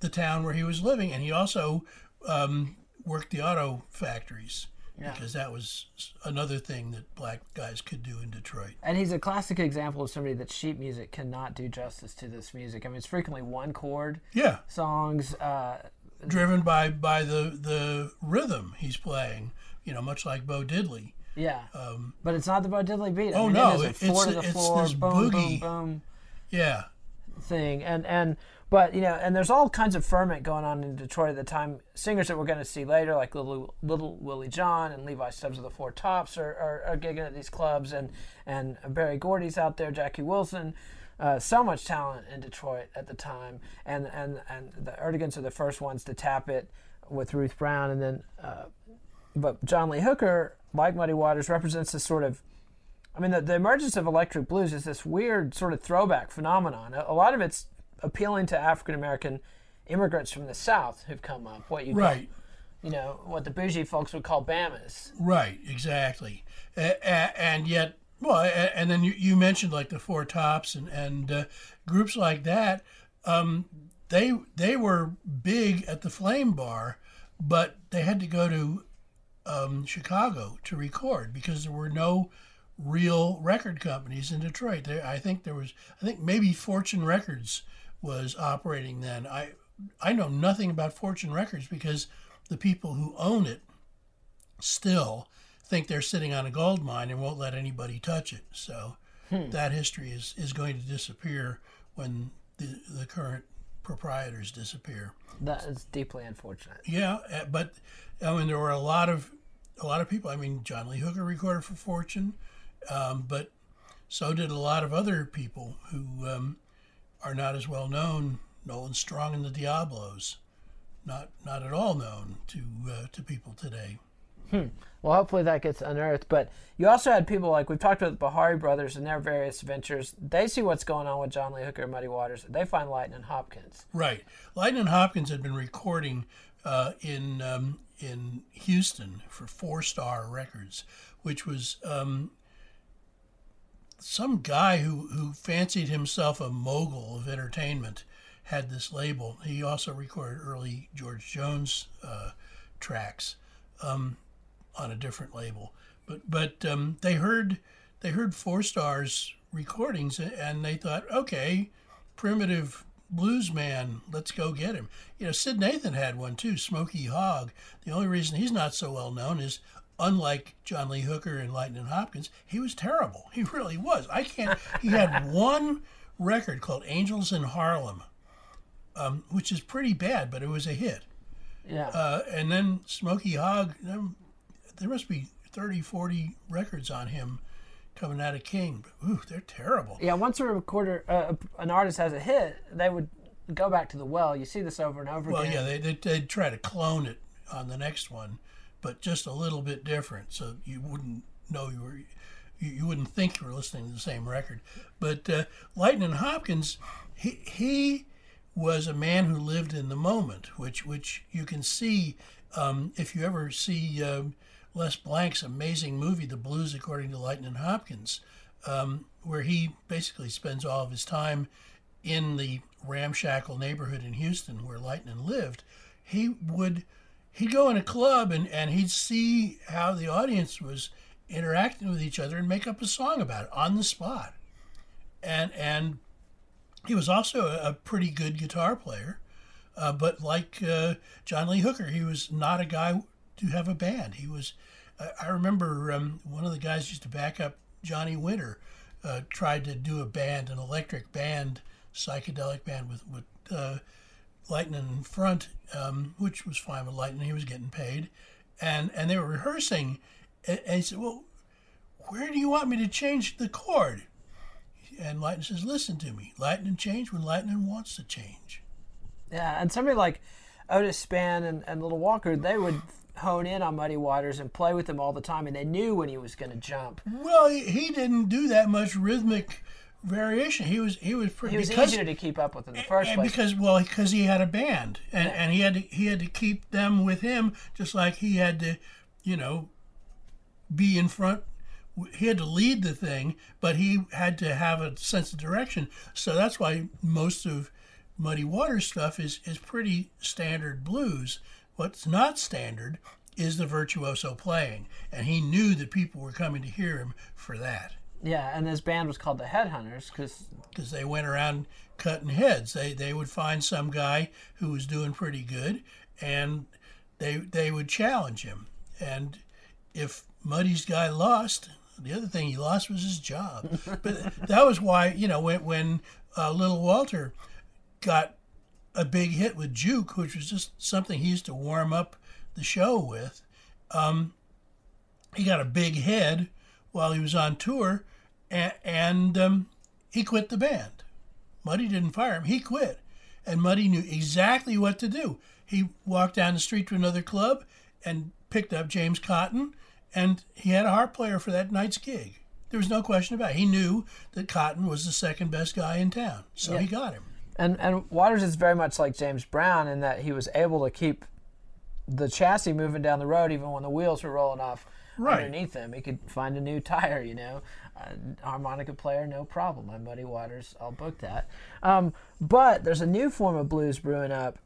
the 0.00 0.08
town 0.08 0.42
where 0.42 0.54
he 0.54 0.64
was 0.64 0.82
living, 0.82 1.12
and 1.12 1.22
he 1.22 1.30
also 1.30 1.84
um, 2.26 2.76
worked 3.04 3.30
the 3.30 3.42
auto 3.42 3.82
factories 3.90 4.68
Yeah. 5.00 5.12
because 5.12 5.32
that 5.34 5.52
was 5.52 5.86
another 6.24 6.58
thing 6.58 6.90
that 6.90 7.14
black 7.14 7.40
guys 7.54 7.80
could 7.80 8.02
do 8.02 8.18
in 8.22 8.30
Detroit. 8.30 8.72
And 8.82 8.96
he's 8.98 9.12
a 9.12 9.18
classic 9.18 9.58
example 9.60 10.02
of 10.02 10.10
somebody 10.10 10.34
that 10.34 10.50
sheet 10.50 10.78
music 10.78 11.12
cannot 11.12 11.54
do 11.54 11.68
justice 11.68 12.14
to 12.16 12.26
this 12.28 12.52
music. 12.52 12.84
I 12.84 12.88
mean, 12.88 12.96
it's 12.96 13.06
frequently 13.06 13.42
one 13.42 13.72
chord 13.72 14.20
Yeah, 14.32 14.58
songs. 14.66 15.34
Uh, 15.34 15.82
driven 16.26 16.62
by 16.62 16.90
by 16.90 17.22
the 17.22 17.56
the 17.60 18.12
rhythm 18.20 18.74
he's 18.78 18.96
playing. 18.96 19.52
You 19.84 19.94
know, 19.94 20.02
much 20.02 20.26
like 20.26 20.44
Bo 20.46 20.64
Diddley. 20.64 21.12
yeah, 21.36 21.62
but 22.24 22.34
it's 22.34 22.46
not 22.48 22.62
the 22.64 22.68
Bo 22.68 22.82
Diddley 22.82 23.14
beat. 23.14 23.34
I 23.34 23.38
Um, 23.38 23.40
Oh, 23.40 23.44
mean, 23.46 23.52
no, 23.54 23.70
it 23.70 23.74
is 23.74 23.82
a 23.82 23.88
it's- 24.06 24.24
to 24.26 24.32
the 24.32 24.38
it's 24.40 24.50
floor, 24.52 24.82
this 24.82 24.92
boom, 24.94 25.30
boom, 25.30 25.30
boogie. 25.30 25.60
boom 25.60 26.02
Yeah, 26.50 26.84
thing, 27.40 27.82
and 27.84 28.04
and 28.04 28.36
but 28.70 28.94
you 28.94 29.00
know, 29.00 29.14
and 29.14 29.34
there's 29.34 29.50
all 29.50 29.70
kinds 29.70 29.94
of 29.94 30.04
ferment 30.04 30.42
going 30.42 30.64
on 30.64 30.84
in 30.84 30.96
Detroit 30.96 31.30
at 31.30 31.36
the 31.36 31.44
time. 31.44 31.80
Singers 31.94 32.28
that 32.28 32.36
we're 32.36 32.44
going 32.44 32.58
to 32.58 32.64
see 32.64 32.84
later, 32.84 33.14
like 33.14 33.34
Little, 33.34 33.74
Little 33.82 34.16
Willie 34.20 34.48
John 34.48 34.92
and 34.92 35.04
Levi 35.04 35.30
Stubbs 35.30 35.56
of 35.58 35.64
the 35.64 35.70
Four 35.70 35.90
Tops, 35.90 36.36
are, 36.36 36.54
are, 36.54 36.82
are 36.86 36.96
gigging 36.96 37.26
at 37.26 37.34
these 37.34 37.48
clubs, 37.48 37.92
and 37.92 38.10
and 38.46 38.76
Berry 38.88 39.16
Gordy's 39.16 39.56
out 39.56 39.76
there, 39.76 39.90
Jackie 39.90 40.22
Wilson. 40.22 40.74
Uh, 41.18 41.38
so 41.38 41.64
much 41.64 41.84
talent 41.84 42.26
in 42.32 42.40
Detroit 42.40 42.86
at 42.94 43.08
the 43.08 43.14
time, 43.14 43.60
and 43.86 44.06
and 44.12 44.40
and 44.48 44.70
the 44.78 44.92
Erteguns 44.92 45.36
are 45.36 45.42
the 45.42 45.50
first 45.50 45.80
ones 45.80 46.04
to 46.04 46.14
tap 46.14 46.50
it 46.50 46.70
with 47.08 47.32
Ruth 47.32 47.56
Brown, 47.58 47.90
and 47.90 48.02
then 48.02 48.22
uh, 48.42 48.64
but 49.34 49.64
John 49.64 49.88
Lee 49.88 50.00
Hooker, 50.00 50.56
like 50.74 50.94
Muddy 50.94 51.14
Waters, 51.14 51.48
represents 51.48 51.92
this 51.92 52.04
sort 52.04 52.22
of 52.22 52.42
I 53.18 53.20
mean, 53.20 53.32
the, 53.32 53.40
the 53.40 53.56
emergence 53.56 53.96
of 53.96 54.06
electric 54.06 54.46
blues 54.46 54.72
is 54.72 54.84
this 54.84 55.04
weird 55.04 55.52
sort 55.52 55.72
of 55.72 55.80
throwback 55.80 56.30
phenomenon. 56.30 56.94
A, 56.94 57.06
a 57.08 57.14
lot 57.14 57.34
of 57.34 57.40
it's 57.40 57.66
appealing 58.02 58.46
to 58.46 58.58
African 58.58 58.94
American 58.94 59.40
immigrants 59.86 60.30
from 60.30 60.46
the 60.46 60.54
South 60.54 61.04
who've 61.06 61.22
come 61.22 61.46
up. 61.46 61.68
What 61.68 61.86
you 61.86 61.94
right, 61.94 62.28
you 62.82 62.90
know, 62.90 63.20
what 63.24 63.44
the 63.44 63.50
bougie 63.50 63.84
folks 63.84 64.12
would 64.12 64.22
call 64.22 64.44
Bamas. 64.44 65.12
right, 65.20 65.58
exactly. 65.68 66.44
And 66.76 67.66
yet, 67.66 67.98
well, 68.20 68.40
and 68.74 68.90
then 68.90 69.02
you, 69.02 69.12
you 69.16 69.36
mentioned 69.36 69.72
like 69.72 69.88
the 69.88 69.98
Four 69.98 70.24
Tops 70.24 70.74
and 70.74 70.88
and 70.88 71.30
uh, 71.30 71.44
groups 71.86 72.16
like 72.16 72.44
that. 72.44 72.84
Um, 73.24 73.66
they 74.08 74.32
they 74.56 74.76
were 74.76 75.12
big 75.42 75.84
at 75.84 76.02
the 76.02 76.10
Flame 76.10 76.52
Bar, 76.52 76.98
but 77.40 77.76
they 77.90 78.02
had 78.02 78.20
to 78.20 78.26
go 78.26 78.48
to 78.48 78.84
um, 79.46 79.84
Chicago 79.86 80.58
to 80.64 80.76
record 80.76 81.32
because 81.32 81.64
there 81.64 81.72
were 81.72 81.88
no 81.88 82.30
real 82.78 83.40
record 83.42 83.80
companies 83.80 84.30
in 84.30 84.40
Detroit. 84.40 84.84
There, 84.84 85.04
I 85.04 85.18
think 85.18 85.42
there 85.42 85.54
was, 85.54 85.72
I 86.00 86.04
think 86.04 86.20
maybe 86.20 86.52
Fortune 86.52 87.04
Records 87.04 87.62
was 88.02 88.36
operating 88.36 89.00
then. 89.00 89.26
I 89.26 89.50
I 90.00 90.12
know 90.12 90.28
nothing 90.28 90.70
about 90.70 90.92
Fortune 90.92 91.32
Records 91.32 91.68
because 91.68 92.08
the 92.48 92.56
people 92.56 92.94
who 92.94 93.14
own 93.16 93.46
it 93.46 93.62
still 94.60 95.28
think 95.64 95.86
they're 95.86 96.02
sitting 96.02 96.32
on 96.32 96.46
a 96.46 96.50
gold 96.50 96.82
mine 96.82 97.10
and 97.10 97.20
won't 97.20 97.38
let 97.38 97.54
anybody 97.54 98.00
touch 98.00 98.32
it. 98.32 98.44
So 98.52 98.96
that 99.30 99.72
history 99.72 100.10
is, 100.10 100.34
is 100.36 100.52
going 100.52 100.80
to 100.80 100.86
disappear 100.86 101.60
when 101.94 102.30
the, 102.56 102.80
the 102.88 103.06
current 103.06 103.44
proprietors 103.82 104.50
disappear. 104.50 105.12
That 105.40 105.64
is 105.64 105.84
deeply 105.92 106.24
unfortunate. 106.24 106.78
Yeah, 106.84 107.18
uh, 107.32 107.44
but 107.50 107.74
I 108.24 108.34
mean 108.36 108.46
there 108.46 108.58
were 108.58 108.70
a 108.70 108.78
lot 108.78 109.08
of 109.08 109.30
a 109.80 109.86
lot 109.86 110.00
of 110.00 110.08
people. 110.08 110.30
I 110.30 110.36
mean 110.36 110.62
John 110.64 110.88
Lee 110.88 110.98
Hooker 110.98 111.24
recorded 111.24 111.64
for 111.64 111.74
Fortune, 111.74 112.34
um, 112.90 113.24
but 113.28 113.50
so 114.08 114.32
did 114.32 114.50
a 114.50 114.58
lot 114.58 114.82
of 114.82 114.92
other 114.92 115.24
people 115.24 115.76
who 115.90 116.26
um, 116.26 116.56
are 117.22 117.34
not 117.34 117.54
as 117.54 117.68
well 117.68 117.88
known. 117.88 118.38
Nolan 118.64 118.94
Strong 118.94 119.34
and 119.34 119.44
the 119.44 119.50
Diablos, 119.50 120.36
not 121.06 121.30
not 121.44 121.62
at 121.62 121.72
all 121.72 121.94
known 121.94 122.38
to 122.48 122.60
uh, 122.90 123.06
to 123.12 123.22
people 123.22 123.54
today. 123.54 123.98
Well, 125.02 125.14
hopefully 125.14 125.42
that 125.44 125.62
gets 125.62 125.80
unearthed. 125.80 126.26
But 126.28 126.50
you 126.76 126.88
also 126.88 127.12
had 127.12 127.26
people 127.26 127.50
like 127.50 127.68
we've 127.68 127.78
talked 127.78 128.02
about 128.02 128.12
the 128.12 128.16
Bihari 128.16 128.56
brothers 128.56 128.96
and 128.96 129.06
their 129.06 129.20
various 129.20 129.60
ventures. 129.60 130.14
They 130.20 130.48
see 130.48 130.62
what's 130.62 130.84
going 130.84 131.06
on 131.06 131.20
with 131.20 131.30
John 131.30 131.52
Lee 131.52 131.64
Hooker 131.64 131.82
and 131.82 131.92
Muddy 131.92 132.08
Waters. 132.08 132.44
They 132.48 132.64
find 132.64 132.90
Lightning 132.90 133.22
Hopkins. 133.22 133.86
Right. 133.92 134.24
Lightning 134.54 134.86
Hopkins 134.86 135.30
had 135.30 135.42
been 135.42 135.54
recording 135.54 136.24
uh, 136.64 136.92
in 137.00 137.42
um, 137.42 137.78
in 138.00 138.42
Houston 138.50 139.22
for 139.28 139.46
Four 139.46 139.82
Star 139.82 140.26
Records, 140.28 140.84
which 141.22 141.46
was 141.46 141.76
um, 141.84 142.30
some 143.98 144.40
guy 144.42 144.78
who, 144.78 145.08
who 145.08 145.32
fancied 145.32 145.88
himself 145.88 146.40
a 146.40 146.50
mogul 146.50 147.16
of 147.16 147.28
entertainment 147.28 148.04
had 148.44 148.70
this 148.70 148.92
label. 148.92 149.38
He 149.44 149.62
also 149.62 149.92
recorded 149.92 150.40
early 150.42 150.88
George 150.94 151.26
Jones 151.26 151.88
uh, 152.02 152.30
tracks 152.80 153.36
um, 153.82 154.16
on 154.76 154.90
a 154.90 154.96
different 154.96 155.34
label. 155.34 155.72
But 156.06 156.30
but 156.30 156.64
um, 156.64 156.96
they 157.02 157.14
heard 157.14 157.58
they 158.00 158.10
heard 158.10 158.34
Four 158.34 158.62
Stars 158.62 159.34
recordings 159.52 160.18
and 160.18 160.64
they 160.64 160.74
thought, 160.76 161.04
okay, 161.10 161.70
primitive 162.16 162.84
blues 163.10 163.52
man, 163.52 164.00
let's 164.12 164.30
go 164.30 164.52
get 164.52 164.74
him. 164.74 164.88
You 165.18 165.26
know, 165.26 165.32
Syd 165.32 165.58
Nathan 165.58 165.94
had 165.94 166.16
one 166.16 166.36
too, 166.36 166.56
Smokey 166.56 167.06
Hogg. 167.06 167.50
The 167.84 167.90
only 167.90 168.06
reason 168.06 168.36
he's 168.36 168.52
not 168.52 168.74
so 168.74 168.92
well 168.92 169.10
known 169.10 169.40
is 169.40 169.60
unlike 169.98 170.54
John 170.64 170.88
Lee 170.88 171.00
Hooker 171.00 171.38
and 171.38 171.52
Lightning 171.52 171.86
Hopkins, 171.86 172.30
he 172.46 172.60
was 172.60 172.74
terrible. 172.74 173.24
He 173.32 173.42
really 173.42 173.76
was. 173.76 174.06
I 174.10 174.22
can't 174.22 174.58
he 174.80 174.88
had 174.88 175.32
one 175.32 175.82
record 176.18 176.60
called 176.60 176.82
Angels 176.86 177.32
in 177.32 177.42
Harlem, 177.42 178.02
um, 178.96 179.24
which 179.30 179.52
is 179.52 179.60
pretty 179.60 179.94
bad, 179.94 180.30
but 180.30 180.42
it 180.42 180.48
was 180.48 180.66
a 180.66 180.72
hit. 180.72 181.02
Yeah. 181.68 181.88
Uh, 181.88 182.22
and 182.30 182.50
then 182.50 182.80
Smokey 182.86 183.34
Hogg, 183.34 183.74
um, 183.88 184.16
there 184.78 184.88
must 184.88 185.08
be 185.08 185.26
30, 185.50 185.80
40 185.80 186.36
records 186.48 186.90
on 186.90 187.08
him 187.08 187.40
coming 187.94 188.20
out 188.20 188.34
of 188.34 188.44
King. 188.44 188.84
But, 189.00 189.08
ooh, 189.08 189.20
they're 189.28 189.40
terrible. 189.40 189.98
Yeah, 190.00 190.14
once 190.14 190.40
a 190.40 190.44
recorder, 190.46 191.04
uh, 191.08 191.34
an 191.58 191.70
artist 191.70 191.98
has 191.98 192.12
a 192.12 192.20
hit, 192.20 192.56
they 192.72 192.88
would 192.88 193.08
go 193.52 193.68
back 193.68 193.88
to 193.90 193.96
the 193.98 194.04
well. 194.04 194.36
You 194.36 194.44
see 194.44 194.60
this 194.62 194.80
over 194.80 195.00
and 195.00 195.08
over 195.08 195.30
Well, 195.30 195.42
again. 195.42 195.54
Well, 195.54 195.64
yeah, 195.64 195.78
they, 195.78 195.78
they, 195.78 195.98
they'd 196.00 196.28
try 196.28 196.50
to 196.50 196.58
clone 196.58 197.06
it 197.06 197.18
on 197.52 197.68
the 197.68 197.76
next 197.76 198.10
one, 198.10 198.38
but 198.80 199.00
just 199.00 199.26
a 199.26 199.32
little 199.32 199.62
bit 199.62 199.84
different, 199.84 200.32
so 200.32 200.56
you 200.64 200.80
wouldn't 200.80 201.22
know 201.50 201.68
you 201.68 201.82
were, 201.82 202.00
you, 202.58 202.86
wouldn't 202.86 203.08
think 203.08 203.40
you 203.40 203.46
were 203.46 203.52
listening 203.52 203.86
to 203.86 203.92
the 203.92 204.00
same 204.00 204.28
record. 204.28 204.60
But 205.00 205.28
uh, 205.28 205.44
Lightning 205.74 206.12
Hopkins, 206.12 206.78
he 207.14 207.40
he 207.44 208.06
was 208.54 208.86
a 208.86 208.94
man 208.94 209.26
who 209.26 209.36
lived 209.36 209.72
in 209.72 209.88
the 209.88 209.96
moment, 209.96 210.58
which 210.58 210.84
which 210.84 211.24
you 211.30 211.44
can 211.44 211.62
see 211.62 212.16
um, 212.56 212.92
if 212.96 213.14
you 213.14 213.24
ever 213.24 213.50
see 213.50 214.02
um, 214.02 214.34
Les 214.74 214.96
Blank's 214.96 215.42
amazing 215.42 215.98
movie, 215.98 216.26
The 216.26 216.36
Blues 216.36 216.74
According 216.74 217.10
to 217.10 217.18
Lightning 217.18 217.54
Hopkins, 217.54 218.20
um, 218.66 219.06
where 219.22 219.42
he 219.42 219.70
basically 219.88 220.28
spends 220.28 220.64
all 220.64 220.84
of 220.84 220.90
his 220.90 221.04
time 221.04 221.48
in 222.04 222.36
the 222.36 222.60
ramshackle 222.86 223.58
neighborhood 223.58 224.04
in 224.04 224.14
Houston 224.14 224.66
where 224.66 224.78
Lightning 224.78 225.26
lived, 225.26 225.62
he 226.02 226.28
would 226.46 226.84
he'd 227.32 227.52
go 227.52 227.68
in 227.68 227.76
a 227.76 227.82
club 227.82 228.32
and, 228.32 228.48
and 228.48 228.70
he'd 228.70 228.90
see 228.90 229.58
how 229.68 229.92
the 229.92 230.08
audience 230.08 230.60
was 230.60 230.90
interacting 231.28 231.90
with 231.90 232.02
each 232.02 232.18
other 232.18 232.36
and 232.36 232.48
make 232.48 232.66
up 232.66 232.80
a 232.80 232.86
song 232.86 233.20
about 233.20 233.44
it 233.44 233.52
on 233.52 233.76
the 233.76 233.84
spot. 233.84 234.34
And 235.22 235.52
and 235.52 235.98
he 236.86 236.94
was 236.94 237.08
also 237.08 237.46
a, 237.60 237.72
pretty 237.72 238.08
good 238.08 238.38
guitar 238.38 238.76
player, 238.76 239.18
uh, 239.76 239.92
but 239.92 240.22
like 240.22 240.62
uh, 240.66 240.94
John 241.24 241.48
Lee 241.48 241.60
Hooker, 241.60 241.88
he 241.88 242.02
was 242.02 242.30
not 242.30 242.60
a 242.60 242.64
guy 242.64 243.02
to 243.36 243.46
have 243.48 243.68
a 243.68 243.74
band. 243.74 244.14
He 244.14 244.26
was. 244.26 244.54
I 244.98 245.26
I 245.26 245.28
remember 245.28 245.92
um, 245.92 246.20
one 246.24 246.44
of 246.44 246.52
the 246.52 246.58
guys 246.58 246.88
used 246.88 247.02
to 247.02 247.08
back 247.08 247.40
up 247.40 247.56
Johnny 247.82 248.16
Winter. 248.16 248.58
Uh, 249.04 249.20
tried 249.30 249.64
to 249.64 249.74
do 249.74 250.00
a 250.00 250.06
band, 250.06 250.50
an 250.50 250.58
electric 250.58 251.12
band, 251.12 251.60
psychedelic 251.94 252.64
band 252.64 252.88
with 252.88 253.06
with 253.08 253.24
uh, 253.50 253.78
Lightning 254.48 254.86
in 254.98 255.02
front, 255.02 255.48
um, 255.74 256.14
which 256.18 256.46
was 256.46 256.56
fine 256.56 256.86
with 256.86 256.94
Lightning. 256.94 257.26
He 257.26 257.32
was 257.32 257.44
getting 257.44 257.70
paid, 257.70 258.08
and 258.60 258.90
and 258.94 259.10
they 259.10 259.18
were 259.18 259.26
rehearsing, 259.26 259.98
and, 260.46 260.60
and 260.66 260.76
he 260.76 260.82
said, 260.82 260.98
"Well, 260.98 261.24
where 262.08 262.28
do 262.28 262.38
you 262.38 262.48
want 262.48 262.68
me 262.68 262.76
to 262.78 262.88
change 262.88 263.36
the 263.36 263.48
chord?" 263.48 264.04
And 265.00 265.20
Lightning 265.20 265.44
says, 265.44 265.64
"Listen 265.64 265.96
to 265.98 266.12
me. 266.12 266.32
Lightning 266.38 266.76
change 266.76 267.12
when 267.12 267.22
Lightning 267.22 267.68
wants 267.68 267.96
to 267.96 268.04
change." 268.04 268.62
Yeah, 269.30 269.60
and 269.60 269.70
somebody 269.70 269.96
like 269.96 270.20
Otis 270.70 271.04
Spann 271.04 271.44
and, 271.44 271.64
and 271.66 271.82
Little 271.82 271.98
Walter, 271.98 272.36
they 272.36 272.56
would 272.56 272.80
hone 273.16 273.46
in 273.46 273.62
on 273.62 273.76
Muddy 273.76 273.96
Waters 273.96 274.38
and 274.40 274.52
play 274.52 274.74
with 274.74 274.88
him 274.88 275.00
all 275.00 275.12
the 275.12 275.20
time, 275.20 275.46
and 275.46 275.56
they 275.56 275.64
knew 275.64 275.94
when 275.94 276.08
he 276.08 276.16
was 276.16 276.34
going 276.34 276.50
to 276.50 276.56
jump. 276.56 277.00
Well, 277.06 277.48
he, 277.48 277.60
he 277.60 277.90
didn't 277.90 278.28
do 278.28 278.48
that 278.48 278.68
much 278.68 278.96
rhythmic 278.96 279.62
variation. 280.04 280.66
He 280.66 280.80
was 280.80 280.96
he 280.96 281.14
was 281.14 281.30
pretty 281.32 281.54
He 281.54 281.58
was 281.58 281.68
because, 281.68 281.92
easier 281.92 282.04
to 282.04 282.14
keep 282.14 282.38
up 282.38 282.54
with 282.54 282.68
in 282.68 282.74
the 282.74 282.80
eh, 282.80 282.84
first 282.84 283.10
and 283.10 283.18
place. 283.20 283.30
because 283.30 283.54
well 283.54 283.78
because 283.80 284.10
he 284.10 284.24
had 284.24 284.40
a 284.40 284.46
band 284.46 285.00
and, 285.12 285.28
and 285.28 285.52
he 285.52 285.60
had 285.60 285.74
to 285.74 285.80
he 285.80 286.06
had 286.06 286.20
to 286.20 286.26
keep 286.26 286.70
them 286.70 287.04
with 287.04 287.20
him 287.20 287.52
just 287.74 287.94
like 287.94 288.16
he 288.16 288.36
had 288.36 288.60
to 288.60 288.76
you 289.22 289.36
know 289.36 289.68
be 290.74 290.98
in 290.98 291.08
front 291.08 291.42
he 292.14 292.26
had 292.26 292.38
to 292.38 292.44
lead 292.44 292.82
the 292.82 292.94
thing 292.94 293.34
but 293.60 293.76
he 293.76 294.04
had 294.12 294.38
to 294.38 294.54
have 294.54 294.80
a 294.80 294.96
sense 294.96 295.32
of 295.32 295.38
direction 295.38 295.88
so 296.14 296.34
that's 296.34 296.60
why 296.60 296.86
most 297.02 297.44
of 297.44 297.72
muddy 298.16 298.44
waters 298.44 298.86
stuff 298.86 299.18
is 299.18 299.40
is 299.44 299.58
pretty 299.58 300.10
standard 300.20 300.84
blues 300.84 301.40
what's 301.76 302.06
not 302.06 302.38
standard 302.38 302.98
is 303.36 303.56
the 303.56 303.66
virtuoso 303.66 304.34
playing 304.34 304.86
and 305.12 305.26
he 305.26 305.40
knew 305.40 305.74
that 305.74 305.90
people 305.90 306.20
were 306.20 306.32
coming 306.32 306.62
to 306.62 306.68
hear 306.68 306.98
him 306.98 307.14
for 307.34 307.56
that 307.58 307.94
yeah, 308.22 308.50
and 308.54 308.66
his 308.66 308.80
band 308.80 309.08
was 309.08 309.18
called 309.18 309.38
the 309.38 309.44
Headhunters 309.44 310.10
because 310.10 310.44
because 310.70 310.90
they 310.90 311.04
went 311.04 311.26
around 311.26 311.66
cutting 311.96 312.30
heads. 312.30 312.72
They 312.72 312.92
they 312.92 313.12
would 313.12 313.30
find 313.30 313.62
some 313.62 313.90
guy 313.90 314.30
who 314.56 314.70
was 314.70 314.86
doing 314.86 315.12
pretty 315.12 315.42
good, 315.42 315.82
and 316.20 316.66
they 317.18 317.36
they 317.36 317.70
would 317.70 317.88
challenge 317.88 318.42
him. 318.42 318.66
And 319.00 319.38
if 319.94 320.24
Muddy's 320.42 320.84
guy 320.84 321.08
lost, 321.08 321.68
the 321.98 322.12
other 322.12 322.26
thing 322.26 322.48
he 322.48 322.56
lost 322.56 322.90
was 322.90 323.02
his 323.02 323.18
job. 323.18 323.78
but 324.02 324.34
that 324.48 324.66
was 324.66 324.80
why 324.80 325.12
you 325.12 325.28
know 325.28 325.40
when 325.40 325.64
when 325.64 326.00
uh, 326.36 326.52
Little 326.52 326.80
Walter 326.80 327.34
got 328.00 328.36
a 328.94 329.04
big 329.04 329.30
hit 329.30 329.56
with 329.56 329.74
Juke, 329.74 330.16
which 330.16 330.34
was 330.34 330.48
just 330.50 330.70
something 330.78 331.20
he 331.20 331.30
used 331.30 331.46
to 331.46 331.54
warm 331.54 331.92
up 331.92 332.16
the 332.56 332.64
show 332.64 332.98
with. 332.98 333.42
Um, 333.90 334.34
he 335.36 335.44
got 335.44 335.60
a 335.60 335.64
big 335.64 335.94
head 335.94 336.48
while 336.92 337.12
he 337.12 337.20
was 337.20 337.34
on 337.34 337.56
tour, 337.56 338.04
and, 338.50 338.72
and 338.84 339.38
um, 339.38 339.68
he 340.10 340.24
quit 340.24 340.48
the 340.48 340.56
band. 340.56 340.90
Muddy 341.64 341.88
didn't 341.88 342.12
fire 342.12 342.34
him; 342.34 342.44
he 342.44 342.60
quit, 342.60 342.98
and 343.46 343.60
Muddy 343.60 343.88
knew 343.88 344.00
exactly 344.08 344.78
what 344.78 344.98
to 345.00 345.08
do. 345.08 345.38
He 345.64 345.88
walked 346.06 346.36
down 346.36 346.54
the 346.54 346.60
street 346.60 346.86
to 346.88 346.94
another 346.94 347.20
club 347.22 347.64
and 348.04 348.30
picked 348.50 348.72
up 348.72 348.88
James 348.88 349.18
Cotton, 349.18 349.74
and 350.14 350.42
he 350.54 350.70
had 350.70 350.86
a 350.86 350.90
harp 350.90 351.12
player 351.12 351.38
for 351.38 351.50
that 351.50 351.70
night's 351.70 351.98
gig. 351.98 352.34
There 352.70 352.78
was 352.78 352.88
no 352.88 353.02
question 353.02 353.34
about 353.34 353.50
it. 353.50 353.56
He 353.56 353.66
knew 353.66 354.04
that 354.32 354.48
Cotton 354.48 354.86
was 354.86 355.04
the 355.04 355.12
second 355.12 355.50
best 355.50 355.74
guy 355.74 355.96
in 355.98 356.10
town, 356.10 356.44
so 356.54 356.74
Yeah. 356.74 356.80
he 356.80 356.86
got 356.86 357.12
him. 357.14 357.24
and 357.56 357.78
and 357.80 358.10
Waters 358.10 358.42
is 358.42 358.54
very 358.54 358.74
much 358.74 358.98
like 358.98 359.16
James 359.16 359.44
Brown 359.44 359.88
in 359.88 360.00
that 360.00 360.20
he 360.20 360.32
was 360.32 360.48
able 360.54 360.84
to 360.84 360.90
keep 360.90 361.24
the 362.06 362.28
chassis 362.28 362.72
moving 362.72 363.02
down 363.02 363.18
the 363.18 363.26
road 363.26 363.52
even 363.52 363.70
when 363.70 363.82
the 363.82 363.90
wheels 363.90 364.22
were 364.22 364.30
rolling 364.30 364.60
off 364.60 364.86
Right. 365.18 365.44
underneath 365.44 365.74
him. 365.74 365.92
He 365.92 366.00
could 366.00 366.18
find 366.26 366.56
a 366.56 366.60
new 366.60 366.80
tire, 366.80 367.22
you 367.22 367.34
know. 367.34 367.62
Uh, 367.96 368.12
harmonica 368.42 368.94
player, 368.94 369.26
no 369.26 369.44
problem. 369.44 369.90
I'm 369.90 370.04
Muddy 370.04 370.24
Waters. 370.24 370.74
I'll 370.80 370.92
book 370.92 371.18
that. 371.18 371.48
Um, 371.82 372.12
but 372.40 372.84
there's 372.84 373.00
a 373.00 373.06
new 373.06 373.30
form 373.30 373.56
of 373.56 373.68
blues 373.68 373.98
brewing 373.98 374.32
up 374.32 374.58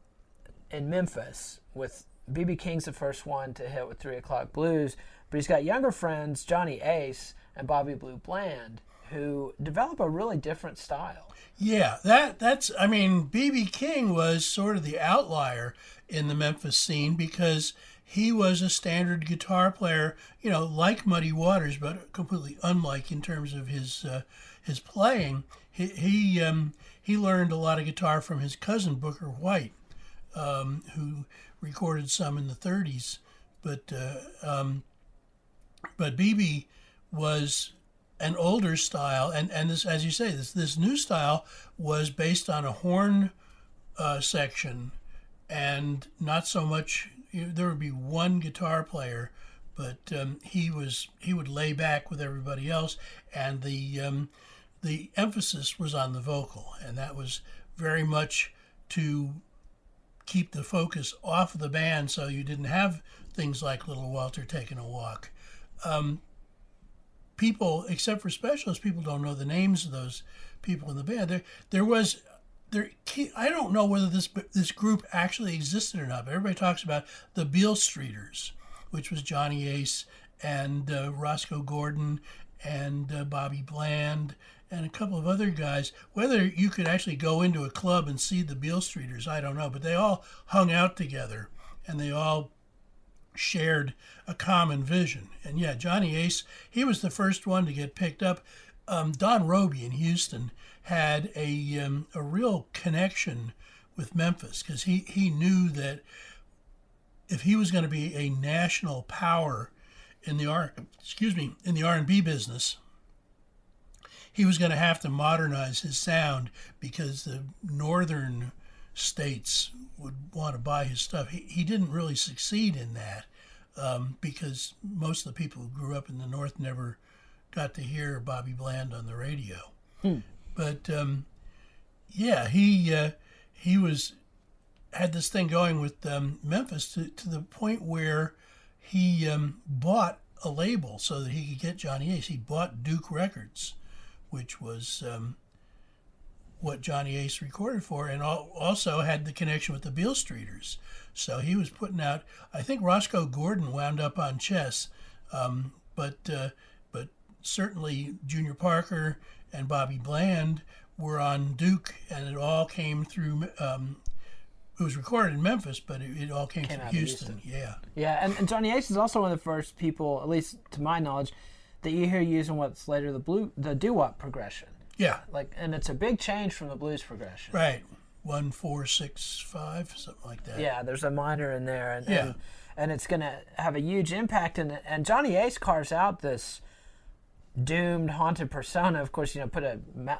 in 0.71 0.89
Memphis 0.89 1.59
with 1.73 2.05
BB 2.31 2.57
King's 2.59 2.85
the 2.85 2.93
first 2.93 3.25
one 3.25 3.53
to 3.55 3.67
hit 3.67 3.87
with 3.87 3.99
Three 3.99 4.15
O'clock 4.15 4.53
Blues, 4.53 4.95
but 5.29 5.37
he's 5.37 5.47
got 5.47 5.63
younger 5.63 5.91
friends 5.91 6.43
Johnny 6.45 6.79
Ace 6.81 7.33
and 7.55 7.67
Bobby 7.67 7.95
Blue 7.95 8.17
Bland 8.17 8.81
who 9.09 9.53
develop 9.61 9.99
a 9.99 10.09
really 10.09 10.37
different 10.37 10.77
style. 10.77 11.31
Yeah, 11.57 11.97
that 12.03 12.39
that's 12.39 12.71
I 12.79 12.87
mean, 12.87 13.27
BB 13.27 13.71
King 13.71 14.13
was 14.13 14.45
sort 14.45 14.75
of 14.75 14.83
the 14.83 14.99
outlier 14.99 15.75
in 16.09 16.27
the 16.27 16.35
Memphis 16.35 16.77
scene 16.77 17.15
because 17.15 17.73
he 18.03 18.31
was 18.31 18.61
a 18.61 18.69
standard 18.69 19.25
guitar 19.25 19.71
player, 19.71 20.15
you 20.41 20.49
know, 20.49 20.65
like 20.65 21.05
Muddy 21.05 21.31
Waters, 21.31 21.77
but 21.77 22.11
completely 22.11 22.57
unlike 22.63 23.11
in 23.11 23.21
terms 23.21 23.53
of 23.53 23.67
his 23.67 24.05
uh, 24.05 24.21
his 24.61 24.79
playing. 24.79 25.43
He 25.71 25.87
he 25.87 26.41
um, 26.41 26.73
he 27.01 27.17
learned 27.17 27.51
a 27.51 27.57
lot 27.57 27.79
of 27.79 27.85
guitar 27.85 28.21
from 28.21 28.39
his 28.39 28.55
cousin 28.55 28.95
Booker 28.95 29.27
White, 29.27 29.73
um, 30.35 30.83
who 30.95 31.25
recorded 31.61 32.09
some 32.09 32.37
in 32.37 32.47
the 32.47 32.53
30s, 32.53 33.17
but 33.61 33.91
uh, 33.95 34.17
um, 34.41 34.83
but 35.97 36.15
BB 36.15 36.65
was 37.11 37.71
an 38.19 38.35
older 38.35 38.75
style, 38.77 39.29
and 39.29 39.51
and 39.51 39.69
this, 39.69 39.85
as 39.85 40.05
you 40.05 40.11
say, 40.11 40.31
this 40.31 40.51
this 40.51 40.77
new 40.77 40.97
style 40.97 41.45
was 41.77 42.09
based 42.09 42.49
on 42.49 42.65
a 42.65 42.71
horn 42.71 43.31
uh, 43.97 44.19
section, 44.19 44.91
and 45.49 46.07
not 46.19 46.47
so 46.47 46.65
much. 46.65 47.09
There 47.33 47.69
would 47.69 47.79
be 47.79 47.89
one 47.89 48.39
guitar 48.39 48.83
player, 48.83 49.31
but 49.75 49.97
um, 50.17 50.39
he 50.43 50.69
was 50.69 51.07
he 51.19 51.33
would 51.33 51.47
lay 51.47 51.73
back 51.73 52.09
with 52.09 52.21
everybody 52.21 52.69
else, 52.69 52.97
and 53.33 53.61
the 53.61 53.99
um, 54.01 54.29
the 54.81 55.09
emphasis 55.15 55.79
was 55.79 55.93
on 55.93 56.13
the 56.13 56.21
vocal, 56.21 56.73
and 56.85 56.97
that 56.97 57.15
was 57.15 57.41
very 57.75 58.03
much 58.03 58.53
to 58.89 59.29
keep 60.25 60.51
the 60.51 60.63
focus 60.63 61.13
off 61.23 61.55
of 61.55 61.59
the 61.59 61.69
band, 61.69 62.11
so 62.11 62.27
you 62.27 62.43
didn't 62.43 62.65
have 62.65 63.01
things 63.33 63.63
like 63.63 63.87
Little 63.87 64.11
Walter 64.11 64.45
taking 64.45 64.77
a 64.77 64.87
walk 64.87 65.31
people, 67.37 67.85
except 67.89 68.21
for 68.21 68.29
specialists, 68.29 68.81
people 68.81 69.01
don't 69.01 69.21
know 69.21 69.33
the 69.33 69.45
names 69.45 69.85
of 69.85 69.91
those 69.91 70.23
people 70.61 70.89
in 70.89 70.95
the 70.95 71.03
band. 71.03 71.29
There, 71.29 71.41
there 71.71 71.85
was, 71.85 72.21
there. 72.73 72.89
I 73.37 73.49
don't 73.49 73.71
know 73.71 73.85
whether 73.85 74.07
this 74.07 74.27
this 74.53 74.71
group 74.71 75.05
actually 75.13 75.55
existed 75.55 75.99
or 75.99 76.07
not. 76.07 76.25
But 76.25 76.33
everybody 76.33 76.55
talks 76.55 76.83
about 76.83 77.05
the 77.35 77.45
Beale 77.45 77.75
Streeters, 77.75 78.51
which 78.91 79.09
was 79.09 79.21
Johnny 79.21 79.67
Ace 79.67 80.05
and 80.41 80.91
uh, 80.91 81.11
Rosco 81.13 81.61
Gordon 81.61 82.19
and 82.63 83.11
uh, 83.13 83.23
Bobby 83.23 83.63
Bland 83.65 84.35
and 84.69 84.85
a 84.85 84.89
couple 84.89 85.17
of 85.17 85.27
other 85.27 85.49
guys. 85.49 85.91
Whether 86.13 86.45
you 86.45 86.69
could 86.69 86.87
actually 86.87 87.15
go 87.15 87.41
into 87.41 87.63
a 87.63 87.69
club 87.69 88.07
and 88.07 88.19
see 88.19 88.41
the 88.41 88.55
Beale 88.55 88.81
Streeters, 88.81 89.27
I 89.27 89.39
don't 89.39 89.55
know. 89.55 89.69
But 89.69 89.83
they 89.83 89.95
all 89.95 90.25
hung 90.47 90.71
out 90.71 90.97
together, 90.97 91.49
and 91.87 91.99
they 91.99 92.11
all 92.11 92.51
shared 93.35 93.93
a 94.27 94.33
common 94.33 94.83
vision. 94.83 95.29
And 95.43 95.59
yeah, 95.59 95.73
Johnny 95.75 96.15
Ace, 96.15 96.43
he 96.69 96.83
was 96.83 97.01
the 97.01 97.09
first 97.09 97.47
one 97.47 97.65
to 97.65 97.73
get 97.73 97.95
picked 97.95 98.23
up. 98.23 98.41
Um, 98.87 99.11
Don 99.13 99.47
Robey 99.47 99.85
in 99.85 99.91
Houston 99.91 100.51
had 100.83 101.31
a, 101.35 101.79
um, 101.79 102.07
a 102.13 102.21
real 102.21 102.67
connection 102.73 103.53
with 103.95 104.15
Memphis 104.15 104.63
because 104.63 104.83
he, 104.83 105.05
he 105.07 105.29
knew 105.29 105.69
that 105.69 106.01
if 107.29 107.41
he 107.41 107.55
was 107.55 107.71
going 107.71 107.83
to 107.83 107.89
be 107.89 108.13
a 108.15 108.29
national 108.29 109.03
power 109.03 109.69
in 110.23 110.37
the 110.37 110.45
R 110.45 110.73
excuse 110.99 111.35
me 111.35 111.55
in 111.63 111.75
the 111.75 111.83
R 111.83 111.95
and 111.95 112.07
B 112.07 112.21
business, 112.21 112.77
he 114.31 114.45
was 114.45 114.57
going 114.57 114.71
to 114.71 114.77
have 114.77 114.99
to 115.01 115.09
modernize 115.09 115.81
his 115.81 115.97
sound 115.97 116.49
because 116.79 117.23
the 117.23 117.43
northern 117.63 118.51
states 118.93 119.71
would 119.97 120.15
want 120.33 120.55
to 120.55 120.59
buy 120.59 120.85
his 120.85 121.01
stuff. 121.01 121.29
He, 121.29 121.45
he 121.47 121.63
didn't 121.63 121.91
really 121.91 122.15
succeed 122.15 122.75
in 122.75 122.93
that 122.93 123.25
um, 123.77 124.17
because 124.21 124.73
most 124.83 125.25
of 125.25 125.33
the 125.33 125.37
people 125.37 125.61
who 125.61 125.67
grew 125.69 125.95
up 125.95 126.09
in 126.09 126.17
the 126.17 126.27
North 126.27 126.59
never 126.59 126.97
got 127.53 127.73
to 127.75 127.81
hear 127.81 128.19
Bobby 128.19 128.53
Bland 128.53 128.93
on 128.93 129.05
the 129.05 129.15
radio. 129.15 129.57
But 130.55 130.89
um, 130.89 131.25
yeah, 132.09 132.47
he 132.47 132.93
uh, 132.93 133.11
he 133.51 133.77
was 133.77 134.13
had 134.91 135.13
this 135.13 135.29
thing 135.29 135.47
going 135.47 135.79
with 135.79 136.05
um, 136.05 136.39
Memphis 136.43 136.93
to, 136.93 137.07
to 137.07 137.29
the 137.29 137.39
point 137.41 137.81
where 137.81 138.35
he 138.79 139.27
um, 139.27 139.61
bought 139.65 140.19
a 140.43 140.49
label 140.49 140.99
so 140.99 141.21
that 141.21 141.31
he 141.31 141.49
could 141.49 141.61
get 141.61 141.77
Johnny 141.77 142.13
Ace. 142.13 142.27
He 142.27 142.37
bought 142.37 142.83
Duke 142.83 143.09
Records, 143.09 143.73
which 144.29 144.61
was 144.61 145.03
um, 145.07 145.37
what 146.59 146.81
Johnny 146.81 147.15
Ace 147.17 147.41
recorded 147.41 147.83
for, 147.83 148.07
and 148.07 148.21
also 148.21 149.01
had 149.01 149.25
the 149.25 149.33
connection 149.33 149.73
with 149.73 149.83
the 149.83 149.91
Beale 149.91 150.13
Streeters. 150.13 150.77
So 151.13 151.39
he 151.39 151.55
was 151.55 151.69
putting 151.69 152.01
out. 152.01 152.23
I 152.53 152.61
think 152.61 152.81
Rosco 152.81 153.25
Gordon 153.25 153.71
wound 153.71 153.99
up 153.99 154.19
on 154.19 154.37
Chess, 154.37 154.89
um, 155.31 155.73
but 155.95 156.17
uh, 156.29 156.49
but 156.49 156.51
certainly 157.43 158.15
Junior 158.25 158.53
Parker 158.53 159.17
and 159.51 159.67
Bobby 159.67 159.97
Bland 159.97 160.61
were 160.97 161.19
on 161.19 161.53
Duke, 161.53 161.93
and 162.09 162.27
it 162.27 162.37
all 162.37 162.65
came 162.65 163.03
through. 163.05 163.47
Um, 163.59 163.97
it 164.79 164.83
was 164.83 164.97
recorded 164.97 165.35
in 165.35 165.41
Memphis, 165.43 165.79
but 165.79 166.01
it, 166.01 166.17
it 166.19 166.31
all 166.31 166.47
came, 166.47 166.63
Came 166.65 166.77
through 166.79 166.85
out 166.87 166.91
of 166.93 166.97
Houston. 166.97 167.41
Yeah, 167.43 167.75
Yeah, 167.95 168.19
and, 168.25 168.35
and 168.39 168.47
Johnny 168.47 168.71
Ace 168.71 168.89
is 168.89 168.97
also 168.97 169.21
one 169.21 169.31
of 169.31 169.37
the 169.37 169.43
first 169.43 169.77
people, 169.77 170.19
at 170.23 170.29
least 170.29 170.57
to 170.71 170.81
my 170.81 170.97
knowledge, 170.99 171.31
that 171.83 171.91
you 171.91 172.07
hear 172.09 172.21
using 172.21 172.57
what's 172.57 172.87
later 172.87 173.11
the 173.11 173.19
blue 173.19 173.51
the 173.55 173.75
doo 173.75 173.93
wop 173.93 174.17
progression. 174.17 174.69
yeah, 174.97 175.19
Like, 175.31 175.51
and 175.57 175.75
it's 175.75 175.89
a 175.89 175.93
big 175.93 176.17
change 176.19 176.53
from 176.53 176.69
the 176.69 176.75
blues 176.75 177.03
progression. 177.03 177.53
right. 177.53 177.83
One 178.23 178.51
four 178.51 178.85
six 178.85 179.43
five, 179.45 179.93
something 179.97 180.23
like 180.25 180.45
that. 180.45 180.57
Yeah, 180.57 180.81
there's 180.81 181.03
a 181.03 181.11
minor 181.11 181.51
in 181.51 181.65
there, 181.65 181.91
and 181.91 182.07
Yeah. 182.07 182.25
and, 182.27 182.35
and 182.77 182.91
it's 182.93 183.05
going 183.05 183.19
to 183.19 183.41
have 183.57 183.75
a 183.75 183.81
huge 183.81 184.13
impact. 184.13 184.57
And 184.57 184.79
and 184.87 185.05
Johnny 185.05 185.35
Ace 185.35 185.57
carves 185.57 185.91
out 185.91 186.21
this 186.21 186.61
doomed, 187.61 188.11
haunted 188.11 188.49
persona. 188.49 189.01
Of 189.01 189.11
course, 189.11 189.35
you 189.35 189.41
know, 189.41 189.47
put 189.47 189.63
a 189.63 189.79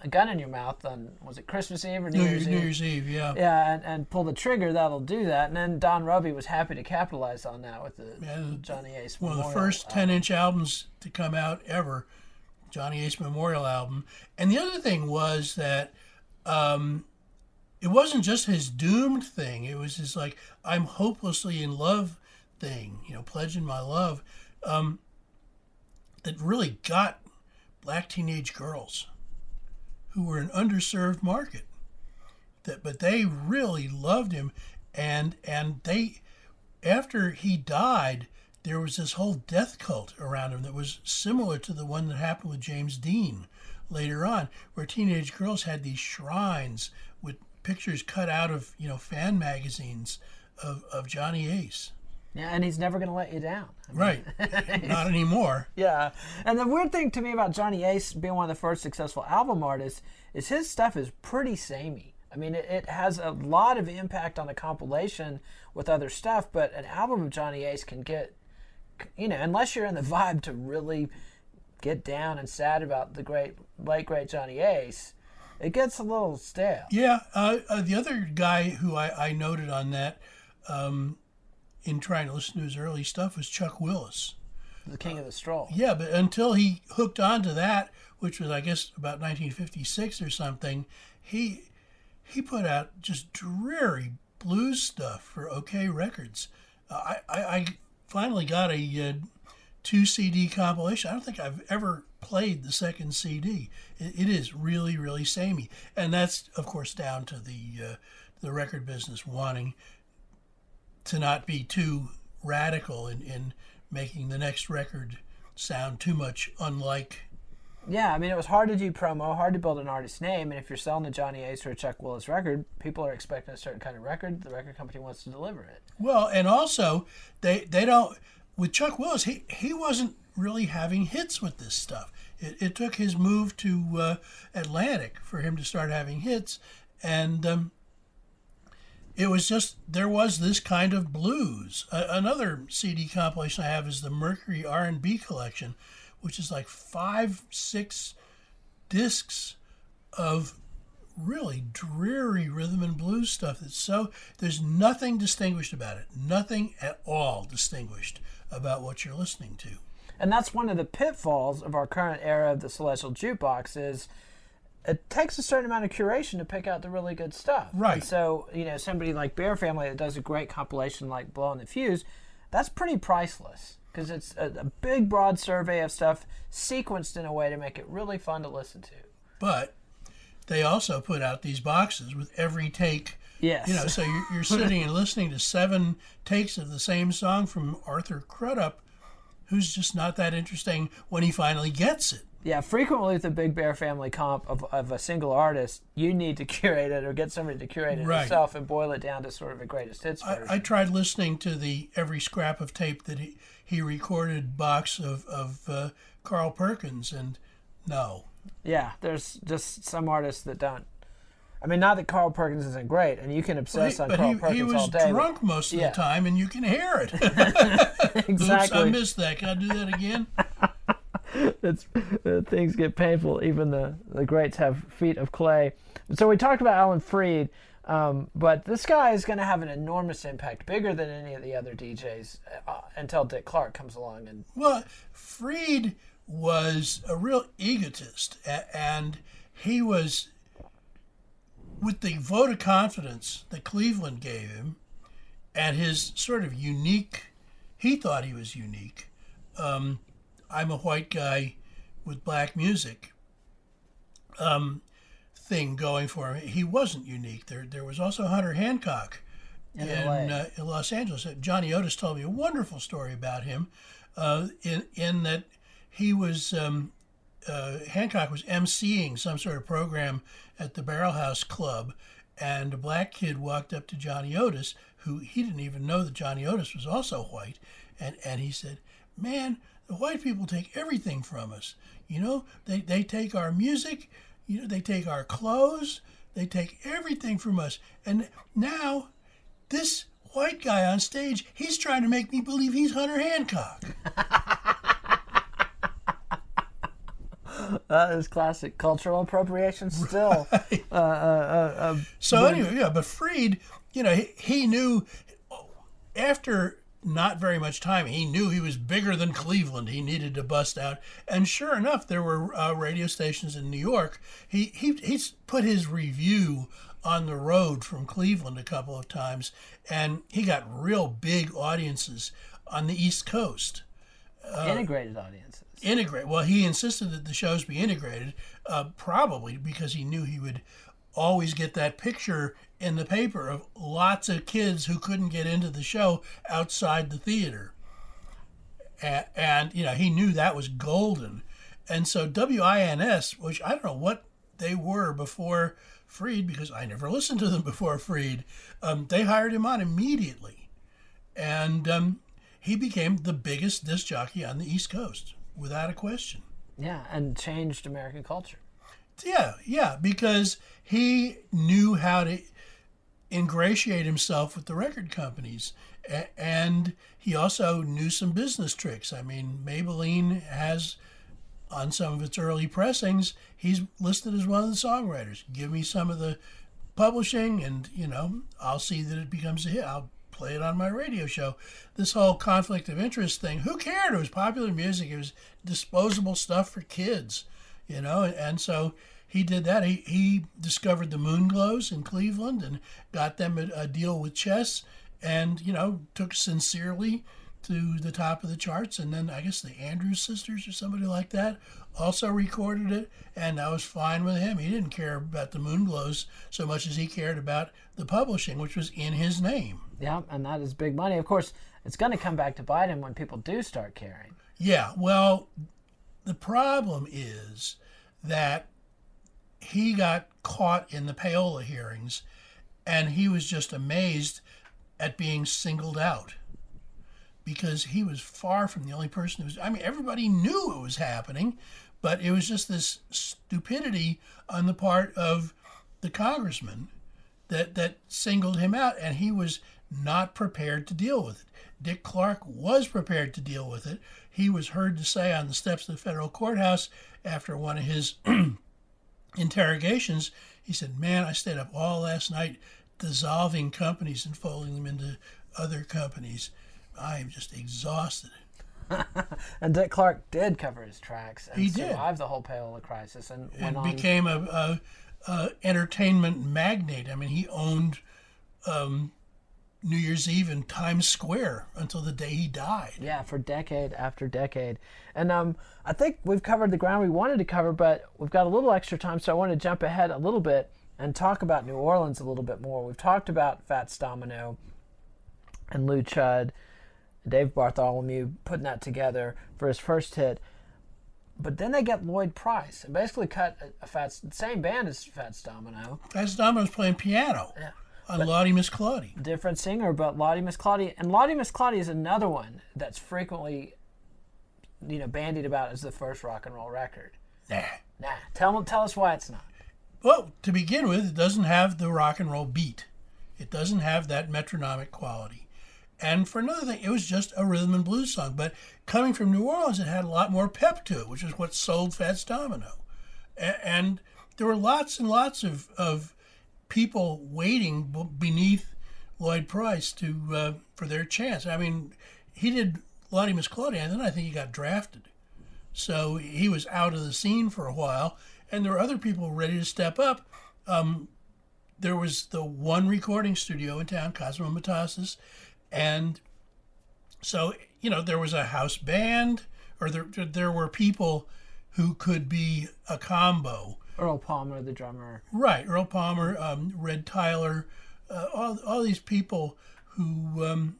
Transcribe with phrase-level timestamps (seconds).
[0.09, 2.63] gun in your mouth on was it Christmas Eve or New, New, Year's New Eve?
[2.63, 3.33] Year's Eve, yeah.
[3.35, 4.71] Yeah, and, and pull the trigger.
[4.71, 5.47] That'll do that.
[5.47, 9.19] And then Don Robey was happy to capitalize on that with the And Johnny Ace.
[9.19, 9.95] One of the first album.
[9.95, 12.05] 10 inch albums to come out ever,
[12.69, 14.05] Johnny Ace Memorial album.
[14.37, 15.93] And the other thing was that
[16.45, 17.05] um,
[17.81, 22.19] it wasn't just his doomed thing, it was his like, I'm hopelessly in love
[22.59, 24.23] thing, you know, pledging my love,
[24.65, 24.99] um,
[26.23, 27.19] that really got
[27.83, 29.07] black teenage girls
[30.09, 31.65] who were an underserved market.
[32.63, 34.51] That, but they really loved him,
[34.93, 36.21] and and they,
[36.81, 38.27] after he died,
[38.63, 42.15] there was this whole death cult around him that was similar to the one that
[42.15, 43.47] happened with James Dean
[43.89, 46.89] later on, where teenage girls had these shrines
[47.21, 50.19] with pictures cut out of you know fan magazines
[50.61, 51.91] of, of Johnny Ace.
[52.33, 53.69] Yeah, and he's never going to let you down.
[53.93, 54.25] Right,
[54.83, 55.67] not anymore.
[55.75, 56.11] Yeah,
[56.45, 59.23] and the weird thing to me about Johnny Ace being one of the first successful
[59.25, 60.01] album artists
[60.33, 62.15] is his stuff is pretty samey.
[62.33, 65.39] I mean, it, it has a lot of impact on a compilation
[65.75, 68.33] with other stuff, but an album of Johnny Ace can get,
[69.15, 71.09] you know, unless you're in the vibe to really
[71.81, 75.13] get down and sad about the great, late great Johnny Ace,
[75.59, 76.85] it gets a little stale.
[76.89, 80.19] Yeah, uh, uh, the other guy who I, I noted on that
[80.67, 81.17] um,
[81.83, 84.35] in trying to listen to his early stuff was Chuck Willis.
[84.85, 85.69] The King of the Stroll.
[85.73, 90.29] Yeah, but until he hooked on to that, which was I guess about 1956 or
[90.29, 90.85] something,
[91.21, 91.63] he
[92.23, 96.49] he put out just dreary blues stuff for Okeh Records.
[96.89, 97.65] Uh, I, I I
[98.07, 99.13] finally got a uh,
[99.83, 101.09] two CD compilation.
[101.09, 103.69] I don't think I've ever played the second CD.
[103.99, 107.95] It, it is really really samey, and that's of course down to the uh,
[108.41, 109.73] the record business wanting
[111.05, 112.09] to not be too
[112.43, 113.53] radical in, in
[113.91, 115.17] making the next record
[115.55, 117.21] sound too much unlike
[117.87, 120.51] Yeah, I mean, it was hard to do promo, hard to build an artist name,
[120.51, 123.53] and if you're selling a Johnny Ace or a Chuck Willis record, people are expecting
[123.53, 124.41] a certain kind of record.
[124.43, 125.81] The record company wants to deliver it.
[125.99, 127.05] well and also
[127.41, 128.17] they they don't
[128.57, 132.95] with chuck willis he he wasn't really having hits with this stuff it, it took
[132.95, 134.15] his move to uh,
[134.55, 136.59] atlantic for him to start having hits
[137.03, 137.71] and um,
[139.15, 141.85] it was just there was this kind of blues.
[141.91, 145.75] Another cd compilation i have is the mercury r&b collection
[146.21, 148.15] which is like five six
[148.89, 149.55] discs
[150.17, 150.55] of
[151.17, 154.09] really dreary rhythm and blues stuff that's so
[154.39, 156.05] there's nothing distinguished about it.
[156.15, 158.19] Nothing at all distinguished
[158.51, 159.69] about what you're listening to.
[160.19, 164.07] And that's one of the pitfalls of our current era of the Celestial Jukebox is
[164.85, 167.69] it takes a certain amount of curation to pick out the really good stuff.
[167.73, 167.95] Right.
[167.95, 171.59] And so, you know, somebody like Bear Family that does a great compilation like Blowing
[171.59, 172.03] the Fuse,
[172.51, 177.31] that's pretty priceless because it's a, a big, broad survey of stuff sequenced in a
[177.33, 178.95] way to make it really fun to listen to.
[179.39, 179.75] but
[180.47, 183.67] they also put out these boxes with every take Yes.
[183.67, 187.45] you know so you're, you're sitting and listening to seven takes of the same song
[187.45, 188.81] from arthur crudup
[189.47, 193.55] who's just not that interesting when he finally gets it Yeah, frequently with the Big
[193.55, 197.31] Bear Family comp of, of a single artist, you need to curate it or get
[197.31, 198.23] somebody to curate it Right.
[198.23, 200.47] yourself and boil it down to sort of a greatest hits version.
[200.49, 204.99] I, I tried listening to the every scrap of tape that he, he recorded box
[204.99, 205.89] of, of uh,
[206.23, 207.37] carl perkins and
[207.87, 208.25] no
[208.63, 210.85] yeah, there's just some artists that don't.
[211.61, 214.33] I mean, not that Carl Perkins isn't great, and you can obsess on but Carl
[214.33, 214.99] he, Perkins he was all day.
[214.99, 215.89] but- he was drunk most of yeah.
[215.89, 217.13] the time and you can hear it
[218.27, 218.33] exactly.
[218.33, 220.27] Oops, i missed that can i do that again
[221.63, 221.87] it's,
[222.25, 223.43] uh, things get painful.
[223.43, 225.73] Even the, the greats have feet of clay.
[226.13, 227.49] So we talked about Alan Freed,
[227.85, 231.41] um, but this guy is going to have an enormous impact, bigger than any of
[231.41, 235.95] the other DJs, uh, until Dick Clark comes along and Well, Freed
[236.27, 238.37] was a real egotist,
[238.73, 239.17] and
[239.53, 240.29] he was,
[241.81, 244.77] with the vote of confidence that Cleveland gave him,
[245.53, 247.27] and his sort of unique,
[247.77, 249.09] he thought he was unique.
[249.57, 249.99] Um,
[250.53, 251.55] I'm a white guy
[252.05, 253.11] with black music.
[254.39, 254.81] Um,
[255.35, 256.47] thing going for him.
[256.47, 257.47] He wasn't unique.
[257.47, 259.21] There, there was also Hunter Hancock
[259.75, 260.35] in, in, LA.
[260.35, 261.25] uh, in Los Angeles.
[261.25, 263.67] Uh, Johnny Otis told me a wonderful story about him,
[264.15, 265.43] uh, in in that
[265.89, 266.91] he was um,
[267.47, 270.21] uh, Hancock was emceeing some sort of program
[270.59, 271.93] at the Barrel House Club,
[272.37, 276.13] and a black kid walked up to Johnny Otis, who he didn't even know that
[276.13, 277.59] Johnny Otis was also white,
[277.99, 278.79] and and he said,
[279.17, 281.75] "Man, the white people take everything from us.
[282.07, 284.09] You know, they they take our music."
[284.45, 286.01] You know, they take our clothes,
[286.33, 287.79] they take everything from us.
[288.05, 289.09] And now
[289.69, 293.83] this white guy on stage, he's trying to make me believe he's Hunter Hancock.
[297.87, 299.91] that is classic cultural appropriation.
[299.91, 300.85] Still, right.
[300.91, 302.89] uh, uh, uh, uh so anyway, yeah.
[302.89, 303.59] But Freed,
[303.93, 305.05] you know, he, he knew
[306.15, 309.89] after not very much time, he knew he was bigger than Cleveland.
[309.89, 310.97] He needed to bust out,
[311.27, 314.21] and sure enough, there were uh, radio stations in New York.
[314.47, 316.67] He he he's put his revue
[317.03, 319.51] on the road from Cleveland a couple of times,
[319.89, 322.31] and he got real big audiences
[322.67, 323.83] on the East Coast.
[324.43, 325.63] Uh, integrated audiences.
[325.81, 326.27] Integrate.
[326.27, 328.33] Well, he insisted that the shows be integrated,
[328.65, 330.61] uh, probably because he knew he would
[331.15, 335.69] always get that picture in the paper of lots of kids who couldn't get into
[335.69, 337.73] the show outside the theater.
[339.01, 341.43] And, and you know, he knew that was golden.
[341.89, 344.25] And so WINS, which I don't know what
[344.57, 345.75] they were before
[346.05, 348.43] Freed, because I never listened to them before Freed,
[348.81, 350.69] um, they hired him on immediately.
[351.35, 352.19] And um,
[352.59, 356.41] he became the biggest disc jockey on the East Coast, without a question.
[356.77, 358.59] Yeah, and changed American culture.
[359.23, 362.39] Yeah, yeah, because he knew how to
[363.33, 365.73] ingratiate himself with the record companies.
[366.37, 369.11] And he also knew some business tricks.
[369.11, 370.97] I mean, Maybellene has,
[371.71, 375.43] on some of its early pressings, he's listed as one of the songwriters.
[375.51, 376.37] Give me some of the
[376.95, 379.83] publishing, and, you know, I'll see that it becomes a hit.
[379.83, 381.55] I'll play it on my radio show.
[381.95, 384.13] This whole conflict of interest thing, who cared?
[384.13, 387.45] It was popular music, it was disposable stuff for kids,
[387.87, 388.93] you know, and so
[389.33, 389.83] he did that.
[389.83, 392.79] He, he discovered the Moonglows in Cleveland and
[393.11, 394.83] got them a, a deal with Chess
[395.23, 397.23] and, you know, took sincerely
[397.63, 398.99] to the top of the charts.
[398.99, 401.57] And then I guess the Andrews sisters or somebody like that
[401.97, 403.09] also recorded it.
[403.35, 404.59] And I was fine with him.
[404.59, 408.75] He didn't care about the Moonglows so much as he cared about the publishing, which
[408.75, 409.81] was in his name.
[409.99, 411.17] Yeah, and that is big money.
[411.17, 411.53] Of course,
[411.85, 414.35] it's going to come back to Biden when people do start caring.
[414.59, 415.49] Yeah, well,
[416.23, 417.77] the problem is
[418.23, 418.67] that
[419.63, 422.23] he got caught in the payola hearings
[422.85, 424.41] and he was just amazed
[424.99, 426.35] at being singled out
[427.45, 430.81] because he was far from the only person who was I mean everybody knew it
[430.81, 431.57] was happening
[432.01, 435.53] but it was just this stupidity on the part of
[436.01, 436.89] the congressman
[437.47, 439.59] that that singled him out and he was
[439.89, 441.47] not prepared to deal with it.
[441.81, 443.99] Dick Clark was prepared to deal with it.
[444.29, 446.89] He was heard to say on the steps of the federal courthouse
[447.23, 448.15] after one of his
[449.35, 450.31] interrogations,
[450.61, 452.57] he said, Man, I stayed up all last night
[452.99, 455.17] dissolving companies and folding them into
[455.57, 456.51] other companies.
[456.99, 458.31] I am just exhausted.
[459.61, 463.49] and Dick Clark did cover his tracks and he survived the whole payola crisis and,
[463.57, 464.81] and became a, a,
[465.27, 467.09] a, entertainment magnate.
[467.09, 467.99] I mean, he owned
[468.67, 469.11] um,
[469.83, 472.93] New Year's Eve in Times Square until the day he died.
[473.01, 474.79] Yeah, for decade after decade.
[475.13, 478.47] And um, I think we've covered the ground we wanted to cover, but we've got
[478.47, 481.41] a little extra time, so I want to jump ahead a little bit and talk
[481.41, 482.85] about New Orleans a little bit more.
[482.85, 484.57] We've talked about Fats Domino
[485.69, 486.53] and Lew Chudd,
[487.23, 490.39] and Dave Bartholomew putting that together for his first hit.
[491.37, 495.41] But then they get Lloyd Price and basically cut a, Fats, same band as Fats
[495.41, 495.99] Domino.
[496.11, 497.53] Fats Domino's playing piano.
[497.59, 497.71] Yeah
[498.09, 499.21] on Lawdy Miss Clawdy.
[499.21, 500.93] Different singer, but Lawdy Miss Clawdy.
[500.97, 503.75] And Lawdy Miss Clawdy is another one that's frequently,
[504.87, 507.11] you know, bandied about as the first rock and roll record.
[507.49, 507.61] Nah.
[507.99, 508.09] Nah.
[508.33, 509.45] Tell, tell us why it's not.
[510.01, 512.85] Well, to begin with, it doesn't have the rock and roll beat.
[513.37, 515.47] It doesn't have that metronomic quality.
[516.01, 518.33] And for another thing, it was just a rhythm and blues song.
[518.35, 518.53] But
[518.85, 521.53] coming from New Orleans, it had a lot more pep to it, which is what
[521.53, 522.79] sold Fats Domino.
[523.37, 524.01] And
[524.35, 526.12] there were lots and lots of, of
[526.73, 527.83] people waiting
[528.17, 528.73] beneath
[529.19, 531.45] Lloyd Price to uh, for their chance.
[531.45, 531.93] I mean,
[532.33, 532.79] he did
[533.11, 535.03] Lawdy Miss Claudia, and then I think he got drafted.
[535.71, 538.17] So he was out of the scene for a while,
[538.51, 540.27] and there were other people ready to step up.
[540.65, 541.09] Um,
[541.79, 545.15] there was the one recording studio in town, Cosimo Matassa,
[545.71, 546.19] and
[547.21, 549.43] so you know there was a house band,
[549.79, 551.27] or there there were people
[551.73, 555.23] who could be a combo Earl Palmer, the drummer.
[555.31, 557.67] Right, Earl Palmer, um, Red Tyler,
[558.09, 559.57] uh, all, all these people
[559.95, 560.75] who um,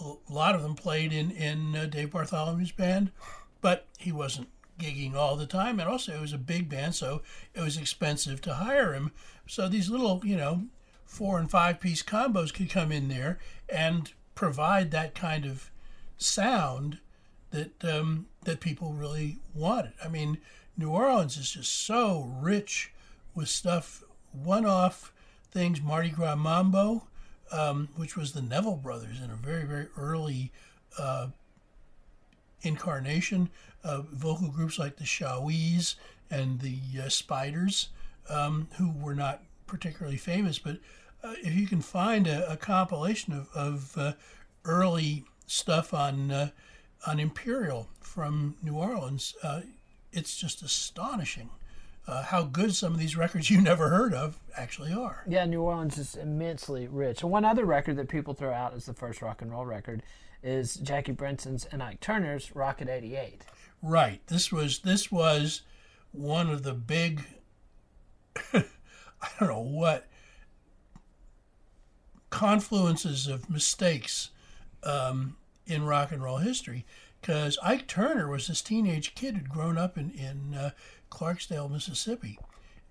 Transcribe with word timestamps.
a 0.00 0.32
lot 0.32 0.54
of 0.54 0.62
them 0.62 0.74
played 0.74 1.12
in 1.12 1.30
in 1.30 1.74
uh, 1.74 1.86
Dave 1.86 2.10
Bartholomew's 2.10 2.72
band, 2.72 3.10
but 3.60 3.86
he 3.98 4.12
wasn't 4.12 4.48
gigging 4.78 5.14
all 5.14 5.36
the 5.36 5.46
time, 5.46 5.80
and 5.80 5.88
also 5.88 6.12
it 6.12 6.20
was 6.20 6.32
a 6.32 6.38
big 6.38 6.68
band, 6.68 6.94
so 6.94 7.22
it 7.54 7.60
was 7.60 7.76
expensive 7.76 8.40
to 8.42 8.54
hire 8.54 8.92
him. 8.92 9.10
So 9.46 9.68
these 9.68 9.88
little, 9.88 10.20
you 10.24 10.36
know, 10.36 10.64
four 11.04 11.38
and 11.38 11.50
five 11.50 11.80
piece 11.80 12.02
combos 12.02 12.52
could 12.52 12.70
come 12.70 12.92
in 12.92 13.08
there 13.08 13.38
and 13.68 14.12
provide 14.34 14.90
that 14.90 15.14
kind 15.14 15.46
of 15.46 15.70
sound 16.18 16.98
that 17.50 17.84
um, 17.84 18.26
that 18.44 18.60
people 18.60 18.92
really 18.92 19.38
wanted. 19.54 19.92
I 20.04 20.08
mean, 20.08 20.38
New 20.76 20.90
Orleans 20.90 21.36
is 21.36 21.50
just 21.50 21.72
so 21.72 22.32
rich 22.40 22.92
with 23.34 23.48
stuff, 23.48 24.04
one 24.32 24.66
off 24.66 25.12
things, 25.50 25.80
Mardi 25.80 26.10
Gras 26.10 26.36
Mambo, 26.36 27.06
um, 27.50 27.88
which 27.96 28.16
was 28.16 28.32
the 28.32 28.42
Neville 28.42 28.76
Brothers 28.76 29.20
in 29.22 29.30
a 29.30 29.36
very, 29.36 29.64
very 29.64 29.88
early 29.96 30.52
uh, 30.98 31.28
incarnation 32.62 33.48
of 33.82 34.08
vocal 34.08 34.48
groups 34.48 34.78
like 34.78 34.96
the 34.96 35.04
Shaweez 35.04 35.94
and 36.30 36.60
the 36.60 36.78
uh, 37.04 37.08
Spiders, 37.08 37.88
um, 38.28 38.68
who 38.76 38.90
were 38.90 39.14
not 39.14 39.42
particularly 39.66 40.16
famous. 40.16 40.58
But 40.58 40.78
uh, 41.22 41.34
if 41.42 41.54
you 41.54 41.66
can 41.66 41.80
find 41.80 42.26
a, 42.26 42.50
a 42.50 42.56
compilation 42.56 43.32
of, 43.32 43.48
of 43.54 43.96
uh, 43.96 44.12
early 44.64 45.24
stuff 45.46 45.94
on 45.94 46.30
uh, 46.30 46.50
on 47.06 47.20
Imperial 47.20 47.88
from 48.00 48.56
New 48.62 48.74
Orleans, 48.74 49.36
uh, 49.42 49.60
it's 50.16 50.36
just 50.36 50.62
astonishing. 50.62 51.50
Uh, 52.08 52.22
how 52.22 52.44
good 52.44 52.74
some 52.74 52.92
of 52.92 52.98
these 52.98 53.16
records 53.16 53.50
you 53.50 53.60
never 53.60 53.88
heard 53.88 54.14
of 54.14 54.40
actually 54.56 54.92
are. 54.92 55.22
Yeah, 55.28 55.44
New 55.44 55.62
Orleans 55.62 55.98
is 55.98 56.14
immensely 56.14 56.86
rich. 56.88 57.22
And 57.22 57.30
one 57.30 57.44
other 57.44 57.64
record 57.64 57.96
that 57.96 58.08
people 58.08 58.34
throw 58.34 58.52
out 58.52 58.74
as 58.74 58.86
the 58.86 58.94
first 58.94 59.22
rock 59.22 59.42
and 59.42 59.50
roll 59.50 59.66
record 59.66 60.02
is 60.42 60.74
Jackie 60.76 61.12
Brenston's 61.12 61.64
and 61.66 61.82
Ike 61.82 62.00
Turner's 62.00 62.54
Rocket 62.54 62.88
88. 62.88 63.42
Right. 63.82 64.20
This 64.28 64.52
was 64.52 64.80
this 64.80 65.10
was 65.10 65.62
one 66.12 66.48
of 66.48 66.62
the 66.62 66.72
big 66.72 67.24
I 68.52 68.64
don't 69.40 69.48
know 69.48 69.60
what 69.60 70.06
confluences 72.30 73.28
of 73.28 73.50
mistakes 73.50 74.30
um, 74.82 75.36
in 75.66 75.84
rock 75.84 76.12
and 76.12 76.22
roll 76.22 76.38
history 76.38 76.84
because 77.20 77.58
Ike 77.62 77.86
Turner 77.86 78.28
was 78.28 78.46
this 78.46 78.62
teenage 78.62 79.14
kid 79.14 79.36
who'd 79.36 79.48
grown 79.48 79.78
up 79.78 79.96
in 79.98 80.10
in 80.10 80.54
uh, 80.54 80.70
Clarksdale, 81.10 81.70
Mississippi, 81.70 82.38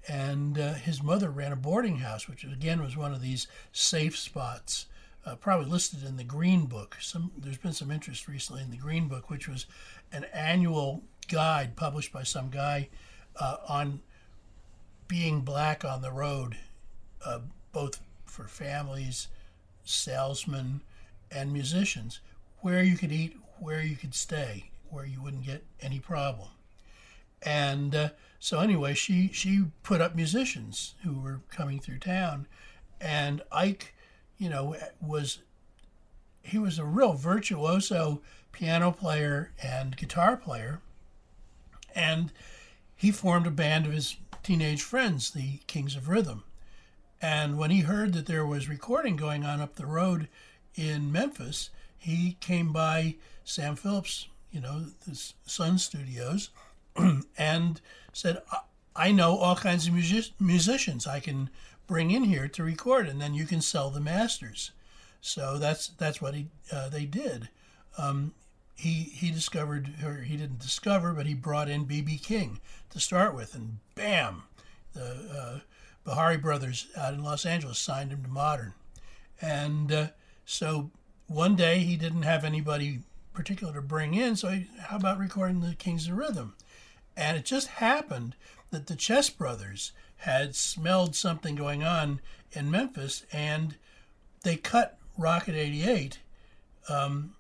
and 0.07 0.59
uh, 0.59 0.73
his 0.73 1.01
mother 1.01 1.29
ran 1.29 1.51
a 1.51 1.55
boarding 1.55 1.97
house, 1.97 2.27
which 2.27 2.43
again 2.43 2.81
was 2.81 2.97
one 2.97 3.13
of 3.13 3.21
these 3.21 3.47
safe 3.71 4.17
spots. 4.17 4.87
Uh, 5.25 5.35
probably 5.35 5.65
listed 5.65 6.03
in 6.03 6.17
the 6.17 6.23
Green 6.23 6.65
Book. 6.65 6.97
Some 7.01 7.31
there's 7.37 7.57
been 7.57 7.73
some 7.73 7.89
interest 7.89 8.27
recently 8.27 8.61
in 8.61 8.69
the 8.69 8.77
Green 8.77 9.07
Book, 9.07 9.29
which 9.29 9.47
was 9.47 9.65
an 10.11 10.25
annual 10.25 11.01
guide 11.27 11.75
published 11.75 12.13
by 12.13 12.23
some 12.23 12.49
guy 12.49 12.89
uh, 13.39 13.57
on 13.67 14.01
being 15.07 15.41
black 15.41 15.83
on 15.83 16.01
the 16.01 16.11
road, 16.11 16.57
uh, 17.25 17.39
both 17.71 18.01
for 18.25 18.47
families, 18.47 19.27
salesmen, 19.83 20.81
and 21.31 21.51
musicians, 21.51 22.19
where 22.59 22.83
you 22.83 22.97
could 22.97 23.11
eat, 23.11 23.35
where 23.59 23.81
you 23.81 23.95
could 23.95 24.13
stay, 24.13 24.69
where 24.89 25.05
you 25.05 25.21
wouldn't 25.21 25.45
get 25.45 25.63
any 25.81 25.99
problem. 25.99 26.49
And 27.41 27.93
uh, 27.93 28.09
so 28.39 28.59
anyway, 28.59 28.93
she 28.93 29.29
she 29.33 29.65
put 29.83 30.01
up 30.01 30.15
musicians 30.15 30.95
who 31.03 31.19
were 31.19 31.41
coming 31.49 31.79
through 31.79 31.99
town, 31.99 32.47
and 32.99 33.41
Ike, 33.51 33.93
you 34.37 34.49
know, 34.49 34.75
was 35.01 35.39
he 36.41 36.57
was 36.57 36.79
a 36.79 36.85
real 36.85 37.13
virtuoso 37.13 38.21
piano 38.51 38.91
player 38.91 39.51
and 39.61 39.97
guitar 39.97 40.37
player, 40.37 40.81
and 41.93 42.31
he 42.95 43.11
formed 43.11 43.47
a 43.47 43.51
band 43.51 43.85
of 43.85 43.93
his 43.93 44.15
teenage 44.43 44.81
friends, 44.81 45.31
the 45.31 45.59
Kings 45.67 45.95
of 45.95 46.07
Rhythm. 46.07 46.43
And 47.21 47.57
when 47.57 47.71
he 47.71 47.81
heard 47.81 48.13
that 48.13 48.27
there 48.27 48.45
was 48.45 48.69
recording 48.69 49.15
going 49.15 49.43
on 49.43 49.59
up 49.59 49.75
the 49.75 49.85
road 49.85 50.27
in 50.75 51.11
Memphis, 51.11 51.69
he 51.97 52.37
came 52.39 52.71
by 52.71 53.15
Sam 53.45 53.75
Phillips, 53.75 54.27
you 54.51 54.59
know, 54.59 54.87
the 55.07 55.15
Sun 55.45 55.77
Studios, 55.77 56.49
and 57.37 57.79
said, 58.11 58.41
I 58.95 59.11
know 59.11 59.37
all 59.37 59.55
kinds 59.55 59.87
of 59.87 59.93
music- 59.93 60.33
musicians 60.39 61.05
I 61.05 61.19
can 61.19 61.49
bring 61.87 62.11
in 62.11 62.23
here 62.23 62.47
to 62.47 62.63
record, 62.63 63.07
and 63.07 63.21
then 63.21 63.33
you 63.33 63.45
can 63.45 63.61
sell 63.61 63.89
the 63.89 63.99
masters. 63.99 64.71
So 65.21 65.57
that's 65.57 65.87
that's 65.87 66.21
what 66.21 66.33
he 66.33 66.47
uh, 66.71 66.89
they 66.89 67.05
did. 67.05 67.49
Um, 67.97 68.33
he 68.75 68.91
he 68.91 69.31
discovered, 69.31 69.89
or 70.03 70.21
he 70.21 70.37
didn't 70.37 70.59
discover, 70.59 71.13
but 71.13 71.25
he 71.25 71.33
brought 71.33 71.69
in 71.69 71.85
BB 71.85 72.21
King 72.23 72.59
to 72.91 72.99
start 72.99 73.35
with, 73.35 73.55
and 73.55 73.77
bam, 73.95 74.43
the 74.93 75.05
uh, 75.05 75.59
Bihari 76.03 76.37
brothers 76.37 76.87
out 76.97 77.13
in 77.13 77.23
Los 77.23 77.45
Angeles 77.45 77.79
signed 77.79 78.11
him 78.11 78.23
to 78.23 78.29
Modern, 78.29 78.73
and 79.41 79.91
uh, 79.91 80.07
so 80.45 80.91
one 81.27 81.55
day 81.55 81.79
he 81.79 81.97
didn't 81.97 82.23
have 82.23 82.43
anybody 82.43 82.99
particular 83.35 83.73
to 83.73 83.81
bring 83.81 84.13
in, 84.13 84.35
so 84.35 84.61
how 84.79 84.97
about 84.97 85.19
recording 85.19 85.59
the 85.59 85.75
Kings 85.75 86.07
of 86.07 86.17
Rhythm? 86.17 86.55
And 87.15 87.37
it 87.37 87.45
just 87.45 87.67
happened 87.67 88.35
that 88.71 88.87
the 88.87 88.95
Chess 88.95 89.29
brothers 89.29 89.91
had 90.17 90.55
smelled 90.55 91.15
something 91.15 91.55
going 91.55 91.83
on 91.83 92.21
in 92.53 92.71
Memphis, 92.71 93.25
and 93.31 93.75
they 94.43 94.55
cut 94.55 94.97
Rocket 95.17 95.55
88 95.55 96.19
um, 96.89 97.35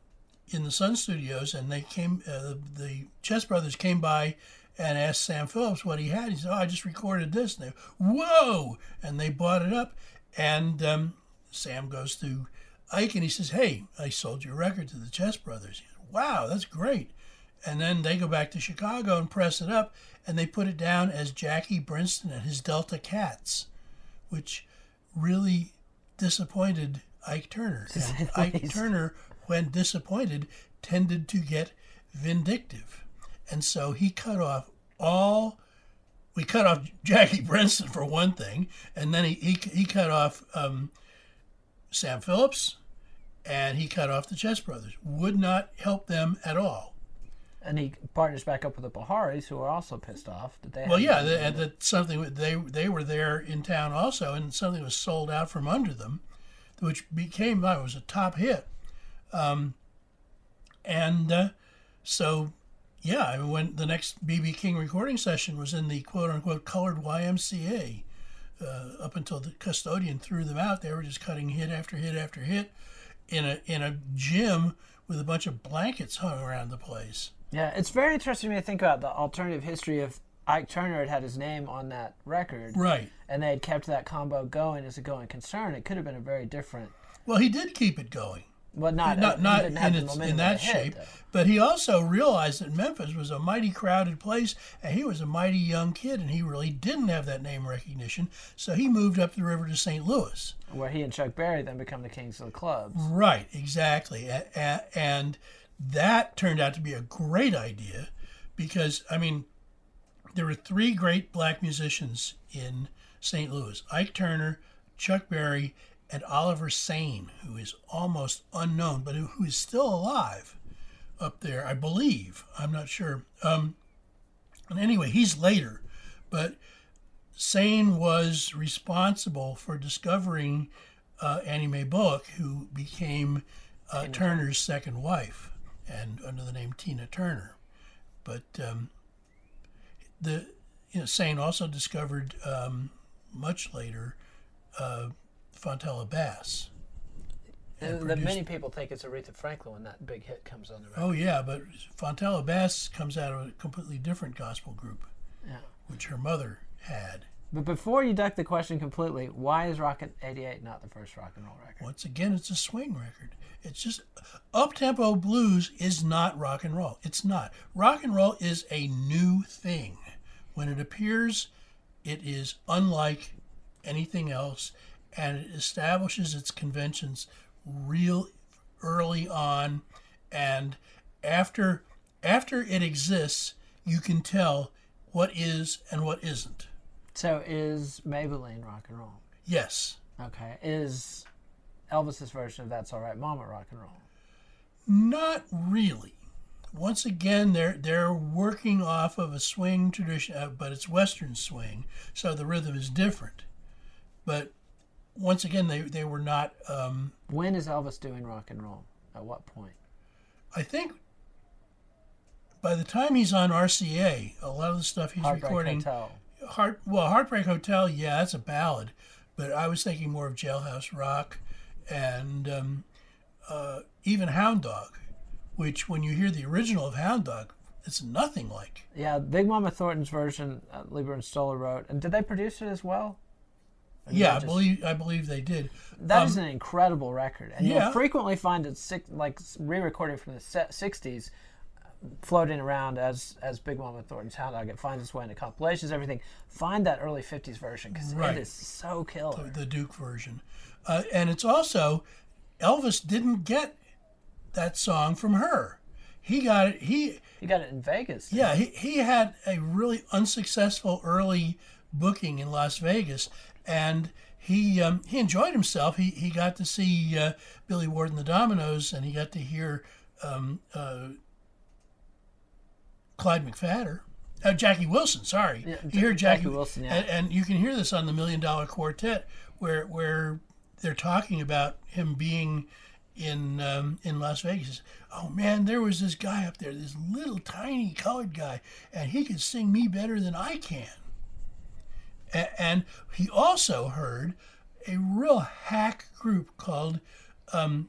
in 0.49 0.63
the 0.63 0.71
Sun 0.71 0.97
Studios, 0.97 1.53
and 1.53 1.71
they 1.71 1.81
came. 1.81 2.21
Uh, 2.27 2.55
the 2.77 3.05
Chess 3.21 3.45
brothers 3.45 3.75
came 3.75 3.99
by 3.99 4.35
and 4.77 4.97
asked 4.97 5.23
Sam 5.23 5.47
Phillips 5.47 5.85
what 5.85 5.99
he 5.99 6.09
had. 6.09 6.29
He 6.29 6.37
said, 6.37 6.51
"Oh, 6.51 6.55
I 6.55 6.65
just 6.65 6.85
recorded 6.85 7.31
this." 7.31 7.57
And 7.57 7.67
they, 7.67 7.73
whoa! 7.97 8.77
And 9.01 9.19
they 9.19 9.29
bought 9.29 9.61
it 9.61 9.73
up, 9.73 9.95
and 10.37 10.83
um, 10.83 11.13
Sam 11.51 11.89
goes 11.89 12.15
to 12.17 12.47
Ike 12.91 13.15
and 13.15 13.23
he 13.23 13.29
says, 13.29 13.49
"Hey, 13.49 13.85
I 13.97 14.09
sold 14.09 14.43
your 14.43 14.55
record 14.55 14.87
to 14.89 14.97
the 14.97 15.09
Chess 15.09 15.37
brothers." 15.37 15.79
He 15.79 15.85
said, 15.85 16.13
"Wow, 16.13 16.47
that's 16.47 16.65
great." 16.65 17.11
And 17.65 17.81
then 17.81 18.03
they 18.03 18.17
go 18.17 18.27
back 18.27 18.51
to 18.51 18.59
Chicago 18.59 19.17
and 19.17 19.29
press 19.29 19.59
it 19.61 19.69
up, 19.69 19.95
and 20.27 20.37
they 20.37 20.45
put 20.45 20.67
it 20.67 20.77
down 20.77 21.09
as 21.09 21.31
Jackie 21.31 21.79
Brenston 21.79 22.31
and 22.31 22.43
his 22.43 22.61
Delta 22.61 22.99
Cats, 22.99 23.67
which 24.29 24.67
really 25.15 25.73
disappointed 26.17 27.01
Ike 27.27 27.49
Turner. 27.49 27.87
And 28.19 28.29
Ike 28.35 28.69
Turner, 28.69 29.15
when 29.47 29.71
disappointed, 29.71 30.47
tended 30.81 31.27
to 31.29 31.37
get 31.37 31.71
vindictive. 32.13 33.03
And 33.49 33.63
so 33.63 33.91
he 33.91 34.09
cut 34.09 34.39
off 34.39 34.69
all. 34.99 35.59
We 36.35 36.43
cut 36.43 36.67
off 36.67 36.91
Jackie 37.03 37.41
Brenston 37.41 37.87
for 37.87 38.05
one 38.05 38.33
thing, 38.33 38.67
and 38.95 39.13
then 39.13 39.23
he, 39.23 39.33
he, 39.35 39.57
he 39.71 39.85
cut 39.85 40.11
off 40.11 40.43
um, 40.53 40.91
Sam 41.95 42.21
Phillips, 42.21 42.77
and 43.45 43.77
he 43.77 43.87
cut 43.87 44.09
off 44.09 44.27
the 44.27 44.35
Chess 44.35 44.59
Brothers. 44.59 44.93
Would 45.03 45.39
not 45.39 45.69
help 45.77 46.07
them 46.07 46.37
at 46.43 46.57
all. 46.57 46.93
And 47.61 47.79
he 47.79 47.93
partners 48.13 48.43
back 48.43 48.63
up 48.63 48.75
with 48.75 48.83
the 48.83 48.91
Biharis, 48.91 49.45
who 49.47 49.59
are 49.59 49.69
also 49.69 49.97
pissed 49.97 50.29
off 50.29 50.59
that 50.61 50.73
they. 50.73 50.85
Well, 50.87 50.99
yeah, 50.99 51.23
that, 51.23 51.57
that 51.57 51.83
something 51.83 52.21
they 52.21 52.55
they 52.55 52.89
were 52.89 53.03
there 53.03 53.39
in 53.39 53.63
town 53.63 53.91
also, 53.91 54.33
and 54.33 54.53
something 54.53 54.83
was 54.83 54.95
sold 54.95 55.31
out 55.31 55.49
from 55.49 55.67
under 55.67 55.93
them, 55.93 56.19
which 56.79 57.05
became 57.13 57.63
it 57.63 57.81
was 57.81 57.95
a 57.95 58.01
top 58.01 58.35
hit, 58.35 58.67
um, 59.33 59.73
and 60.83 61.31
uh, 61.31 61.49
so 62.03 62.51
yeah, 63.05 63.25
I 63.25 63.37
mean, 63.37 63.49
when 63.49 63.75
the 63.75 63.85
next 63.85 64.25
BB 64.25 64.57
King 64.57 64.77
recording 64.77 65.17
session 65.17 65.57
was 65.57 65.75
in 65.75 65.89
the 65.89 66.01
quote 66.01 66.31
unquote 66.31 66.65
colored 66.65 67.03
YMCA, 67.03 68.01
uh, 68.61 69.03
up 69.03 69.15
until 69.15 69.39
the 69.39 69.51
custodian 69.59 70.19
threw 70.19 70.43
them 70.43 70.57
out, 70.57 70.81
they 70.81 70.91
were 70.93 71.03
just 71.03 71.19
cutting 71.21 71.49
hit 71.49 71.69
after 71.69 71.97
hit 71.97 72.15
after 72.15 72.41
hit 72.41 72.71
in 73.29 73.45
a 73.45 73.59
in 73.65 73.81
a 73.81 73.97
gym 74.13 74.75
with 75.07 75.19
a 75.19 75.23
bunch 75.23 75.45
of 75.47 75.61
blankets 75.63 76.17
hung 76.17 76.39
around 76.41 76.69
the 76.69 76.77
place. 76.77 77.31
Yeah, 77.51 77.69
it's 77.75 77.89
very 77.91 78.13
interesting 78.13 78.49
to 78.49 78.55
me 78.55 78.59
to 78.61 78.65
think 78.65 78.81
about 78.81 79.01
the 79.01 79.07
alternative 79.09 79.63
history 79.63 79.99
of 80.01 80.19
Ike 80.47 80.67
Turner 80.69 80.99
had 80.99 81.09
had 81.09 81.23
his 81.23 81.37
name 81.37 81.67
on 81.69 81.89
that 81.89 82.15
record, 82.25 82.75
Right. 82.75 83.09
and 83.29 83.41
they 83.41 83.49
had 83.49 83.61
kept 83.61 83.87
that 83.87 84.05
combo 84.05 84.45
going 84.45 84.85
as 84.85 84.97
a 84.97 85.01
going 85.01 85.27
concern. 85.27 85.73
It 85.73 85.85
could 85.85 85.95
have 85.97 86.05
been 86.05 86.15
a 86.15 86.19
very 86.19 86.45
different, 86.45 86.91
Well, 87.25 87.37
he 87.39 87.49
did 87.49 87.73
keep 87.73 87.97
it 87.99 88.09
going. 88.09 88.43
Well, 88.75 88.91
not 88.91 89.17
not 89.17 89.41
not 89.41 89.65
in, 89.65 89.77
its, 89.77 90.15
in 90.17 90.37
that 90.37 90.59
shape. 90.59 90.95
though. 90.95 91.01
But 91.31 91.47
he 91.47 91.59
also 91.59 91.99
realized 91.99 92.61
that 92.61 92.73
Memphis 92.73 93.13
was 93.13 93.29
a 93.29 93.39
mighty 93.39 93.69
crowded 93.69 94.21
place, 94.21 94.55
and 94.81 94.95
he 94.95 95.03
was 95.03 95.19
a 95.19 95.25
mighty 95.25 95.57
young 95.57 95.91
kid, 95.91 96.21
and 96.21 96.31
he 96.31 96.41
really 96.41 96.69
didn't 96.69 97.09
have 97.09 97.25
that 97.25 97.41
name 97.41 97.67
recognition. 97.67 98.29
So 98.55 98.73
he 98.73 98.87
moved 98.87 99.19
up 99.19 99.35
the 99.35 99.43
river 99.43 99.67
to 99.67 99.75
St. 99.75 100.05
Louis. 100.05 100.53
where 100.71 100.89
he 100.89 101.01
and 101.01 101.11
Chuck 101.11 101.35
Berry 101.35 101.61
then 101.61 101.77
become 101.77 102.03
the 102.03 102.09
kings 102.09 102.39
of 102.39 102.45
the 102.45 102.51
clubs. 102.53 102.95
Right, 102.95 103.47
exactly, 103.53 104.29
and 104.29 105.37
that 105.77 106.37
turned 106.37 106.61
out 106.61 106.73
to 106.75 106.79
be 106.81 106.93
a 106.93 107.01
great 107.01 107.53
idea, 107.53 108.09
because 108.55 109.03
I 109.11 109.17
mean, 109.17 109.43
there 110.35 110.45
were 110.45 110.53
three 110.53 110.93
great 110.93 111.33
black 111.33 111.61
musicians 111.61 112.35
in 112.53 112.87
St. 113.19 113.53
Louis: 113.53 113.83
Ike 113.91 114.13
Turner, 114.13 114.61
Chuck 114.97 115.27
Berry, 115.27 115.75
and 116.11 116.23
Oliver 116.23 116.69
Sain, 116.69 117.31
who 117.45 117.57
is 117.57 117.75
almost 117.89 118.43
unknown, 118.53 119.01
but 119.03 119.15
who, 119.15 119.43
is 119.43 119.57
still 119.57 119.87
alive 119.87 120.57
up 121.19 121.39
there, 121.39 121.65
I 121.65 121.73
believe. 121.73 122.45
I'm 122.57 122.71
not 122.71 122.89
sure. 122.89 123.23
Um, 123.43 123.75
and 124.69 124.79
anyway, 124.79 125.09
he's 125.09 125.37
later, 125.37 125.81
but 126.29 126.55
Sain 127.35 127.97
was 127.97 128.53
responsible 128.55 129.55
for 129.55 129.77
discovering 129.77 130.69
uh, 131.21 131.41
Annie 131.45 131.67
Mae 131.67 131.83
Bullock, 131.83 132.27
who 132.37 132.67
became 132.73 133.43
uh, 133.91 134.07
Turner's 134.07 134.57
second 134.57 135.01
wife, 135.01 135.51
and 135.87 136.19
under 136.25 136.43
the 136.43 136.51
name 136.51 136.73
Tina 136.73 137.07
Turner. 137.07 137.55
But 138.23 138.43
um, 138.63 138.89
the 140.19 140.47
you 140.91 141.01
know, 141.01 141.05
Sain 141.05 141.37
also 141.37 141.67
discovered 141.67 142.35
um, 142.45 142.89
much 143.33 143.73
later 143.73 144.15
uh, 144.79 145.09
Fontella 145.69 146.07
Bass. 146.09 146.69
And 147.81 147.95
that 147.95 147.99
produced- 148.01 148.23
many 148.23 148.43
people 148.43 148.69
think 148.69 148.91
it's 148.91 149.03
Aretha 149.03 149.33
Franklin 149.35 149.73
when 149.73 149.83
that 149.83 150.05
big 150.05 150.23
hit 150.23 150.45
comes 150.45 150.71
on 150.71 150.83
the 150.83 150.89
record. 150.89 151.01
Oh 151.01 151.11
yeah, 151.11 151.41
but 151.41 151.63
Fontella 151.97 152.45
Bass 152.45 152.87
comes 152.87 153.17
out 153.17 153.33
of 153.33 153.47
a 153.47 153.51
completely 153.53 153.97
different 153.97 154.35
gospel 154.35 154.73
group, 154.73 155.03
Yeah. 155.45 155.57
which 155.87 156.05
her 156.05 156.17
mother 156.17 156.59
had. 156.81 157.25
But 157.51 157.65
before 157.65 158.03
you 158.03 158.13
duck 158.13 158.35
the 158.35 158.43
question 158.43 158.79
completely, 158.79 159.27
why 159.27 159.67
is 159.67 159.79
Rocket 159.79 160.15
88 160.21 160.63
not 160.63 160.81
the 160.81 160.89
first 160.89 161.15
rock 161.17 161.33
and 161.35 161.45
roll 161.45 161.57
record? 161.65 161.83
Once 161.83 162.05
again, 162.05 162.33
it's 162.33 162.49
a 162.49 162.55
swing 162.55 162.93
record. 162.95 163.35
It's 163.63 163.81
just 163.81 164.01
up 164.53 164.73
tempo 164.73 165.15
blues 165.15 165.71
is 165.77 166.03
not 166.03 166.37
rock 166.37 166.63
and 166.63 166.75
roll. 166.75 166.99
It's 167.03 167.23
not. 167.25 167.53
Rock 167.73 168.03
and 168.03 168.13
roll 168.15 168.35
is 168.39 168.65
a 168.71 168.87
new 168.87 169.43
thing. 169.43 169.97
When 170.53 170.69
it 170.69 170.79
appears, 170.79 171.49
it 172.03 172.21
is 172.25 172.55
unlike 172.67 173.33
anything 173.83 174.31
else, 174.31 174.71
and 175.17 175.37
it 175.37 175.47
establishes 175.53 176.33
its 176.33 176.51
conventions 176.51 177.27
real 177.65 178.27
early 178.83 179.27
on, 179.27 179.81
and 180.31 180.77
after 181.23 181.83
after 182.23 182.61
it 182.61 182.81
exists, 182.81 183.53
you 183.85 183.99
can 183.99 184.21
tell 184.21 184.71
what 185.11 185.31
is 185.35 185.79
and 185.91 186.03
what 186.03 186.23
isn't. 186.23 186.67
So 187.13 187.41
is 187.45 188.01
Maybellene 188.05 188.65
rock 188.65 188.87
and 188.89 188.97
roll? 188.99 189.13
Yes. 189.45 189.97
Okay. 190.21 190.57
Is 190.61 191.25
Elvis's 191.91 192.31
version 192.31 192.63
of 192.63 192.69
That's 192.69 192.91
All 192.93 192.99
Right 192.99 193.17
Mama 193.17 193.45
rock 193.45 193.67
and 193.71 193.79
roll? 193.79 193.97
Not 194.87 195.45
really. 195.51 196.13
Once 196.73 197.05
again, 197.05 197.53
they're 197.53 197.77
they're 197.79 198.13
working 198.13 198.81
off 198.81 199.17
of 199.17 199.33
a 199.33 199.39
swing 199.39 199.91
tradition, 199.91 200.35
uh, 200.35 200.49
but 200.49 200.73
it's 200.73 200.89
Western 200.89 201.33
swing, 201.33 201.85
so 202.13 202.35
the 202.35 202.45
rhythm 202.45 202.75
is 202.75 202.89
different. 202.89 203.43
But 204.25 204.51
once 205.17 205.45
again, 205.45 205.67
they 205.67 205.81
they 205.81 206.03
were 206.03 206.19
not. 206.19 206.53
Um, 206.67 207.11
When 207.29 207.55
is 207.55 207.67
Elvis 207.67 207.99
doing 207.99 208.25
rock 208.25 208.51
and 208.51 208.61
roll? 208.61 208.83
At 209.15 209.23
what 209.23 209.45
point? 209.45 209.73
I 210.55 210.61
think 210.63 210.93
by 212.61 212.75
the 212.75 212.83
time 212.83 213.15
he's 213.15 213.33
on 213.33 213.51
RCA, 213.51 214.33
a 214.41 214.49
lot 214.49 214.71
of 214.71 214.77
the 214.77 214.83
stuff 214.83 215.11
he's 215.11 215.23
Heartbreak 215.23 215.43
recording, 215.43 215.79
Hotel. 215.79 216.11
Heart 216.47 216.81
well, 216.85 217.07
Heartbreak 217.07 217.45
Hotel, 217.45 217.89
yeah, 217.89 218.17
that's 218.17 218.33
a 218.33 218.39
ballad, 218.39 218.91
but 219.35 219.51
I 219.51 219.67
was 219.67 219.83
thinking 219.83 220.09
more 220.09 220.27
of 220.27 220.35
Jailhouse 220.35 220.95
Rock, 220.95 221.37
and 221.89 222.49
um, 222.49 222.83
uh, 223.49 223.81
even 224.03 224.29
Hound 224.29 224.63
Dog, 224.63 224.97
which 225.55 225.87
when 225.87 226.03
you 226.03 226.13
hear 226.13 226.31
the 226.31 226.45
original 226.45 226.87
of 226.87 226.95
Hound 226.95 227.25
Dog, 227.25 227.53
it's 227.85 228.01
nothing 228.01 228.49
like. 228.49 228.81
Yeah, 228.95 229.19
Big 229.19 229.47
Mama 229.47 229.69
Thornton's 229.69 230.09
version, 230.09 230.61
uh, 230.73 230.83
Leiber 230.89 231.13
and 231.13 231.23
Stoller 231.23 231.57
wrote. 231.57 231.85
And 231.87 232.01
did 232.01 232.11
they 232.11 232.21
produce 232.21 232.61
it 232.61 232.67
as 232.67 232.83
well? 232.83 233.19
Yeah, 234.11 234.37
they 234.39 234.45
I 234.45 234.47
believe 234.47 234.83
I 234.83 234.93
believe 234.93 235.27
they 235.27 235.41
did. 235.41 235.69
That 235.99 236.27
is 236.27 236.37
Um, 236.37 236.43
an 236.43 236.49
incredible 236.49 237.11
record, 237.13 237.53
and 237.57 237.65
yeah. 237.65 237.85
you'll 237.85 237.93
frequently 237.93 238.35
find 238.35 238.65
it 238.65 238.77
six, 238.77 239.05
like 239.09 239.39
re-recording 239.59 240.17
from 240.17 240.33
the 240.35 240.39
'60s, 240.39 241.31
uh, 241.83 241.87
floating 242.21 242.59
around 242.59 242.97
as 242.99 243.35
as 243.41 243.59
Big 243.59 243.79
Mama 243.79 244.03
Thornton's 244.03 244.35
Hound 244.35 244.53
Dog. 244.53 244.69
It 244.69 244.77
finds 244.79 245.03
its 245.03 245.13
way 245.13 245.23
into 245.23 245.35
compilations, 245.35 245.91
everything. 245.91 246.19
Find 246.49 246.85
that 246.85 246.99
early 247.01 247.21
'50s 247.23 247.57
version 247.57 247.93
because 247.93 248.13
Right. 248.13 248.35
it 248.37 248.41
is 248.41 248.49
so 248.51 249.03
killer. 249.05 249.49
the 249.49 249.65
Duke 249.65 249.93
version, 249.93 250.41
uh, 250.85 251.03
and 251.11 251.29
it's 251.29 251.45
also 251.45 252.03
Elvis 252.59 253.05
didn't 253.05 253.43
get 253.43 253.75
that 254.53 254.77
song 254.77 255.15
from 255.15 255.33
her. 255.33 255.79
He 256.21 256.41
got 256.41 256.67
it. 256.67 256.81
He 256.81 257.19
You 257.41 257.47
got 257.47 257.61
it 257.61 257.69
in 257.71 257.81
Vegas. 257.81 258.31
yeah 258.33 258.55
he, 258.55 258.65
he 258.65 258.97
had 258.97 259.35
a 259.45 259.59
really 259.59 260.03
unsuccessful 260.11 261.01
early 261.03 261.57
booking 261.99 262.39
in 262.39 262.51
Las 262.51 262.77
Vegas, 262.77 263.29
and 263.65 264.09
he 264.37 264.81
um, 264.81 265.01
he 265.07 265.19
enjoyed 265.19 265.53
himself. 265.53 265.97
He 265.97 266.11
he 266.11 266.29
got 266.29 266.55
to 266.57 266.65
see 266.65 267.17
uh, 267.17 267.33
Billy 267.67 267.87
Ward 267.87 268.09
and 268.09 268.17
the 268.17 268.23
Dominoes, 268.23 268.93
and 268.93 269.05
he 269.05 269.11
got 269.11 269.31
to 269.31 269.39
hear 269.39 269.83
um, 270.23 270.59
uh, 270.73 271.09
Clyde 273.17 273.45
McPhatter. 273.45 274.01
Uh, 274.43 274.53
Jackie 274.53 274.85
Wilson, 274.85 275.23
sorry. 275.23 275.63
Yeah, 275.65 275.77
you 275.89 275.99
hear 275.99 276.13
Jackie 276.13 276.43
Jackie, 276.43 276.55
Wilson, 276.55 276.83
yeah. 276.83 276.93
and, 276.93 277.09
and 277.09 277.33
you 277.33 277.43
can 277.43 277.55
hear 277.57 277.75
this 277.75 277.91
on 277.91 278.05
the 278.05 278.13
Million 278.13 278.39
Dollar 278.39 278.67
Quartet, 278.67 279.27
where 279.57 279.85
where 279.85 280.39
they're 280.81 280.93
talking 280.93 281.41
about 281.41 281.77
him 281.87 282.13
being 282.13 282.67
in 283.15 283.59
um, 283.61 283.97
in 284.03 284.19
Las 284.19 284.41
Vegas. 284.41 284.81
Oh 285.11 285.29
man, 285.29 285.65
there 285.65 285.81
was 285.81 286.01
this 286.01 286.15
guy 286.15 286.45
up 286.45 286.57
there, 286.57 286.73
this 286.73 286.95
little 287.11 287.39
tiny 287.39 287.93
colored 287.93 288.33
guy, 288.33 288.61
and 288.93 289.09
he 289.09 289.23
could 289.25 289.41
sing 289.41 289.71
me 289.71 289.87
better 289.87 290.19
than 290.19 290.35
I 290.35 290.57
can. 290.57 290.89
And 292.57 292.83
he 293.13 293.29
also 293.29 293.87
heard 293.89 294.33
a 294.87 294.97
real 294.97 295.39
hack 295.39 296.05
group 296.19 296.55
called 296.57 296.99
um, 297.53 297.87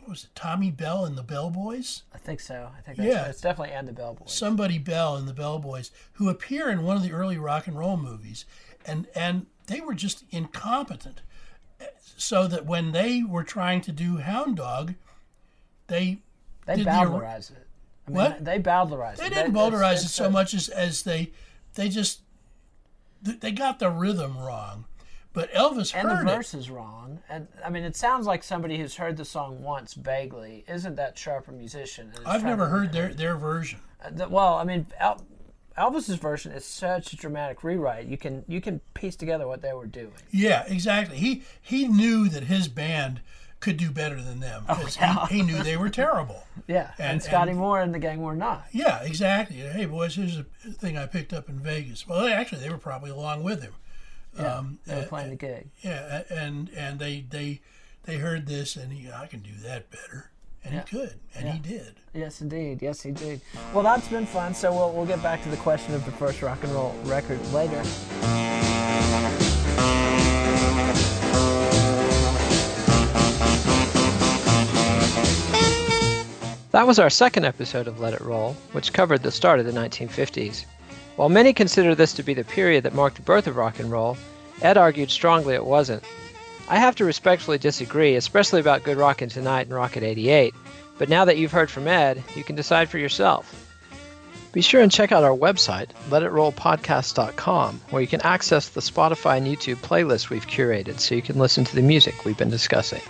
what 0.00 0.08
was 0.10 0.24
it, 0.24 0.30
Tommy 0.34 0.70
Bell 0.70 1.04
and 1.04 1.16
the 1.16 1.22
Bellboys? 1.22 2.02
I 2.14 2.18
think 2.18 2.40
so. 2.40 2.70
I 2.76 2.80
think 2.80 2.96
that's 2.96 3.08
Yeah. 3.08 3.26
It's 3.26 3.40
definitely 3.40 3.74
and 3.74 3.86
the 3.86 3.92
Bellboys. 3.92 4.30
somebody 4.32 4.78
Bell 4.78 5.16
and 5.16 5.28
the 5.28 5.34
Bellboys, 5.34 5.90
who 6.14 6.28
appear 6.28 6.70
in 6.70 6.82
one 6.82 6.96
of 6.96 7.02
the 7.02 7.12
early 7.12 7.36
rock 7.38 7.66
and 7.66 7.78
roll 7.78 7.96
movies, 7.96 8.44
and 8.86 9.06
and 9.14 9.46
they 9.66 9.80
were 9.80 9.94
just 9.94 10.24
incompetent, 10.30 11.20
so 12.16 12.46
that 12.46 12.64
when 12.64 12.92
they 12.92 13.22
were 13.22 13.44
trying 13.44 13.82
to 13.82 13.92
do 13.92 14.16
Hound 14.16 14.56
Dog, 14.56 14.94
they 15.88 16.18
they 16.66 16.76
did 16.76 16.86
the- 16.86 16.90
it. 16.90 16.94
I 16.94 18.10
mean, 18.10 18.16
What? 18.16 18.44
They 18.46 18.58
bowdlerize 18.58 19.16
they 19.16 19.26
it. 19.26 19.34
didn't 19.34 19.52
bowdlerize 19.52 20.02
it 20.04 20.08
so 20.08 20.30
much 20.30 20.54
as 20.54 20.70
as 20.70 21.02
they 21.02 21.32
they 21.74 21.90
just 21.90 22.22
th- 23.24 23.40
they 23.40 23.52
got 23.52 23.78
the 23.78 23.90
rhythm 23.90 24.36
wrong, 24.38 24.84
but 25.32 25.52
Elvis 25.52 25.94
And 25.94 26.08
the 26.08 26.16
heard 26.16 26.28
it. 26.28 26.30
verse 26.36 26.54
is 26.54 26.70
wrong. 26.70 27.20
And 27.28 27.46
I 27.64 27.70
mean, 27.70 27.84
it 27.84 27.96
sounds 27.96 28.26
like 28.26 28.42
somebody 28.42 28.78
who's 28.78 28.96
heard 28.96 29.16
the 29.16 29.24
song 29.24 29.62
once 29.62 29.94
vaguely 29.94 30.64
isn't 30.68 30.96
that 30.96 31.18
sharp 31.18 31.48
a 31.48 31.52
musician. 31.52 32.12
I've 32.26 32.44
never 32.44 32.66
heard 32.66 32.92
their 32.92 33.12
their 33.14 33.36
version. 33.36 33.80
Uh, 34.04 34.10
the- 34.10 34.28
well, 34.28 34.54
I 34.54 34.64
mean, 34.64 34.86
El- 34.98 35.22
Elvis's 35.76 36.16
version 36.16 36.50
is 36.52 36.64
such 36.64 37.12
a 37.12 37.16
dramatic 37.16 37.62
rewrite. 37.62 38.06
You 38.06 38.16
can 38.18 38.44
you 38.48 38.60
can 38.60 38.80
piece 38.94 39.14
together 39.16 39.46
what 39.46 39.62
they 39.62 39.72
were 39.72 39.86
doing. 39.86 40.12
Yeah, 40.30 40.64
exactly. 40.66 41.18
He 41.18 41.42
he 41.60 41.86
knew 41.86 42.28
that 42.30 42.44
his 42.44 42.66
band 42.68 43.20
could 43.60 43.76
do 43.76 43.90
better 43.90 44.20
than 44.22 44.40
them 44.40 44.64
because 44.68 44.96
yeah. 44.96 45.26
he, 45.26 45.36
he 45.38 45.42
knew 45.42 45.62
they 45.62 45.76
were 45.76 45.88
terrible. 45.90 46.44
Yeah, 46.68 46.90
and, 46.98 47.12
And- 47.12 47.22
Scotty 47.22 47.52
and- 47.52 47.60
Moore 47.60 47.80
and 47.80 47.94
the 47.94 47.98
gang 47.98 48.20
were 48.20 48.34
not. 48.36 48.66
Yeah, 48.72 49.02
exactly. 49.02 49.56
Hey, 49.56 49.86
boys, 49.86 50.16
here's 50.16 50.36
a 50.36 50.44
thing 50.70 50.98
I 50.98 51.06
picked 51.06 51.32
up 51.32 51.48
in 51.48 51.58
Vegas. 51.60 52.06
Well, 52.06 52.26
actually, 52.28 52.60
they 52.60 52.68
were 52.68 52.76
probably 52.76 53.10
along 53.10 53.42
with 53.42 53.62
him. 53.62 53.72
Yeah, 54.38 54.56
Um, 54.58 54.78
they 54.86 54.96
were 54.96 55.00
uh, 55.00 55.06
playing 55.06 55.30
the 55.30 55.36
gig. 55.36 55.70
Yeah, 55.80 56.24
and 56.28 56.68
and 56.76 56.98
they 56.98 57.24
they 57.30 57.62
they 58.04 58.16
heard 58.16 58.46
this, 58.46 58.76
and 58.76 58.92
he, 58.92 59.10
I 59.10 59.26
can 59.28 59.40
do 59.40 59.52
that 59.62 59.90
better, 59.90 60.30
and 60.62 60.74
Yeah. 60.74 60.84
he 60.84 60.96
could, 60.98 61.14
and 61.34 61.48
he 61.48 61.58
did. 61.58 61.94
Yes, 62.12 62.42
indeed. 62.42 62.82
Yes, 62.82 63.00
he 63.00 63.12
did. 63.12 63.40
Well, 63.72 63.82
that's 63.82 64.08
been 64.08 64.26
fun. 64.26 64.52
So 64.52 64.70
we'll 64.70 64.92
we'll 64.92 65.06
get 65.06 65.22
back 65.22 65.42
to 65.44 65.48
the 65.48 65.56
question 65.56 65.94
of 65.94 66.04
the 66.04 66.12
first 66.12 66.42
rock 66.42 66.62
and 66.64 66.72
roll 66.72 66.94
record 67.06 67.40
later. 67.54 67.82
That 76.78 76.86
was 76.86 77.00
our 77.00 77.10
second 77.10 77.44
episode 77.44 77.88
of 77.88 77.98
Let 77.98 78.14
It 78.14 78.20
Roll, 78.20 78.52
which 78.70 78.92
covered 78.92 79.24
the 79.24 79.32
start 79.32 79.58
of 79.58 79.66
the 79.66 79.72
1950s. 79.72 80.64
While 81.16 81.28
many 81.28 81.52
consider 81.52 81.96
this 81.96 82.12
to 82.12 82.22
be 82.22 82.34
the 82.34 82.44
period 82.44 82.84
that 82.84 82.94
marked 82.94 83.16
the 83.16 83.22
birth 83.22 83.48
of 83.48 83.56
rock 83.56 83.80
and 83.80 83.90
roll, 83.90 84.16
Ed 84.62 84.76
argued 84.76 85.10
strongly 85.10 85.54
it 85.54 85.64
wasn't. 85.64 86.04
I 86.68 86.76
have 86.76 86.94
to 86.94 87.04
respectfully 87.04 87.58
disagree, 87.58 88.14
especially 88.14 88.60
about 88.60 88.84
Good 88.84 88.96
Rockin' 88.96 89.28
Tonight 89.28 89.66
and 89.66 89.74
Rocket 89.74 90.04
88, 90.04 90.54
but 90.98 91.08
now 91.08 91.24
that 91.24 91.36
you've 91.36 91.50
heard 91.50 91.68
from 91.68 91.88
Ed, 91.88 92.22
you 92.36 92.44
can 92.44 92.54
decide 92.54 92.88
for 92.88 92.98
yourself. 92.98 93.52
Be 94.52 94.60
sure 94.60 94.80
and 94.80 94.92
check 94.92 95.10
out 95.10 95.24
our 95.24 95.36
website, 95.36 95.88
letitrollpodcast.com, 96.10 97.80
where 97.90 98.02
you 98.02 98.06
can 98.06 98.22
access 98.22 98.68
the 98.68 98.80
Spotify 98.80 99.38
and 99.38 99.48
YouTube 99.48 99.78
playlists 99.78 100.30
we've 100.30 100.46
curated 100.46 101.00
so 101.00 101.16
you 101.16 101.22
can 101.22 101.40
listen 101.40 101.64
to 101.64 101.74
the 101.74 101.82
music 101.82 102.24
we've 102.24 102.38
been 102.38 102.50
discussing. 102.50 103.02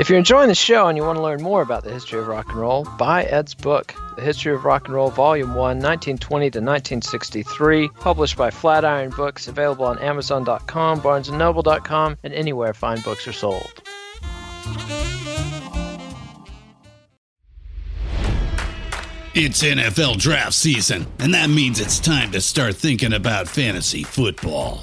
If 0.00 0.08
you're 0.08 0.18
enjoying 0.18 0.48
the 0.48 0.54
show 0.54 0.88
and 0.88 0.96
you 0.96 1.04
want 1.04 1.18
to 1.18 1.22
learn 1.22 1.42
more 1.42 1.60
about 1.60 1.84
the 1.84 1.92
history 1.92 2.18
of 2.20 2.26
rock 2.26 2.48
and 2.48 2.58
roll, 2.58 2.84
buy 2.96 3.24
Ed's 3.24 3.52
book, 3.52 3.94
The 4.16 4.22
History 4.22 4.54
of 4.54 4.64
Rock 4.64 4.86
and 4.86 4.94
Roll, 4.94 5.10
Volume 5.10 5.50
1, 5.50 5.56
1920 5.56 6.44
to 6.52 6.58
1963, 6.58 7.88
published 8.00 8.38
by 8.38 8.50
Flatiron 8.50 9.10
Books, 9.10 9.46
available 9.46 9.84
on 9.84 9.98
Amazon.com, 9.98 11.02
BarnesandNoble.com, 11.02 12.16
and 12.24 12.32
anywhere 12.32 12.72
fine 12.72 13.02
books 13.02 13.28
are 13.28 13.34
sold. 13.34 13.82
It's 19.34 19.62
NFL 19.62 20.16
draft 20.16 20.54
season, 20.54 21.08
and 21.18 21.34
that 21.34 21.50
means 21.50 21.78
it's 21.78 22.00
time 22.00 22.30
to 22.30 22.40
start 22.40 22.74
thinking 22.74 23.12
about 23.12 23.48
fantasy 23.48 24.02
football. 24.04 24.82